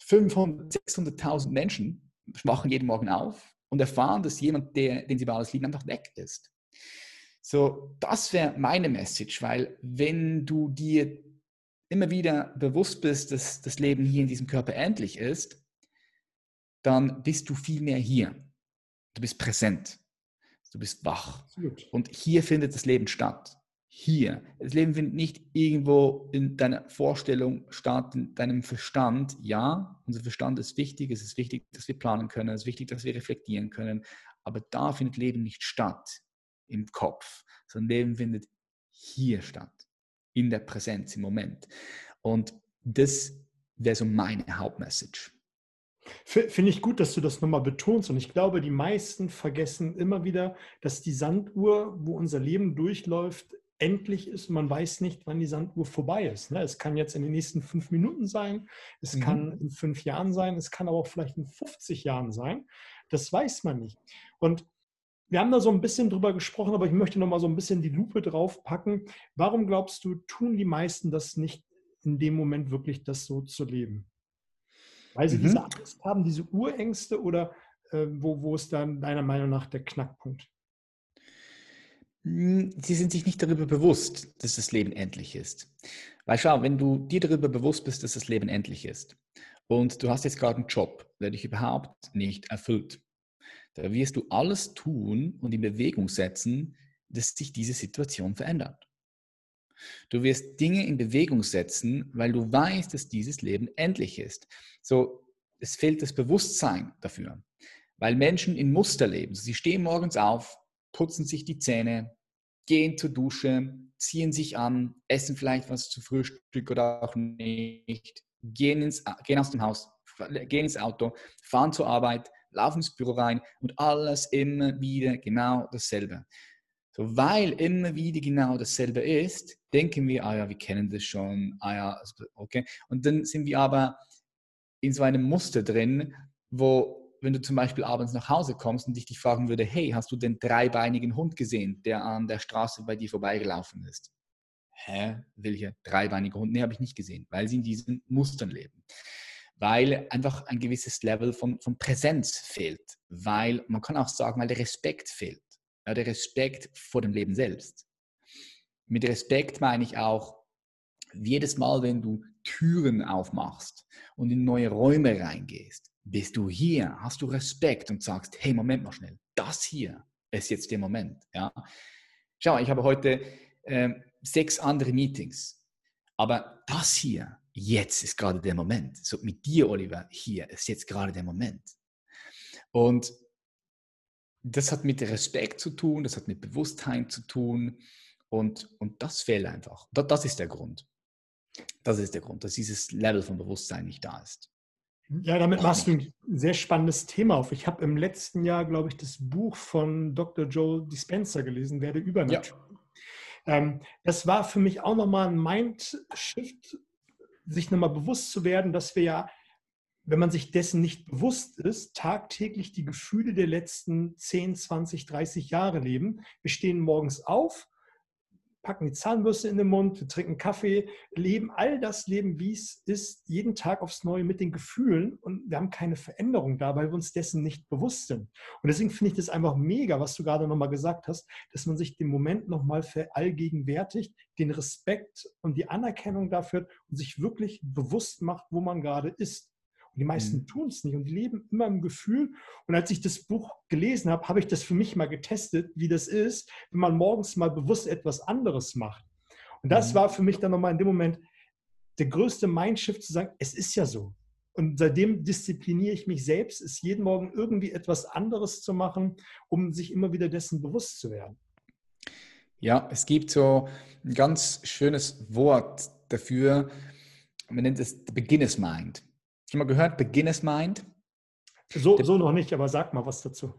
500, 0.00 0.72
600.000 0.72 1.50
Menschen 1.50 2.12
wachen 2.42 2.70
jeden 2.70 2.86
Morgen 2.86 3.08
auf 3.08 3.53
und 3.74 3.80
erfahren, 3.80 4.22
dass 4.22 4.40
jemand, 4.40 4.74
der, 4.76 5.02
den 5.02 5.18
sie 5.18 5.28
alles 5.28 5.52
lieben, 5.52 5.66
einfach 5.66 5.86
weg 5.86 6.12
ist. 6.14 6.50
So, 7.42 7.94
das 8.00 8.32
wäre 8.32 8.58
meine 8.58 8.88
Message, 8.88 9.42
weil 9.42 9.76
wenn 9.82 10.46
du 10.46 10.68
dir 10.68 11.22
immer 11.88 12.10
wieder 12.10 12.54
bewusst 12.56 13.02
bist, 13.02 13.32
dass 13.32 13.60
das 13.60 13.78
Leben 13.78 14.06
hier 14.06 14.22
in 14.22 14.28
diesem 14.28 14.46
Körper 14.46 14.74
endlich 14.74 15.18
ist, 15.18 15.62
dann 16.82 17.22
bist 17.22 17.50
du 17.50 17.54
viel 17.54 17.82
mehr 17.82 17.98
hier. 17.98 18.34
Du 19.14 19.20
bist 19.20 19.38
präsent. 19.38 19.98
Du 20.72 20.78
bist 20.78 21.04
wach. 21.04 21.46
Und 21.92 22.14
hier 22.14 22.42
findet 22.42 22.74
das 22.74 22.86
Leben 22.86 23.06
statt 23.06 23.56
hier. 23.96 24.42
Das 24.58 24.74
Leben 24.74 24.92
findet 24.94 25.14
nicht 25.14 25.40
irgendwo 25.52 26.28
in 26.32 26.56
deiner 26.56 26.88
Vorstellung 26.90 27.64
statt, 27.70 28.16
in 28.16 28.34
deinem 28.34 28.64
Verstand. 28.64 29.36
Ja, 29.40 30.02
unser 30.04 30.20
Verstand 30.20 30.58
ist 30.58 30.76
wichtig. 30.76 31.12
Es 31.12 31.22
ist 31.22 31.36
wichtig, 31.36 31.68
dass 31.70 31.86
wir 31.86 31.96
planen 31.96 32.26
können. 32.26 32.48
Es 32.48 32.62
ist 32.62 32.66
wichtig, 32.66 32.88
dass 32.88 33.04
wir 33.04 33.14
reflektieren 33.14 33.70
können. 33.70 34.04
Aber 34.42 34.60
da 34.70 34.92
findet 34.92 35.16
Leben 35.16 35.44
nicht 35.44 35.62
statt 35.62 36.10
im 36.66 36.86
Kopf, 36.86 37.44
sondern 37.68 37.88
Leben 37.88 38.16
findet 38.16 38.48
hier 38.90 39.42
statt, 39.42 39.72
in 40.32 40.50
der 40.50 40.58
Präsenz, 40.58 41.14
im 41.14 41.22
Moment. 41.22 41.68
Und 42.20 42.52
das 42.82 43.32
wäre 43.76 43.94
so 43.94 44.04
meine 44.04 44.58
Hauptmessage. 44.58 45.30
Finde 46.24 46.70
ich 46.70 46.82
gut, 46.82 46.98
dass 46.98 47.14
du 47.14 47.20
das 47.20 47.40
nochmal 47.40 47.62
betonst. 47.62 48.10
Und 48.10 48.16
ich 48.16 48.32
glaube, 48.32 48.60
die 48.60 48.70
meisten 48.70 49.28
vergessen 49.28 49.96
immer 49.96 50.24
wieder, 50.24 50.56
dass 50.80 51.00
die 51.00 51.12
Sanduhr, 51.12 51.96
wo 52.04 52.16
unser 52.18 52.40
Leben 52.40 52.74
durchläuft, 52.74 53.54
endlich 53.78 54.28
ist. 54.28 54.50
Man 54.50 54.70
weiß 54.70 55.00
nicht, 55.00 55.26
wann 55.26 55.40
die 55.40 55.46
Sanduhr 55.46 55.84
vorbei 55.84 56.26
ist. 56.26 56.50
Ne? 56.50 56.62
Es 56.62 56.78
kann 56.78 56.96
jetzt 56.96 57.16
in 57.16 57.22
den 57.22 57.32
nächsten 57.32 57.62
fünf 57.62 57.90
Minuten 57.90 58.26
sein, 58.26 58.68
es 59.00 59.16
mhm. 59.16 59.20
kann 59.20 59.52
in 59.60 59.70
fünf 59.70 60.04
Jahren 60.04 60.32
sein, 60.32 60.56
es 60.56 60.70
kann 60.70 60.88
aber 60.88 60.98
auch 60.98 61.06
vielleicht 61.06 61.36
in 61.36 61.46
50 61.46 62.04
Jahren 62.04 62.32
sein. 62.32 62.66
Das 63.08 63.32
weiß 63.32 63.64
man 63.64 63.80
nicht. 63.80 63.98
Und 64.38 64.66
wir 65.28 65.40
haben 65.40 65.50
da 65.50 65.60
so 65.60 65.70
ein 65.70 65.80
bisschen 65.80 66.10
drüber 66.10 66.32
gesprochen, 66.32 66.74
aber 66.74 66.86
ich 66.86 66.92
möchte 66.92 67.18
noch 67.18 67.26
mal 67.26 67.40
so 67.40 67.48
ein 67.48 67.56
bisschen 67.56 67.82
die 67.82 67.88
Lupe 67.88 68.22
drauf 68.22 68.62
packen. 68.62 69.06
Warum 69.34 69.66
glaubst 69.66 70.04
du, 70.04 70.16
tun 70.26 70.56
die 70.56 70.64
meisten 70.64 71.10
das 71.10 71.36
nicht 71.36 71.64
in 72.02 72.18
dem 72.18 72.34
Moment 72.34 72.70
wirklich, 72.70 73.02
das 73.02 73.24
so 73.24 73.40
zu 73.40 73.64
leben? 73.64 74.06
Weil 75.14 75.28
sie 75.28 75.38
mhm. 75.38 75.42
diese 75.42 75.64
Angst 75.64 76.04
haben, 76.04 76.24
diese 76.24 76.44
Urängste 76.44 77.20
oder 77.20 77.52
äh, 77.90 78.06
wo, 78.10 78.40
wo 78.42 78.54
ist 78.54 78.72
dann 78.72 79.00
deiner 79.00 79.22
Meinung 79.22 79.48
nach 79.48 79.66
der 79.66 79.84
Knackpunkt? 79.84 80.48
Hm, 82.24 82.72
sie 82.82 82.94
sind 82.94 83.12
sich 83.12 83.26
nicht 83.26 83.42
darüber 83.42 83.66
bewusst, 83.66 84.28
dass 84.42 84.56
das 84.56 84.72
Leben 84.72 84.92
endlich 84.92 85.36
ist. 85.36 85.70
Weil 86.26 86.38
schau, 86.38 86.62
wenn 86.62 86.78
du 86.78 87.06
dir 87.06 87.20
darüber 87.20 87.48
bewusst 87.48 87.84
bist, 87.84 88.02
dass 88.02 88.14
das 88.14 88.28
Leben 88.28 88.48
endlich 88.48 88.86
ist 88.86 89.16
und 89.66 90.02
du 90.02 90.08
hast 90.08 90.24
jetzt 90.24 90.38
gerade 90.38 90.56
einen 90.56 90.68
Job, 90.68 91.06
der 91.20 91.30
dich 91.30 91.44
überhaupt 91.44 92.14
nicht 92.14 92.50
erfüllt, 92.50 93.00
da 93.74 93.92
wirst 93.92 94.16
du 94.16 94.26
alles 94.30 94.72
tun 94.74 95.38
und 95.40 95.52
in 95.52 95.60
Bewegung 95.60 96.08
setzen, 96.08 96.76
dass 97.08 97.34
sich 97.34 97.52
diese 97.52 97.74
Situation 97.74 98.36
verändert. 98.36 98.88
Du 100.08 100.22
wirst 100.22 100.60
Dinge 100.60 100.86
in 100.86 100.96
Bewegung 100.96 101.42
setzen, 101.42 102.10
weil 102.14 102.32
du 102.32 102.50
weißt, 102.50 102.94
dass 102.94 103.08
dieses 103.08 103.42
Leben 103.42 103.68
endlich 103.76 104.18
ist. 104.18 104.46
So, 104.80 105.26
es 105.58 105.76
fehlt 105.76 106.00
das 106.00 106.14
Bewusstsein 106.14 106.92
dafür, 107.00 107.42
weil 107.98 108.14
Menschen 108.14 108.56
in 108.56 108.72
Muster 108.72 109.06
leben. 109.06 109.34
Sie 109.34 109.54
stehen 109.54 109.82
morgens 109.82 110.16
auf, 110.16 110.56
putzen 110.94 111.26
sich 111.26 111.44
die 111.44 111.58
Zähne, 111.58 112.16
gehen 112.66 112.96
zur 112.96 113.10
Dusche, 113.10 113.74
ziehen 113.98 114.32
sich 114.32 114.56
an, 114.56 114.94
essen 115.08 115.36
vielleicht 115.36 115.68
was 115.68 115.90
zu 115.90 116.00
Frühstück 116.00 116.70
oder 116.70 117.02
auch 117.02 117.14
nicht, 117.16 118.22
gehen, 118.42 118.80
ins, 118.80 119.04
gehen 119.26 119.38
aus 119.38 119.50
dem 119.50 119.60
Haus, 119.60 119.90
gehen 120.46 120.64
ins 120.64 120.78
Auto, 120.78 121.14
fahren 121.42 121.72
zur 121.72 121.86
Arbeit, 121.86 122.30
laufen 122.50 122.78
ins 122.78 122.94
Büro 122.94 123.12
rein 123.12 123.42
und 123.60 123.78
alles 123.78 124.26
immer 124.26 124.80
wieder 124.80 125.18
genau 125.18 125.68
dasselbe. 125.72 126.24
So, 126.96 127.16
weil 127.16 127.52
immer 127.52 127.94
wieder 127.94 128.20
genau 128.20 128.56
dasselbe 128.56 129.00
ist, 129.00 129.58
denken 129.72 130.06
wir, 130.06 130.24
ah 130.24 130.36
ja, 130.36 130.48
wir 130.48 130.56
kennen 130.56 130.88
das 130.88 131.02
schon, 131.02 131.56
ah 131.58 131.74
ja, 131.74 131.92
also, 131.94 132.24
okay. 132.34 132.64
Und 132.88 133.04
dann 133.04 133.24
sind 133.24 133.46
wir 133.46 133.58
aber 133.58 133.98
in 134.80 134.92
so 134.92 135.02
einem 135.02 135.22
Muster 135.22 135.64
drin, 135.64 136.14
wo 136.50 137.03
wenn 137.24 137.32
du 137.32 137.40
zum 137.40 137.56
Beispiel 137.56 137.84
abends 137.84 138.12
nach 138.12 138.28
Hause 138.28 138.54
kommst 138.54 138.86
und 138.86 138.96
dich 138.96 139.06
dich 139.06 139.18
fragen 139.18 139.48
würde, 139.48 139.64
hey, 139.64 139.90
hast 139.90 140.12
du 140.12 140.16
den 140.16 140.38
dreibeinigen 140.38 141.16
Hund 141.16 141.36
gesehen, 141.36 141.82
der 141.82 142.04
an 142.04 142.26
der 142.26 142.38
Straße 142.38 142.84
bei 142.84 142.96
dir 142.96 143.08
vorbeigelaufen 143.08 143.82
ist? 143.86 144.12
Hä? 144.72 145.22
Welcher 145.34 145.72
dreibeinige 145.84 146.38
Hund? 146.38 146.52
Nee, 146.52 146.60
habe 146.60 146.74
ich 146.74 146.80
nicht 146.80 146.96
gesehen, 146.96 147.26
weil 147.30 147.48
sie 147.48 147.56
in 147.56 147.62
diesen 147.62 148.02
Mustern 148.08 148.50
leben. 148.50 148.84
Weil 149.56 150.06
einfach 150.10 150.46
ein 150.48 150.58
gewisses 150.58 151.02
Level 151.02 151.32
von, 151.32 151.58
von 151.60 151.78
Präsenz 151.78 152.36
fehlt. 152.36 152.98
Weil, 153.08 153.64
man 153.68 153.80
kann 153.80 153.96
auch 153.96 154.08
sagen, 154.08 154.40
weil 154.40 154.48
der 154.48 154.58
Respekt 154.58 155.08
fehlt. 155.08 155.42
Ja, 155.86 155.94
der 155.94 156.06
Respekt 156.06 156.68
vor 156.76 157.00
dem 157.00 157.12
Leben 157.12 157.34
selbst. 157.34 157.86
Mit 158.86 159.08
Respekt 159.08 159.62
meine 159.62 159.84
ich 159.84 159.96
auch, 159.96 160.36
jedes 161.14 161.56
Mal, 161.56 161.82
wenn 161.82 162.02
du 162.02 162.22
Türen 162.42 163.02
aufmachst 163.02 163.86
und 164.16 164.30
in 164.30 164.44
neue 164.44 164.68
Räume 164.68 165.18
reingehst, 165.18 165.93
bist 166.04 166.36
du 166.36 166.48
hier, 166.48 166.96
hast 167.00 167.22
du 167.22 167.26
Respekt 167.26 167.90
und 167.90 168.02
sagst, 168.02 168.36
hey, 168.40 168.52
Moment 168.52 168.82
mal 168.82 168.92
schnell, 168.92 169.18
das 169.34 169.62
hier 169.64 170.06
ist 170.30 170.50
jetzt 170.50 170.70
der 170.70 170.78
Moment. 170.78 171.24
Ja? 171.32 171.52
Schau, 172.38 172.58
ich 172.58 172.68
habe 172.68 172.82
heute 172.82 173.20
äh, 173.62 173.90
sechs 174.22 174.58
andere 174.58 174.92
Meetings, 174.92 175.64
aber 176.16 176.62
das 176.66 176.94
hier, 176.94 177.38
jetzt 177.52 178.02
ist 178.02 178.16
gerade 178.16 178.40
der 178.40 178.54
Moment. 178.54 179.04
So 179.04 179.18
mit 179.22 179.46
dir, 179.46 179.68
Oliver, 179.68 180.06
hier 180.10 180.48
ist 180.50 180.68
jetzt 180.68 180.86
gerade 180.86 181.12
der 181.12 181.22
Moment. 181.22 181.62
Und 182.70 183.12
das 184.42 184.72
hat 184.72 184.84
mit 184.84 185.00
Respekt 185.00 185.60
zu 185.60 185.70
tun, 185.70 186.04
das 186.04 186.16
hat 186.16 186.28
mit 186.28 186.40
Bewusstheit 186.40 187.10
zu 187.10 187.22
tun 187.22 187.78
und, 188.28 188.68
und 188.78 189.02
das 189.02 189.22
fehlt 189.22 189.46
einfach. 189.46 189.88
Das, 189.92 190.06
das 190.06 190.24
ist 190.26 190.38
der 190.38 190.48
Grund. 190.48 190.86
Das 191.82 191.98
ist 191.98 192.14
der 192.14 192.20
Grund, 192.20 192.44
dass 192.44 192.54
dieses 192.54 192.90
Level 192.90 193.22
von 193.22 193.38
Bewusstsein 193.38 193.84
nicht 193.86 194.04
da 194.04 194.18
ist. 194.18 194.50
Ja, 195.22 195.38
damit 195.38 195.62
machst 195.62 195.86
du 195.86 195.92
ein 195.92 196.12
sehr 196.26 196.54
spannendes 196.54 197.06
Thema 197.06 197.36
auf. 197.36 197.52
Ich 197.52 197.66
habe 197.66 197.84
im 197.84 197.96
letzten 197.96 198.44
Jahr, 198.44 198.64
glaube 198.64 198.88
ich, 198.88 198.96
das 198.96 199.18
Buch 199.20 199.56
von 199.56 200.14
Dr. 200.14 200.46
Joel 200.46 200.86
Dispenza 200.86 201.42
gelesen, 201.42 201.80
Werde 201.80 201.98
übernatürlich. 201.98 202.52
Ja. 203.46 203.56
Ähm, 203.56 203.80
das 204.02 204.26
war 204.26 204.44
für 204.44 204.58
mich 204.58 204.80
auch 204.80 204.96
nochmal 204.96 205.28
ein 205.28 205.40
Mindshift, 205.40 206.78
sich 207.46 207.70
nochmal 207.70 207.90
bewusst 207.90 208.32
zu 208.32 208.44
werden, 208.44 208.72
dass 208.72 208.96
wir 208.96 209.02
ja, 209.02 209.30
wenn 210.04 210.18
man 210.18 210.30
sich 210.30 210.50
dessen 210.50 210.80
nicht 210.80 211.06
bewusst 211.06 211.58
ist, 211.58 211.94
tagtäglich 211.96 212.72
die 212.72 212.84
Gefühle 212.84 213.34
der 213.34 213.46
letzten 213.46 214.16
10, 214.16 214.54
20, 214.54 215.06
30 215.06 215.50
Jahre 215.50 215.78
leben. 215.78 216.22
Wir 216.42 216.50
stehen 216.50 216.80
morgens 216.80 217.20
auf, 217.20 217.68
packen 218.64 218.86
die 218.86 218.92
Zahnbürste 218.92 219.48
in 219.48 219.56
den 219.56 219.68
Mund, 219.68 220.00
wir 220.00 220.08
trinken 220.08 220.38
Kaffee, 220.38 220.88
leben 221.14 221.52
all 221.52 221.78
das 221.78 222.08
Leben, 222.08 222.40
wie 222.40 222.50
es 222.50 222.82
ist, 222.86 223.22
jeden 223.28 223.54
Tag 223.54 223.82
aufs 223.82 224.02
Neue 224.02 224.24
mit 224.24 224.40
den 224.40 224.50
Gefühlen 224.50 225.18
und 225.20 225.48
wir 225.48 225.58
haben 225.58 225.70
keine 225.70 225.94
Veränderung 225.94 226.58
da, 226.58 226.74
weil 226.74 226.88
wir 226.88 226.94
uns 226.94 227.12
dessen 227.12 227.44
nicht 227.44 227.68
bewusst 227.68 228.08
sind. 228.08 228.22
Und 228.62 228.68
deswegen 228.68 228.90
finde 228.90 229.12
ich 229.12 229.16
das 229.16 229.28
einfach 229.28 229.54
mega, 229.54 230.00
was 230.00 230.14
du 230.16 230.24
gerade 230.24 230.48
nochmal 230.48 230.70
gesagt 230.70 231.06
hast, 231.06 231.28
dass 231.52 231.66
man 231.66 231.76
sich 231.76 231.96
den 231.96 232.08
Moment 232.08 232.48
nochmal 232.48 232.82
verallgegenwärtigt, 232.82 234.12
den 234.38 234.50
Respekt 234.50 235.30
und 235.42 235.56
die 235.56 235.68
Anerkennung 235.68 236.30
dafür 236.30 236.66
und 236.90 236.96
sich 236.96 237.20
wirklich 237.20 237.60
bewusst 237.62 238.22
macht, 238.22 238.46
wo 238.50 238.60
man 238.60 238.80
gerade 238.80 239.10
ist. 239.10 239.53
Die 239.96 240.04
meisten 240.04 240.38
mhm. 240.38 240.46
tun 240.46 240.68
es 240.68 240.84
nicht 240.84 240.94
und 240.94 241.04
die 241.04 241.14
leben 241.14 241.48
immer 241.50 241.66
im 241.66 241.80
Gefühl. 241.80 242.32
Und 242.66 242.74
als 242.74 242.90
ich 242.90 243.00
das 243.00 243.24
Buch 243.24 243.54
gelesen 243.68 244.10
habe, 244.10 244.28
habe 244.28 244.40
ich 244.40 244.46
das 244.46 244.62
für 244.62 244.74
mich 244.74 244.96
mal 244.96 245.08
getestet, 245.08 245.70
wie 245.74 245.88
das 245.88 246.08
ist, 246.08 246.50
wenn 246.70 246.80
man 246.80 246.96
morgens 246.96 247.36
mal 247.36 247.50
bewusst 247.50 247.86
etwas 247.86 248.20
anderes 248.20 248.74
macht. 248.74 249.04
Und 249.62 249.70
das 249.70 249.90
mhm. 249.90 249.94
war 249.96 250.08
für 250.08 250.22
mich 250.22 250.38
dann 250.38 250.50
nochmal 250.50 250.72
in 250.72 250.78
dem 250.78 250.86
Moment 250.86 251.18
der 251.98 252.06
größte 252.06 252.46
Mindshift 252.46 253.02
zu 253.02 253.12
sagen, 253.12 253.30
es 253.38 253.54
ist 253.54 253.74
ja 253.74 253.86
so. 253.86 254.14
Und 254.56 254.78
seitdem 254.78 255.24
diszipliniere 255.24 255.94
ich 255.94 256.06
mich 256.06 256.24
selbst, 256.24 256.60
es 256.60 256.80
jeden 256.80 257.02
Morgen 257.02 257.32
irgendwie 257.34 257.72
etwas 257.72 258.04
anderes 258.04 258.62
zu 258.62 258.72
machen, 258.72 259.16
um 259.48 259.72
sich 259.72 259.92
immer 259.92 260.12
wieder 260.12 260.28
dessen 260.28 260.62
bewusst 260.62 261.00
zu 261.00 261.10
werden. 261.10 261.36
Ja, 262.60 262.88
es 262.90 263.04
gibt 263.04 263.30
so 263.30 263.68
ein 264.04 264.14
ganz 264.14 264.60
schönes 264.62 265.26
Wort 265.28 265.90
dafür. 266.08 266.70
Man 267.50 267.64
nennt 267.64 267.80
es 267.80 268.04
Beginner's 268.04 268.56
Mind. 268.56 269.02
Schon 269.54 269.60
mal 269.60 269.66
gehört, 269.66 269.98
Beginner's 269.98 270.42
Mind? 270.42 270.84
So, 271.72 271.94
der, 271.96 272.04
so 272.04 272.18
noch 272.18 272.32
nicht, 272.32 272.52
aber 272.52 272.68
sag 272.68 272.92
mal 272.92 273.06
was 273.06 273.22
dazu. 273.22 273.54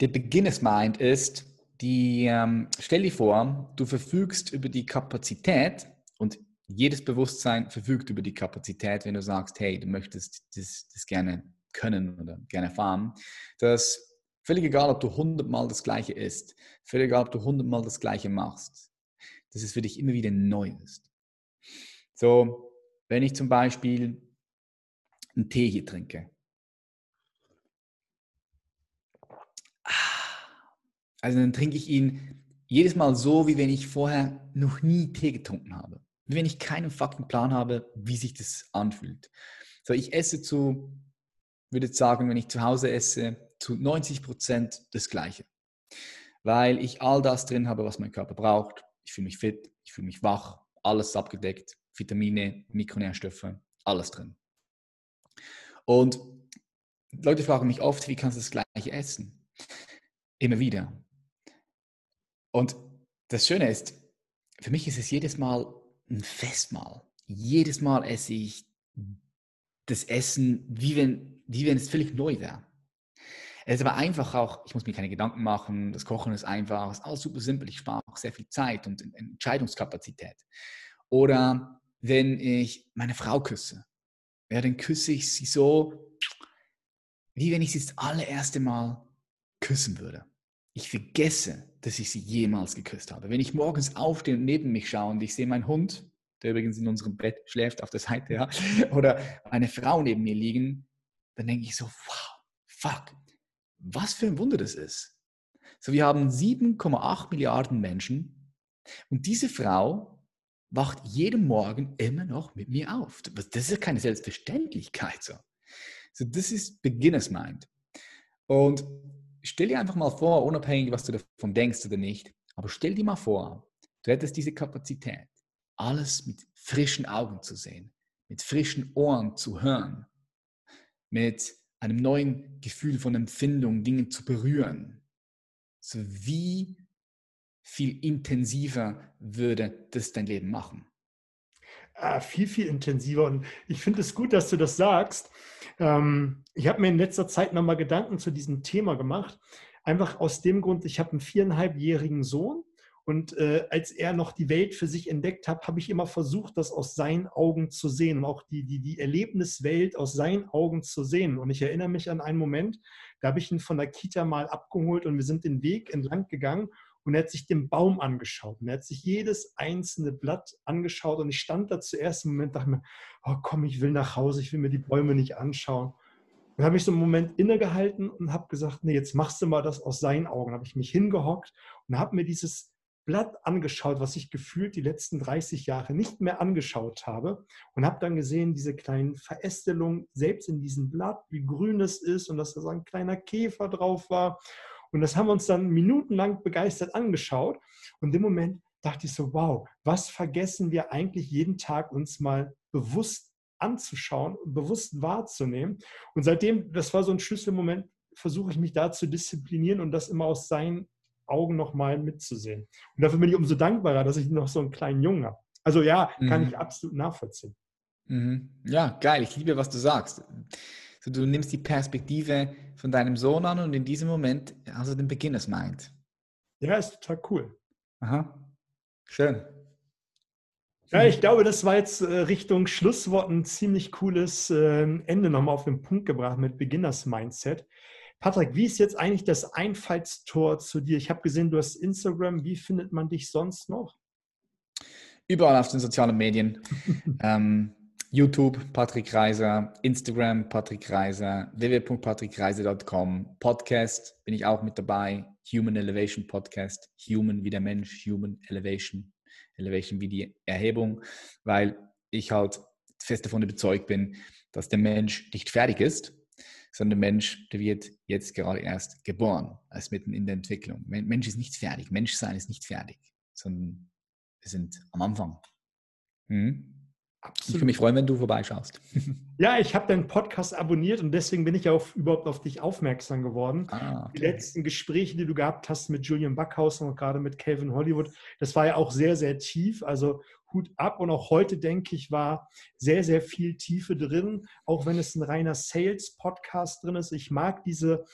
Der 0.00 0.08
Beginner's 0.08 0.62
Mind 0.62 0.96
ist, 0.96 1.46
die, 1.80 2.26
ähm, 2.26 2.66
stell 2.76 3.02
dir 3.02 3.12
vor, 3.12 3.72
du 3.76 3.86
verfügst 3.86 4.52
über 4.52 4.68
die 4.68 4.84
Kapazität 4.84 5.86
und 6.18 6.40
jedes 6.66 7.04
Bewusstsein 7.04 7.70
verfügt 7.70 8.10
über 8.10 8.20
die 8.20 8.34
Kapazität, 8.34 9.04
wenn 9.04 9.14
du 9.14 9.22
sagst, 9.22 9.60
hey, 9.60 9.78
du 9.78 9.86
möchtest 9.86 10.44
das, 10.56 10.88
das 10.92 11.06
gerne 11.06 11.44
können 11.72 12.18
oder 12.18 12.40
gerne 12.48 12.72
fahren, 12.72 13.14
dass 13.60 14.12
völlig 14.42 14.64
egal, 14.64 14.90
ob 14.90 14.98
du 14.98 15.16
hundertmal 15.16 15.68
das 15.68 15.84
Gleiche 15.84 16.14
isst, 16.14 16.56
völlig 16.82 17.06
egal, 17.06 17.22
ob 17.22 17.30
du 17.30 17.44
hundertmal 17.44 17.82
das 17.82 18.00
Gleiche 18.00 18.28
machst, 18.28 18.90
dass 19.52 19.62
es 19.62 19.72
für 19.72 19.82
dich 19.82 20.00
immer 20.00 20.14
wieder 20.14 20.32
neu 20.32 20.72
ist. 20.82 21.08
So, 22.16 22.72
wenn 23.06 23.22
ich 23.22 23.36
zum 23.36 23.48
Beispiel 23.48 24.25
einen 25.36 25.50
Tee 25.50 25.68
hier 25.68 25.84
trinke, 25.84 26.30
also 31.20 31.38
dann 31.38 31.52
trinke 31.52 31.76
ich 31.76 31.88
ihn 31.88 32.42
jedes 32.66 32.96
Mal 32.96 33.14
so, 33.14 33.46
wie 33.46 33.56
wenn 33.56 33.70
ich 33.70 33.86
vorher 33.86 34.50
noch 34.54 34.82
nie 34.82 35.12
Tee 35.12 35.32
getrunken 35.32 35.74
habe 35.76 36.00
wie 36.26 36.36
wenn 36.36 36.46
ich 36.46 36.58
keinen 36.58 36.90
fucking 36.90 37.28
Plan 37.28 37.52
habe, 37.52 37.90
wie 37.94 38.16
sich 38.16 38.34
das 38.34 38.68
anfühlt. 38.72 39.30
So, 39.84 39.94
ich 39.94 40.12
esse 40.12 40.42
zu, 40.42 40.92
würde 41.70 41.86
jetzt 41.86 41.98
sagen, 41.98 42.28
wenn 42.28 42.36
ich 42.36 42.48
zu 42.48 42.60
Hause 42.60 42.90
esse, 42.90 43.36
zu 43.58 43.76
90 43.76 44.22
Prozent 44.22 44.82
das 44.92 45.08
Gleiche. 45.08 45.44
Weil 46.42 46.78
ich 46.78 47.00
all 47.00 47.22
das 47.22 47.46
drin 47.46 47.68
habe, 47.68 47.84
was 47.84 47.98
mein 47.98 48.12
Körper 48.12 48.34
braucht. 48.34 48.84
Ich 49.04 49.12
fühle 49.12 49.26
mich 49.26 49.38
fit, 49.38 49.70
ich 49.84 49.92
fühle 49.92 50.06
mich 50.06 50.22
wach, 50.22 50.60
alles 50.82 51.14
abgedeckt, 51.16 51.76
Vitamine, 51.94 52.64
Mikronährstoffe, 52.68 53.46
alles 53.84 54.10
drin. 54.10 54.36
Und 55.86 56.20
Leute 57.12 57.42
fragen 57.42 57.66
mich 57.66 57.80
oft, 57.80 58.06
wie 58.08 58.16
kannst 58.16 58.36
du 58.36 58.40
das 58.40 58.50
Gleiche 58.50 58.92
essen? 58.92 59.46
Immer 60.38 60.58
wieder. 60.58 60.92
Und 62.52 62.76
das 63.28 63.46
Schöne 63.46 63.70
ist, 63.70 63.94
für 64.60 64.70
mich 64.70 64.86
ist 64.86 64.98
es 64.98 65.10
jedes 65.10 65.38
Mal 65.38 65.72
ein 66.10 66.20
Festmahl. 66.20 67.02
Jedes 67.26 67.80
Mal 67.80 68.04
esse 68.04 68.34
ich 68.34 68.66
das 69.86 70.04
Essen, 70.04 70.64
wie 70.68 70.96
wenn, 70.96 71.42
wie 71.46 71.66
wenn 71.66 71.76
es 71.76 71.88
völlig 71.88 72.14
neu 72.14 72.38
wäre. 72.40 72.66
Es 73.64 73.76
ist 73.76 73.86
aber 73.86 73.96
einfach 73.96 74.34
auch, 74.34 74.64
ich 74.66 74.74
muss 74.74 74.86
mir 74.86 74.92
keine 74.92 75.08
Gedanken 75.08 75.42
machen, 75.42 75.92
das 75.92 76.04
Kochen 76.04 76.32
ist 76.32 76.44
einfach, 76.44 76.90
es 76.90 76.98
ist 76.98 77.04
alles 77.04 77.20
super 77.20 77.40
simpel, 77.40 77.68
ich 77.68 77.78
spare 77.78 78.00
auch 78.06 78.16
sehr 78.16 78.32
viel 78.32 78.48
Zeit 78.48 78.86
und 78.86 79.02
Entscheidungskapazität. 79.14 80.36
Oder 81.08 81.80
wenn 82.00 82.38
ich 82.38 82.88
meine 82.94 83.14
Frau 83.14 83.40
küsse, 83.40 83.84
ja, 84.50 84.60
dann 84.60 84.76
küsse 84.76 85.12
ich 85.12 85.32
sie 85.32 85.46
so, 85.46 86.06
wie 87.34 87.52
wenn 87.52 87.62
ich 87.62 87.72
sie 87.72 87.80
das 87.80 87.96
allererste 87.98 88.60
Mal 88.60 89.06
küssen 89.60 89.98
würde. 89.98 90.24
Ich 90.72 90.90
vergesse, 90.90 91.72
dass 91.80 91.98
ich 91.98 92.10
sie 92.10 92.18
jemals 92.18 92.74
geküsst 92.74 93.12
habe. 93.12 93.30
Wenn 93.30 93.40
ich 93.40 93.54
morgens 93.54 93.96
aufstehe 93.96 94.34
und 94.34 94.44
neben 94.44 94.72
mich 94.72 94.88
schaue 94.90 95.12
und 95.12 95.22
ich 95.22 95.34
sehe 95.34 95.46
meinen 95.46 95.66
Hund, 95.66 96.08
der 96.42 96.50
übrigens 96.50 96.78
in 96.78 96.88
unserem 96.88 97.16
Bett 97.16 97.38
schläft 97.46 97.82
auf 97.82 97.90
der 97.90 98.00
Seite, 98.00 98.34
ja, 98.34 98.48
oder 98.92 99.18
eine 99.44 99.68
Frau 99.68 100.02
neben 100.02 100.22
mir 100.22 100.34
liegen, 100.34 100.86
dann 101.34 101.46
denke 101.46 101.66
ich 101.66 101.76
so, 101.76 101.86
wow, 101.86 102.36
fuck, 102.66 103.14
was 103.78 104.14
für 104.14 104.26
ein 104.26 104.38
Wunder 104.38 104.56
das 104.56 104.74
ist. 104.74 105.16
So, 105.80 105.92
wir 105.92 106.06
haben 106.06 106.28
7,8 106.28 107.30
Milliarden 107.30 107.80
Menschen 107.80 108.52
und 109.10 109.26
diese 109.26 109.48
Frau 109.48 110.15
wacht 110.70 111.06
jeden 111.06 111.46
Morgen 111.46 111.94
immer 111.98 112.24
noch 112.24 112.54
mit 112.54 112.68
mir 112.68 112.94
auf. 112.94 113.22
Das 113.22 113.70
ist 113.70 113.80
keine 113.80 114.00
Selbstverständlichkeit. 114.00 115.22
So, 115.22 115.34
so 116.12 116.24
das 116.24 116.50
ist 116.52 116.82
Beginners 116.82 117.30
Mind. 117.30 117.68
Und 118.46 118.84
stell 119.42 119.68
dir 119.68 119.80
einfach 119.80 119.94
mal 119.94 120.10
vor, 120.10 120.44
unabhängig, 120.44 120.90
was 120.92 121.04
du 121.04 121.12
davon 121.12 121.54
denkst 121.54 121.84
oder 121.86 121.96
nicht, 121.96 122.34
aber 122.54 122.68
stell 122.68 122.94
dir 122.94 123.04
mal 123.04 123.16
vor, 123.16 123.68
du 124.02 124.10
hättest 124.10 124.36
diese 124.36 124.52
Kapazität, 124.52 125.28
alles 125.76 126.26
mit 126.26 126.46
frischen 126.54 127.06
Augen 127.06 127.42
zu 127.42 127.54
sehen, 127.54 127.92
mit 128.28 128.42
frischen 128.42 128.92
Ohren 128.94 129.36
zu 129.36 129.62
hören, 129.62 130.06
mit 131.10 131.54
einem 131.80 131.96
neuen 131.96 132.60
Gefühl 132.60 132.98
von 132.98 133.14
Empfindung, 133.14 133.84
Dinge 133.84 134.08
zu 134.08 134.24
berühren. 134.24 135.02
So 135.80 135.98
wie 136.02 136.76
viel 137.68 137.98
intensiver 138.04 139.00
würde 139.18 139.88
das 139.90 140.12
dein 140.12 140.26
Leben 140.26 140.50
machen? 140.50 140.86
Ah, 141.94 142.20
viel, 142.20 142.46
viel 142.46 142.66
intensiver. 142.66 143.24
Und 143.24 143.44
ich 143.66 143.80
finde 143.82 144.02
es 144.02 144.14
gut, 144.14 144.32
dass 144.32 144.50
du 144.50 144.56
das 144.56 144.76
sagst. 144.76 145.30
Ähm, 145.80 146.44
ich 146.54 146.68
habe 146.68 146.80
mir 146.80 146.88
in 146.88 146.96
letzter 146.96 147.26
Zeit 147.26 147.52
nochmal 147.52 147.76
Gedanken 147.76 148.18
zu 148.18 148.30
diesem 148.30 148.62
Thema 148.62 148.94
gemacht. 148.94 149.40
Einfach 149.82 150.20
aus 150.20 150.42
dem 150.42 150.60
Grund, 150.60 150.84
ich 150.84 151.00
habe 151.00 151.10
einen 151.10 151.20
viereinhalbjährigen 151.20 152.22
Sohn 152.22 152.62
und 153.04 153.36
äh, 153.36 153.66
als 153.70 153.90
er 153.90 154.12
noch 154.12 154.30
die 154.30 154.48
Welt 154.48 154.74
für 154.76 154.86
sich 154.86 155.10
entdeckt 155.10 155.48
hat, 155.48 155.66
habe 155.66 155.80
ich 155.80 155.90
immer 155.90 156.06
versucht, 156.06 156.56
das 156.56 156.70
aus 156.70 156.94
seinen 156.94 157.26
Augen 157.26 157.70
zu 157.70 157.88
sehen 157.88 158.18
und 158.18 158.24
auch 158.24 158.42
die, 158.44 158.64
die, 158.64 158.78
die 158.78 159.00
Erlebniswelt 159.00 159.96
aus 159.96 160.12
seinen 160.12 160.48
Augen 160.50 160.84
zu 160.84 161.02
sehen. 161.02 161.38
Und 161.38 161.50
ich 161.50 161.62
erinnere 161.62 161.88
mich 161.88 162.10
an 162.10 162.20
einen 162.20 162.38
Moment, 162.38 162.78
da 163.20 163.28
habe 163.28 163.40
ich 163.40 163.50
ihn 163.50 163.58
von 163.58 163.76
der 163.76 163.88
Kita 163.88 164.24
mal 164.24 164.48
abgeholt 164.48 165.04
und 165.04 165.16
wir 165.16 165.24
sind 165.24 165.44
den 165.44 165.62
Weg 165.62 165.92
entlang 165.92 166.28
gegangen 166.28 166.68
und 167.06 167.14
er 167.14 167.22
hat 167.22 167.30
sich 167.30 167.46
den 167.46 167.68
Baum 167.68 168.00
angeschaut. 168.00 168.60
Und 168.60 168.68
er 168.68 168.74
hat 168.74 168.84
sich 168.84 169.04
jedes 169.04 169.52
einzelne 169.56 170.12
Blatt 170.12 170.56
angeschaut. 170.64 171.20
Und 171.20 171.28
ich 171.28 171.38
stand 171.38 171.70
da 171.70 171.80
zuerst 171.80 172.24
im 172.24 172.32
Moment, 172.32 172.56
dachte 172.56 172.70
mir, 172.70 172.82
oh 173.22 173.36
komm, 173.42 173.64
ich 173.64 173.80
will 173.80 173.92
nach 173.92 174.16
Hause, 174.16 174.40
ich 174.40 174.52
will 174.52 174.60
mir 174.60 174.70
die 174.70 174.78
Bäume 174.78 175.14
nicht 175.14 175.36
anschauen. 175.36 175.94
Und 176.56 176.64
habe 176.64 176.76
ich 176.76 176.84
so 176.84 176.90
einen 176.90 177.00
Moment 177.00 177.38
innegehalten 177.38 178.10
und 178.10 178.32
habe 178.32 178.48
gesagt, 178.48 178.82
nee, 178.82 178.94
jetzt 178.94 179.14
machst 179.14 179.40
du 179.40 179.46
mal 179.46 179.62
das 179.62 179.80
aus 179.80 180.00
seinen 180.00 180.26
Augen. 180.26 180.52
habe 180.52 180.64
ich 180.64 180.74
mich 180.74 180.90
hingehockt 180.90 181.52
und 181.86 181.98
habe 181.98 182.16
mir 182.16 182.24
dieses 182.24 182.72
Blatt 183.04 183.36
angeschaut, 183.44 184.00
was 184.00 184.16
ich 184.16 184.30
gefühlt 184.30 184.74
die 184.74 184.80
letzten 184.80 185.20
30 185.20 185.66
Jahre 185.66 185.94
nicht 185.94 186.20
mehr 186.20 186.40
angeschaut 186.40 187.06
habe 187.06 187.46
und 187.74 187.86
habe 187.86 187.98
dann 188.00 188.16
gesehen, 188.16 188.52
diese 188.52 188.74
kleinen 188.74 189.16
Verästelungen 189.16 190.08
selbst 190.12 190.48
in 190.48 190.60
diesem 190.60 190.90
Blatt, 190.90 191.22
wie 191.30 191.44
grün 191.44 191.80
es 191.80 192.02
ist 192.02 192.28
und 192.28 192.36
dass 192.36 192.54
da 192.54 192.62
so 192.62 192.68
ein 192.68 192.84
kleiner 192.84 193.16
Käfer 193.16 193.68
drauf 193.68 194.10
war 194.10 194.40
und 194.96 195.02
das 195.02 195.14
haben 195.14 195.26
wir 195.26 195.32
uns 195.32 195.44
dann 195.44 195.68
minutenlang 195.68 196.42
begeistert 196.42 196.94
angeschaut. 196.94 197.58
Und 198.00 198.14
im 198.14 198.22
Moment 198.22 198.62
dachte 198.80 199.06
ich 199.06 199.12
so, 199.12 199.30
wow, 199.34 199.68
was 199.84 200.08
vergessen 200.08 200.70
wir 200.70 200.90
eigentlich 200.90 201.30
jeden 201.30 201.58
Tag 201.58 201.92
uns 201.92 202.18
mal 202.18 202.54
bewusst 202.72 203.30
anzuschauen 203.58 204.36
und 204.36 204.54
bewusst 204.54 205.02
wahrzunehmen. 205.02 205.80
Und 206.14 206.22
seitdem, 206.22 206.72
das 206.72 206.94
war 206.94 207.02
so 207.02 207.12
ein 207.12 207.18
Schlüsselmoment, 207.18 207.86
versuche 208.14 208.52
ich 208.52 208.56
mich 208.56 208.72
da 208.72 208.90
zu 208.90 209.06
disziplinieren 209.06 209.82
und 209.82 209.90
das 209.90 210.08
immer 210.08 210.24
aus 210.24 210.48
seinen 210.48 210.88
Augen 211.26 211.56
nochmal 211.56 211.98
mitzusehen. 211.98 212.66
Und 212.96 213.02
dafür 213.02 213.18
bin 213.18 213.28
ich 213.28 213.36
umso 213.36 213.54
dankbarer, 213.54 214.02
dass 214.02 214.16
ich 214.16 214.30
noch 214.30 214.48
so 214.48 214.60
einen 214.60 214.70
kleinen 214.70 215.02
Jungen 215.02 215.26
habe. 215.26 215.36
Also 215.62 215.82
ja, 215.82 216.10
kann 216.26 216.40
mhm. 216.40 216.48
ich 216.48 216.56
absolut 216.56 216.96
nachvollziehen. 216.96 217.54
Mhm. 218.06 218.48
Ja, 218.64 218.96
geil. 218.98 219.24
Ich 219.24 219.36
liebe, 219.36 219.58
was 219.58 219.68
du 219.68 219.76
sagst. 219.76 220.24
So, 221.06 221.12
du 221.12 221.24
nimmst 221.24 221.52
die 221.52 221.58
Perspektive 221.58 222.52
von 222.74 222.90
deinem 222.90 223.16
Sohn 223.16 223.44
an 223.44 223.60
und 223.60 223.72
in 223.74 223.84
diesem 223.84 224.08
Moment 224.08 224.56
hast 224.68 224.90
du 224.90 224.96
den 224.96 225.06
Beginners 225.06 225.46
Mind. 225.46 225.92
Ja, 226.58 226.74
ist 226.74 227.00
total 227.00 227.22
cool. 227.30 227.56
Aha. 228.00 228.36
Schön. 229.04 229.40
Ja, 230.90 231.04
ich 231.04 231.20
glaube, 231.20 231.44
das 231.44 231.64
war 231.64 231.76
jetzt 231.76 232.00
äh, 232.00 232.06
Richtung 232.06 232.66
Schlusswort 232.66 233.30
ein 233.30 233.44
ziemlich 233.44 233.92
cooles 233.92 234.50
ähm, 234.50 235.04
Ende 235.06 235.30
nochmal 235.30 235.54
auf 235.54 235.62
den 235.62 235.80
Punkt 235.80 236.06
gebracht 236.06 236.38
mit 236.38 236.58
Beginners 236.58 237.06
Mindset. 237.06 237.64
Patrick, 238.18 238.56
wie 238.56 238.64
ist 238.64 238.78
jetzt 238.78 238.98
eigentlich 238.98 239.22
das 239.22 239.52
Einfallstor 239.52 240.58
zu 240.58 240.80
dir? 240.80 240.96
Ich 240.96 241.08
habe 241.08 241.20
gesehen, 241.20 241.52
du 241.52 241.58
hast 241.58 241.76
Instagram. 241.76 242.42
Wie 242.42 242.56
findet 242.56 242.92
man 242.92 243.08
dich 243.08 243.30
sonst 243.30 243.70
noch? 243.70 243.94
Überall 245.28 245.60
auf 245.60 245.68
den 245.68 245.78
sozialen 245.78 246.16
Medien. 246.16 246.60
ähm, 247.22 247.76
YouTube 248.10 248.72
Patrick 248.72 249.12
Reiser, 249.12 249.74
Instagram 249.82 250.48
Patrick 250.48 250.88
Reiser, 250.90 251.50
www.patrickreiser.com, 251.56 253.36
Podcast 253.40 254.14
bin 254.24 254.34
ich 254.34 254.44
auch 254.44 254.62
mit 254.62 254.78
dabei, 254.78 255.24
Human 255.52 255.76
Elevation 255.76 256.26
Podcast, 256.26 256.88
Human 257.08 257.42
wie 257.42 257.50
der 257.50 257.60
Mensch, 257.60 258.06
Human 258.06 258.38
Elevation, 258.48 259.12
Elevation 259.56 260.00
wie 260.00 260.08
die 260.08 260.34
Erhebung, 260.46 261.02
weil 261.44 261.76
ich 262.10 262.30
halt 262.30 262.60
fest 263.02 263.24
davon 263.24 263.42
überzeugt 263.42 263.86
bin, 263.86 264.16
dass 264.52 264.68
der 264.68 264.78
Mensch 264.78 265.30
nicht 265.32 265.50
fertig 265.50 265.80
ist, 265.80 266.12
sondern 266.72 267.00
der 267.00 267.10
Mensch, 267.10 267.48
der 267.48 267.60
wird 267.60 267.90
jetzt 268.06 268.34
gerade 268.34 268.60
erst 268.60 269.04
geboren, 269.04 269.58
als 269.68 269.90
mitten 269.90 270.12
in 270.12 270.26
der 270.26 270.34
Entwicklung. 270.34 270.84
Mensch 270.86 271.26
ist 271.26 271.38
nicht 271.38 271.56
fertig, 271.56 271.90
Menschsein 271.90 272.36
ist 272.36 272.48
nicht 272.48 272.64
fertig, 272.64 272.98
sondern 273.34 273.90
wir 274.42 274.50
sind 274.50 274.78
am 274.92 275.02
Anfang. 275.02 275.38
Mhm. 276.28 276.75
Absolut. 277.26 277.48
Ich 277.48 277.54
würde 277.54 277.64
mich 277.66 277.76
freuen, 277.76 277.96
wenn 277.96 278.06
du 278.06 278.16
vorbeischaust. 278.16 278.80
Ja, 279.38 279.58
ich 279.58 279.74
habe 279.74 279.86
deinen 279.86 280.06
Podcast 280.06 280.56
abonniert 280.56 281.02
und 281.02 281.12
deswegen 281.12 281.44
bin 281.44 281.54
ich 281.54 281.68
auch 281.68 281.94
überhaupt 281.94 282.26
auf 282.26 282.40
dich 282.40 282.62
aufmerksam 282.62 283.22
geworden. 283.22 283.66
Ah, 283.68 284.06
okay. 284.06 284.12
Die 284.14 284.22
letzten 284.22 284.64
Gespräche, 284.64 285.14
die 285.14 285.26
du 285.26 285.34
gehabt 285.34 285.68
hast 285.68 285.90
mit 285.90 286.06
Julian 286.06 286.34
Backhaus 286.34 286.80
und 286.80 286.96
gerade 286.96 287.20
mit 287.20 287.36
Calvin 287.36 287.74
Hollywood, 287.74 288.10
das 288.40 288.56
war 288.56 288.64
ja 288.64 288.76
auch 288.76 288.90
sehr, 288.90 289.14
sehr 289.14 289.36
tief. 289.36 289.82
Also 289.82 290.22
Hut 290.54 290.70
ab 290.78 291.00
und 291.00 291.10
auch 291.10 291.28
heute, 291.28 291.58
denke 291.58 291.94
ich, 291.94 292.10
war 292.10 292.48
sehr, 292.78 293.04
sehr 293.04 293.20
viel 293.20 293.58
Tiefe 293.58 293.94
drin, 293.94 294.46
auch 294.64 294.86
wenn 294.86 294.98
es 294.98 295.14
ein 295.14 295.22
reiner 295.22 295.54
Sales-Podcast 295.54 296.82
drin 296.82 296.96
ist. 296.96 297.12
Ich 297.12 297.30
mag 297.30 297.62
diese 297.64 298.06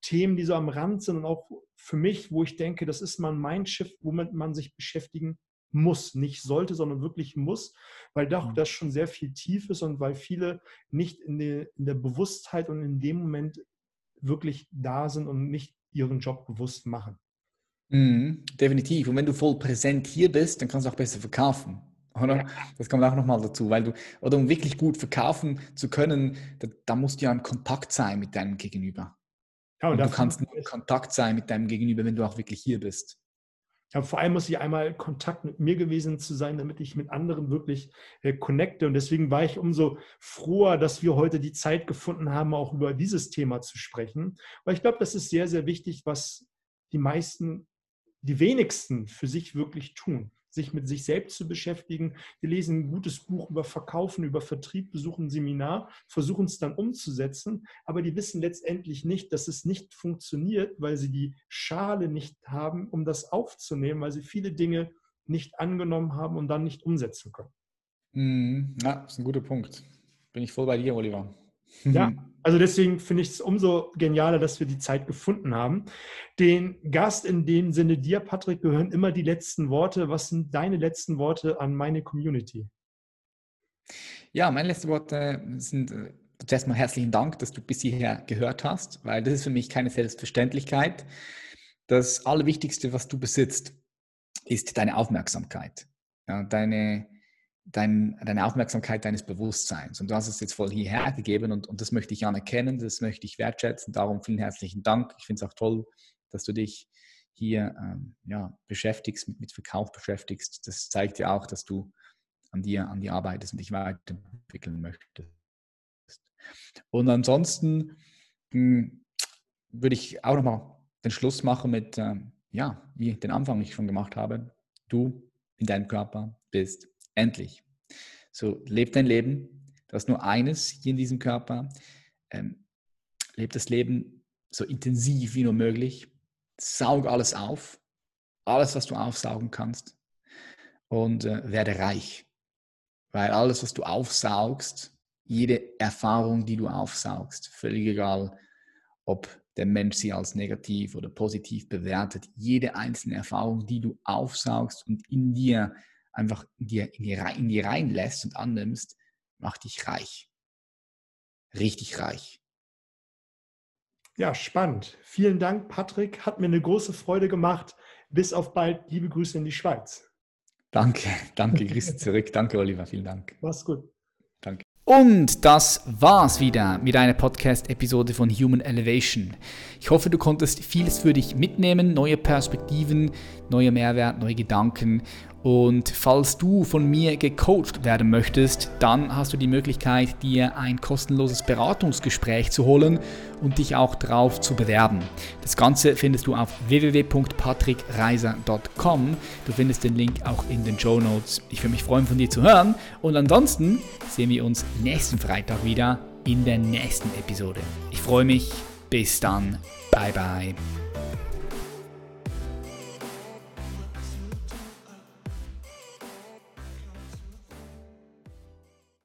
Themen, 0.00 0.34
die 0.34 0.44
so 0.44 0.54
am 0.54 0.70
Rand 0.70 1.02
sind 1.02 1.18
und 1.18 1.26
auch 1.26 1.46
für 1.76 1.96
mich, 1.96 2.32
wo 2.32 2.42
ich 2.42 2.56
denke, 2.56 2.86
das 2.86 3.02
ist 3.02 3.18
mal 3.18 3.32
ein 3.32 3.38
Mindshift, 3.38 3.98
womit 4.00 4.32
man 4.32 4.54
sich 4.54 4.74
beschäftigen 4.74 5.38
muss, 5.72 6.14
nicht 6.14 6.42
sollte, 6.42 6.74
sondern 6.74 7.00
wirklich 7.00 7.36
muss, 7.36 7.74
weil 8.14 8.28
doch 8.28 8.50
mhm. 8.50 8.54
das 8.54 8.68
schon 8.68 8.90
sehr 8.90 9.06
viel 9.06 9.32
tief 9.32 9.70
ist 9.70 9.82
und 9.82 10.00
weil 10.00 10.14
viele 10.14 10.60
nicht 10.90 11.20
in 11.20 11.38
der, 11.38 11.68
in 11.76 11.86
der 11.86 11.94
Bewusstheit 11.94 12.68
und 12.68 12.82
in 12.82 13.00
dem 13.00 13.18
Moment 13.18 13.60
wirklich 14.20 14.68
da 14.70 15.08
sind 15.08 15.26
und 15.26 15.50
nicht 15.50 15.74
ihren 15.92 16.20
Job 16.20 16.46
bewusst 16.46 16.86
machen. 16.86 17.18
Mhm, 17.88 18.44
definitiv. 18.60 19.08
Und 19.08 19.16
wenn 19.16 19.26
du 19.26 19.32
voll 19.32 19.58
präsent 19.58 20.06
hier 20.06 20.30
bist, 20.30 20.60
dann 20.60 20.68
kannst 20.68 20.86
du 20.86 20.90
auch 20.90 20.96
besser 20.96 21.18
verkaufen. 21.18 21.80
Oder? 22.14 22.36
Ja. 22.36 22.46
Das 22.78 22.88
kommt 22.88 23.02
auch 23.04 23.14
nochmal 23.14 23.40
dazu, 23.40 23.70
weil 23.70 23.84
du, 23.84 23.92
oder 24.20 24.36
um 24.36 24.48
wirklich 24.48 24.76
gut 24.76 24.96
verkaufen 24.96 25.60
zu 25.74 25.88
können, 25.88 26.36
da, 26.58 26.68
da 26.86 26.96
musst 26.96 27.20
du 27.20 27.26
ja 27.26 27.32
in 27.32 27.42
Kontakt 27.42 27.92
sein 27.92 28.18
mit 28.18 28.34
deinem 28.34 28.56
Gegenüber. 28.56 29.16
Ja, 29.82 29.88
und, 29.88 30.00
und 30.00 30.10
du 30.10 30.14
kannst 30.14 30.40
nur 30.40 30.54
in 30.54 30.64
Kontakt 30.64 31.12
sein 31.12 31.34
mit 31.34 31.50
deinem 31.50 31.66
Gegenüber, 31.66 32.04
wenn 32.04 32.16
du 32.16 32.24
auch 32.24 32.36
wirklich 32.36 32.62
hier 32.62 32.80
bist. 32.80 33.18
Ja, 33.92 34.02
vor 34.02 34.20
allem 34.20 34.34
muss 34.34 34.48
ich 34.48 34.58
einmal 34.58 34.94
Kontakt 34.94 35.44
mit 35.44 35.58
mir 35.58 35.76
gewesen 35.76 36.18
zu 36.18 36.34
sein, 36.34 36.58
damit 36.58 36.80
ich 36.80 36.94
mit 36.94 37.10
anderen 37.10 37.50
wirklich 37.50 37.92
äh, 38.22 38.32
connecte. 38.32 38.86
Und 38.86 38.94
deswegen 38.94 39.30
war 39.30 39.44
ich 39.44 39.58
umso 39.58 39.98
froher, 40.20 40.78
dass 40.78 41.02
wir 41.02 41.16
heute 41.16 41.40
die 41.40 41.52
Zeit 41.52 41.86
gefunden 41.86 42.30
haben, 42.30 42.54
auch 42.54 42.72
über 42.72 42.94
dieses 42.94 43.30
Thema 43.30 43.60
zu 43.62 43.78
sprechen. 43.78 44.38
Weil 44.64 44.74
ich 44.74 44.82
glaube, 44.82 44.98
das 45.00 45.14
ist 45.14 45.30
sehr, 45.30 45.48
sehr 45.48 45.66
wichtig, 45.66 46.02
was 46.04 46.46
die 46.92 46.98
meisten, 46.98 47.66
die 48.22 48.38
wenigsten 48.38 49.08
für 49.08 49.26
sich 49.26 49.54
wirklich 49.54 49.94
tun 49.94 50.30
sich 50.50 50.72
mit 50.72 50.88
sich 50.88 51.04
selbst 51.04 51.36
zu 51.36 51.48
beschäftigen. 51.48 52.14
Wir 52.40 52.50
lesen 52.50 52.80
ein 52.80 52.90
gutes 52.90 53.20
Buch 53.20 53.50
über 53.50 53.64
Verkaufen, 53.64 54.24
über 54.24 54.40
Vertrieb, 54.40 54.90
besuchen 54.90 55.26
ein 55.26 55.30
Seminar, 55.30 55.90
versuchen 56.08 56.46
es 56.46 56.58
dann 56.58 56.74
umzusetzen, 56.74 57.66
aber 57.84 58.02
die 58.02 58.16
wissen 58.16 58.40
letztendlich 58.40 59.04
nicht, 59.04 59.32
dass 59.32 59.48
es 59.48 59.64
nicht 59.64 59.94
funktioniert, 59.94 60.74
weil 60.80 60.96
sie 60.96 61.10
die 61.10 61.34
Schale 61.48 62.08
nicht 62.08 62.36
haben, 62.46 62.88
um 62.88 63.04
das 63.04 63.32
aufzunehmen, 63.32 64.00
weil 64.00 64.12
sie 64.12 64.22
viele 64.22 64.52
Dinge 64.52 64.90
nicht 65.26 65.58
angenommen 65.60 66.14
haben 66.14 66.36
und 66.36 66.48
dann 66.48 66.64
nicht 66.64 66.82
umsetzen 66.82 67.32
können. 67.32 67.52
Mhm. 68.12 68.76
Ja, 68.82 69.02
das 69.02 69.12
ist 69.12 69.18
ein 69.18 69.24
guter 69.24 69.40
Punkt. 69.40 69.84
Bin 70.32 70.42
ich 70.42 70.52
voll 70.52 70.66
bei 70.66 70.76
dir, 70.76 70.94
Oliver. 70.94 71.32
Ja, 71.84 72.12
also 72.42 72.58
deswegen 72.58 72.98
finde 73.00 73.22
ich 73.22 73.30
es 73.30 73.40
umso 73.40 73.92
genialer, 73.96 74.38
dass 74.38 74.60
wir 74.60 74.66
die 74.66 74.78
Zeit 74.78 75.06
gefunden 75.06 75.54
haben. 75.54 75.84
Den 76.38 76.78
Gast 76.90 77.24
in 77.24 77.44
dem 77.44 77.72
Sinne 77.72 77.98
dir, 77.98 78.20
Patrick, 78.20 78.62
gehören 78.62 78.92
immer 78.92 79.12
die 79.12 79.22
letzten 79.22 79.68
Worte. 79.68 80.08
Was 80.08 80.28
sind 80.28 80.54
deine 80.54 80.76
letzten 80.76 81.18
Worte 81.18 81.60
an 81.60 81.74
meine 81.74 82.02
Community? 82.02 82.66
Ja, 84.32 84.50
meine 84.50 84.68
letzten 84.68 84.88
Worte 84.88 85.42
sind 85.58 85.90
äh, 85.90 86.12
zuerst 86.46 86.68
mal 86.68 86.74
herzlichen 86.74 87.10
Dank, 87.10 87.38
dass 87.40 87.52
du 87.52 87.60
bis 87.60 87.82
hierher 87.82 88.22
gehört 88.26 88.64
hast, 88.64 89.04
weil 89.04 89.22
das 89.22 89.34
ist 89.34 89.44
für 89.44 89.50
mich 89.50 89.68
keine 89.68 89.90
Selbstverständlichkeit. 89.90 91.04
Das 91.88 92.24
Allerwichtigste, 92.24 92.92
was 92.92 93.08
du 93.08 93.18
besitzt, 93.18 93.74
ist 94.44 94.78
deine 94.78 94.96
Aufmerksamkeit. 94.96 95.88
Ja, 96.28 96.44
deine 96.44 97.08
dein, 97.64 98.18
deine 98.24 98.46
Aufmerksamkeit 98.46 99.04
deines 99.04 99.24
Bewusstseins. 99.24 100.00
Und 100.00 100.10
du 100.10 100.14
hast 100.14 100.28
es 100.28 100.40
jetzt 100.40 100.54
voll 100.54 100.70
hierher 100.70 101.12
gegeben 101.12 101.52
und, 101.52 101.66
und 101.66 101.80
das 101.80 101.92
möchte 101.92 102.14
ich 102.14 102.26
anerkennen, 102.26 102.78
das 102.78 103.00
möchte 103.00 103.26
ich 103.26 103.38
wertschätzen. 103.38 103.92
Darum 103.92 104.22
vielen 104.22 104.38
herzlichen 104.38 104.82
Dank. 104.82 105.12
Ich 105.18 105.26
finde 105.26 105.44
es 105.44 105.48
auch 105.48 105.54
toll, 105.54 105.84
dass 106.30 106.44
du 106.44 106.52
dich 106.52 106.88
hier 107.32 107.74
ähm, 107.78 108.16
ja, 108.24 108.56
beschäftigst, 108.68 109.28
mit, 109.28 109.40
mit 109.40 109.52
Verkauf 109.52 109.92
beschäftigst. 109.92 110.66
Das 110.66 110.88
zeigt 110.88 111.18
ja 111.18 111.34
auch, 111.34 111.46
dass 111.46 111.64
du 111.64 111.92
an 112.50 112.62
dir, 112.62 112.88
an 112.88 113.00
dir 113.00 113.14
arbeitest 113.14 113.52
und 113.52 113.58
dich 113.58 113.72
weiterentwickeln 113.72 114.80
möchtest. 114.80 115.30
Und 116.90 117.08
ansonsten 117.08 117.96
hm, 118.52 119.04
würde 119.70 119.94
ich 119.94 120.24
auch 120.24 120.36
nochmal 120.36 120.76
den 121.04 121.10
Schluss 121.10 121.42
machen 121.42 121.70
mit, 121.70 121.96
ähm, 121.98 122.32
ja, 122.50 122.90
wie 122.94 123.14
den 123.14 123.30
Anfang 123.30 123.60
ich 123.60 123.74
schon 123.74 123.86
gemacht 123.86 124.16
habe. 124.16 124.54
Du 124.88 125.30
in 125.56 125.66
deinem 125.66 125.86
Körper 125.86 126.38
bist 126.50 126.89
Endlich. 127.14 127.62
So, 128.32 128.62
leb 128.66 128.92
dein 128.92 129.06
Leben. 129.06 129.74
Du 129.88 129.94
hast 129.94 130.08
nur 130.08 130.22
eines 130.22 130.68
hier 130.68 130.90
in 130.90 130.96
diesem 130.96 131.18
Körper. 131.18 131.68
Ähm, 132.30 132.64
leb 133.36 133.52
das 133.52 133.68
Leben 133.68 134.24
so 134.50 134.64
intensiv 134.64 135.34
wie 135.34 135.44
nur 135.44 135.52
möglich. 135.52 136.12
Saug 136.60 137.06
alles 137.06 137.34
auf. 137.34 137.80
Alles, 138.44 138.74
was 138.74 138.86
du 138.86 138.94
aufsaugen 138.94 139.50
kannst. 139.50 139.96
Und 140.88 141.24
äh, 141.24 141.50
werde 141.50 141.78
reich. 141.78 142.26
Weil 143.12 143.30
alles, 143.30 143.62
was 143.62 143.74
du 143.74 143.82
aufsaugst, 143.82 144.96
jede 145.24 145.78
Erfahrung, 145.78 146.44
die 146.44 146.56
du 146.56 146.68
aufsaugst, 146.68 147.48
völlig 147.48 147.86
egal, 147.86 148.36
ob 149.04 149.28
der 149.56 149.66
Mensch 149.66 149.96
sie 149.96 150.12
als 150.12 150.34
negativ 150.34 150.94
oder 150.94 151.08
positiv 151.08 151.68
bewertet, 151.68 152.28
jede 152.34 152.74
einzelne 152.74 153.16
Erfahrung, 153.16 153.66
die 153.66 153.80
du 153.80 153.98
aufsaugst 154.04 154.86
und 154.86 155.06
in 155.08 155.34
dir 155.34 155.74
einfach 156.12 156.44
in 156.58 156.66
dir, 156.66 156.94
in 156.94 157.04
dir, 157.04 157.26
in 157.36 157.48
dir 157.48 157.66
reinlässt 157.66 158.24
und 158.24 158.36
annimmst, 158.36 158.96
macht 159.38 159.64
dich 159.64 159.86
reich. 159.86 160.30
Richtig 161.54 161.98
reich. 161.98 162.40
Ja, 164.16 164.34
spannend. 164.34 164.98
Vielen 165.02 165.38
Dank, 165.38 165.68
Patrick. 165.68 166.26
Hat 166.26 166.40
mir 166.40 166.46
eine 166.46 166.60
große 166.60 166.92
Freude 166.92 167.28
gemacht. 167.28 167.74
Bis 168.10 168.32
auf 168.32 168.52
bald. 168.52 168.90
Liebe 168.90 169.08
Grüße 169.08 169.38
in 169.38 169.44
die 169.44 169.52
Schweiz. 169.52 170.10
Danke, 170.70 171.08
danke. 171.34 171.64
Grüße 171.66 171.96
zurück. 171.96 172.32
Danke, 172.32 172.58
Oliver. 172.58 172.86
Vielen 172.86 173.04
Dank. 173.04 173.36
Mach's 173.40 173.64
gut. 173.64 173.88
Danke. 174.40 174.64
Und 174.84 175.44
das 175.44 175.82
war's 175.86 176.40
wieder 176.40 176.78
mit 176.78 176.96
einer 176.96 177.14
Podcast-Episode 177.14 178.12
von 178.12 178.28
Human 178.28 178.60
Elevation. 178.60 179.36
Ich 179.80 179.90
hoffe, 179.90 180.10
du 180.10 180.18
konntest 180.18 180.64
vieles 180.64 180.98
für 180.98 181.12
dich 181.12 181.36
mitnehmen, 181.36 181.94
neue 181.94 182.16
Perspektiven, 182.16 183.12
neue 183.50 183.70
Mehrwert, 183.70 184.18
neue 184.18 184.34
Gedanken 184.34 185.02
und 185.42 185.88
falls 185.88 186.36
du 186.36 186.64
von 186.64 186.84
mir 186.84 187.16
gecoacht 187.16 187.82
werden 187.84 188.10
möchtest, 188.10 188.70
dann 188.78 189.16
hast 189.16 189.32
du 189.32 189.38
die 189.38 189.46
Möglichkeit, 189.46 190.22
dir 190.22 190.58
ein 190.58 190.78
kostenloses 190.80 191.46
Beratungsgespräch 191.46 192.50
zu 192.50 192.66
holen 192.66 192.98
und 193.40 193.56
dich 193.56 193.74
auch 193.74 193.94
darauf 193.94 194.38
zu 194.40 194.54
bewerben. 194.54 194.98
Das 195.40 195.56
Ganze 195.56 195.96
findest 195.96 196.26
du 196.26 196.34
auf 196.34 196.50
www.patrickreiser.com. 196.68 199.16
Du 199.46 199.52
findest 199.52 199.84
den 199.84 199.96
Link 199.96 200.26
auch 200.26 200.44
in 200.50 200.62
den 200.64 200.78
Show 200.78 201.00
Notes. 201.00 201.40
Ich 201.48 201.62
würde 201.62 201.72
mich 201.72 201.84
freuen, 201.84 202.06
von 202.06 202.18
dir 202.18 202.28
zu 202.28 202.42
hören. 202.42 202.74
Und 203.00 203.16
ansonsten 203.16 203.78
sehen 204.08 204.28
wir 204.28 204.44
uns 204.44 204.66
nächsten 204.82 205.18
Freitag 205.18 205.64
wieder 205.64 206.00
in 206.26 206.44
der 206.44 206.58
nächsten 206.58 207.08
Episode. 207.18 207.60
Ich 207.90 208.02
freue 208.02 208.26
mich. 208.26 208.52
Bis 208.90 209.20
dann. 209.20 209.56
Bye 209.90 210.12
bye. 210.12 210.54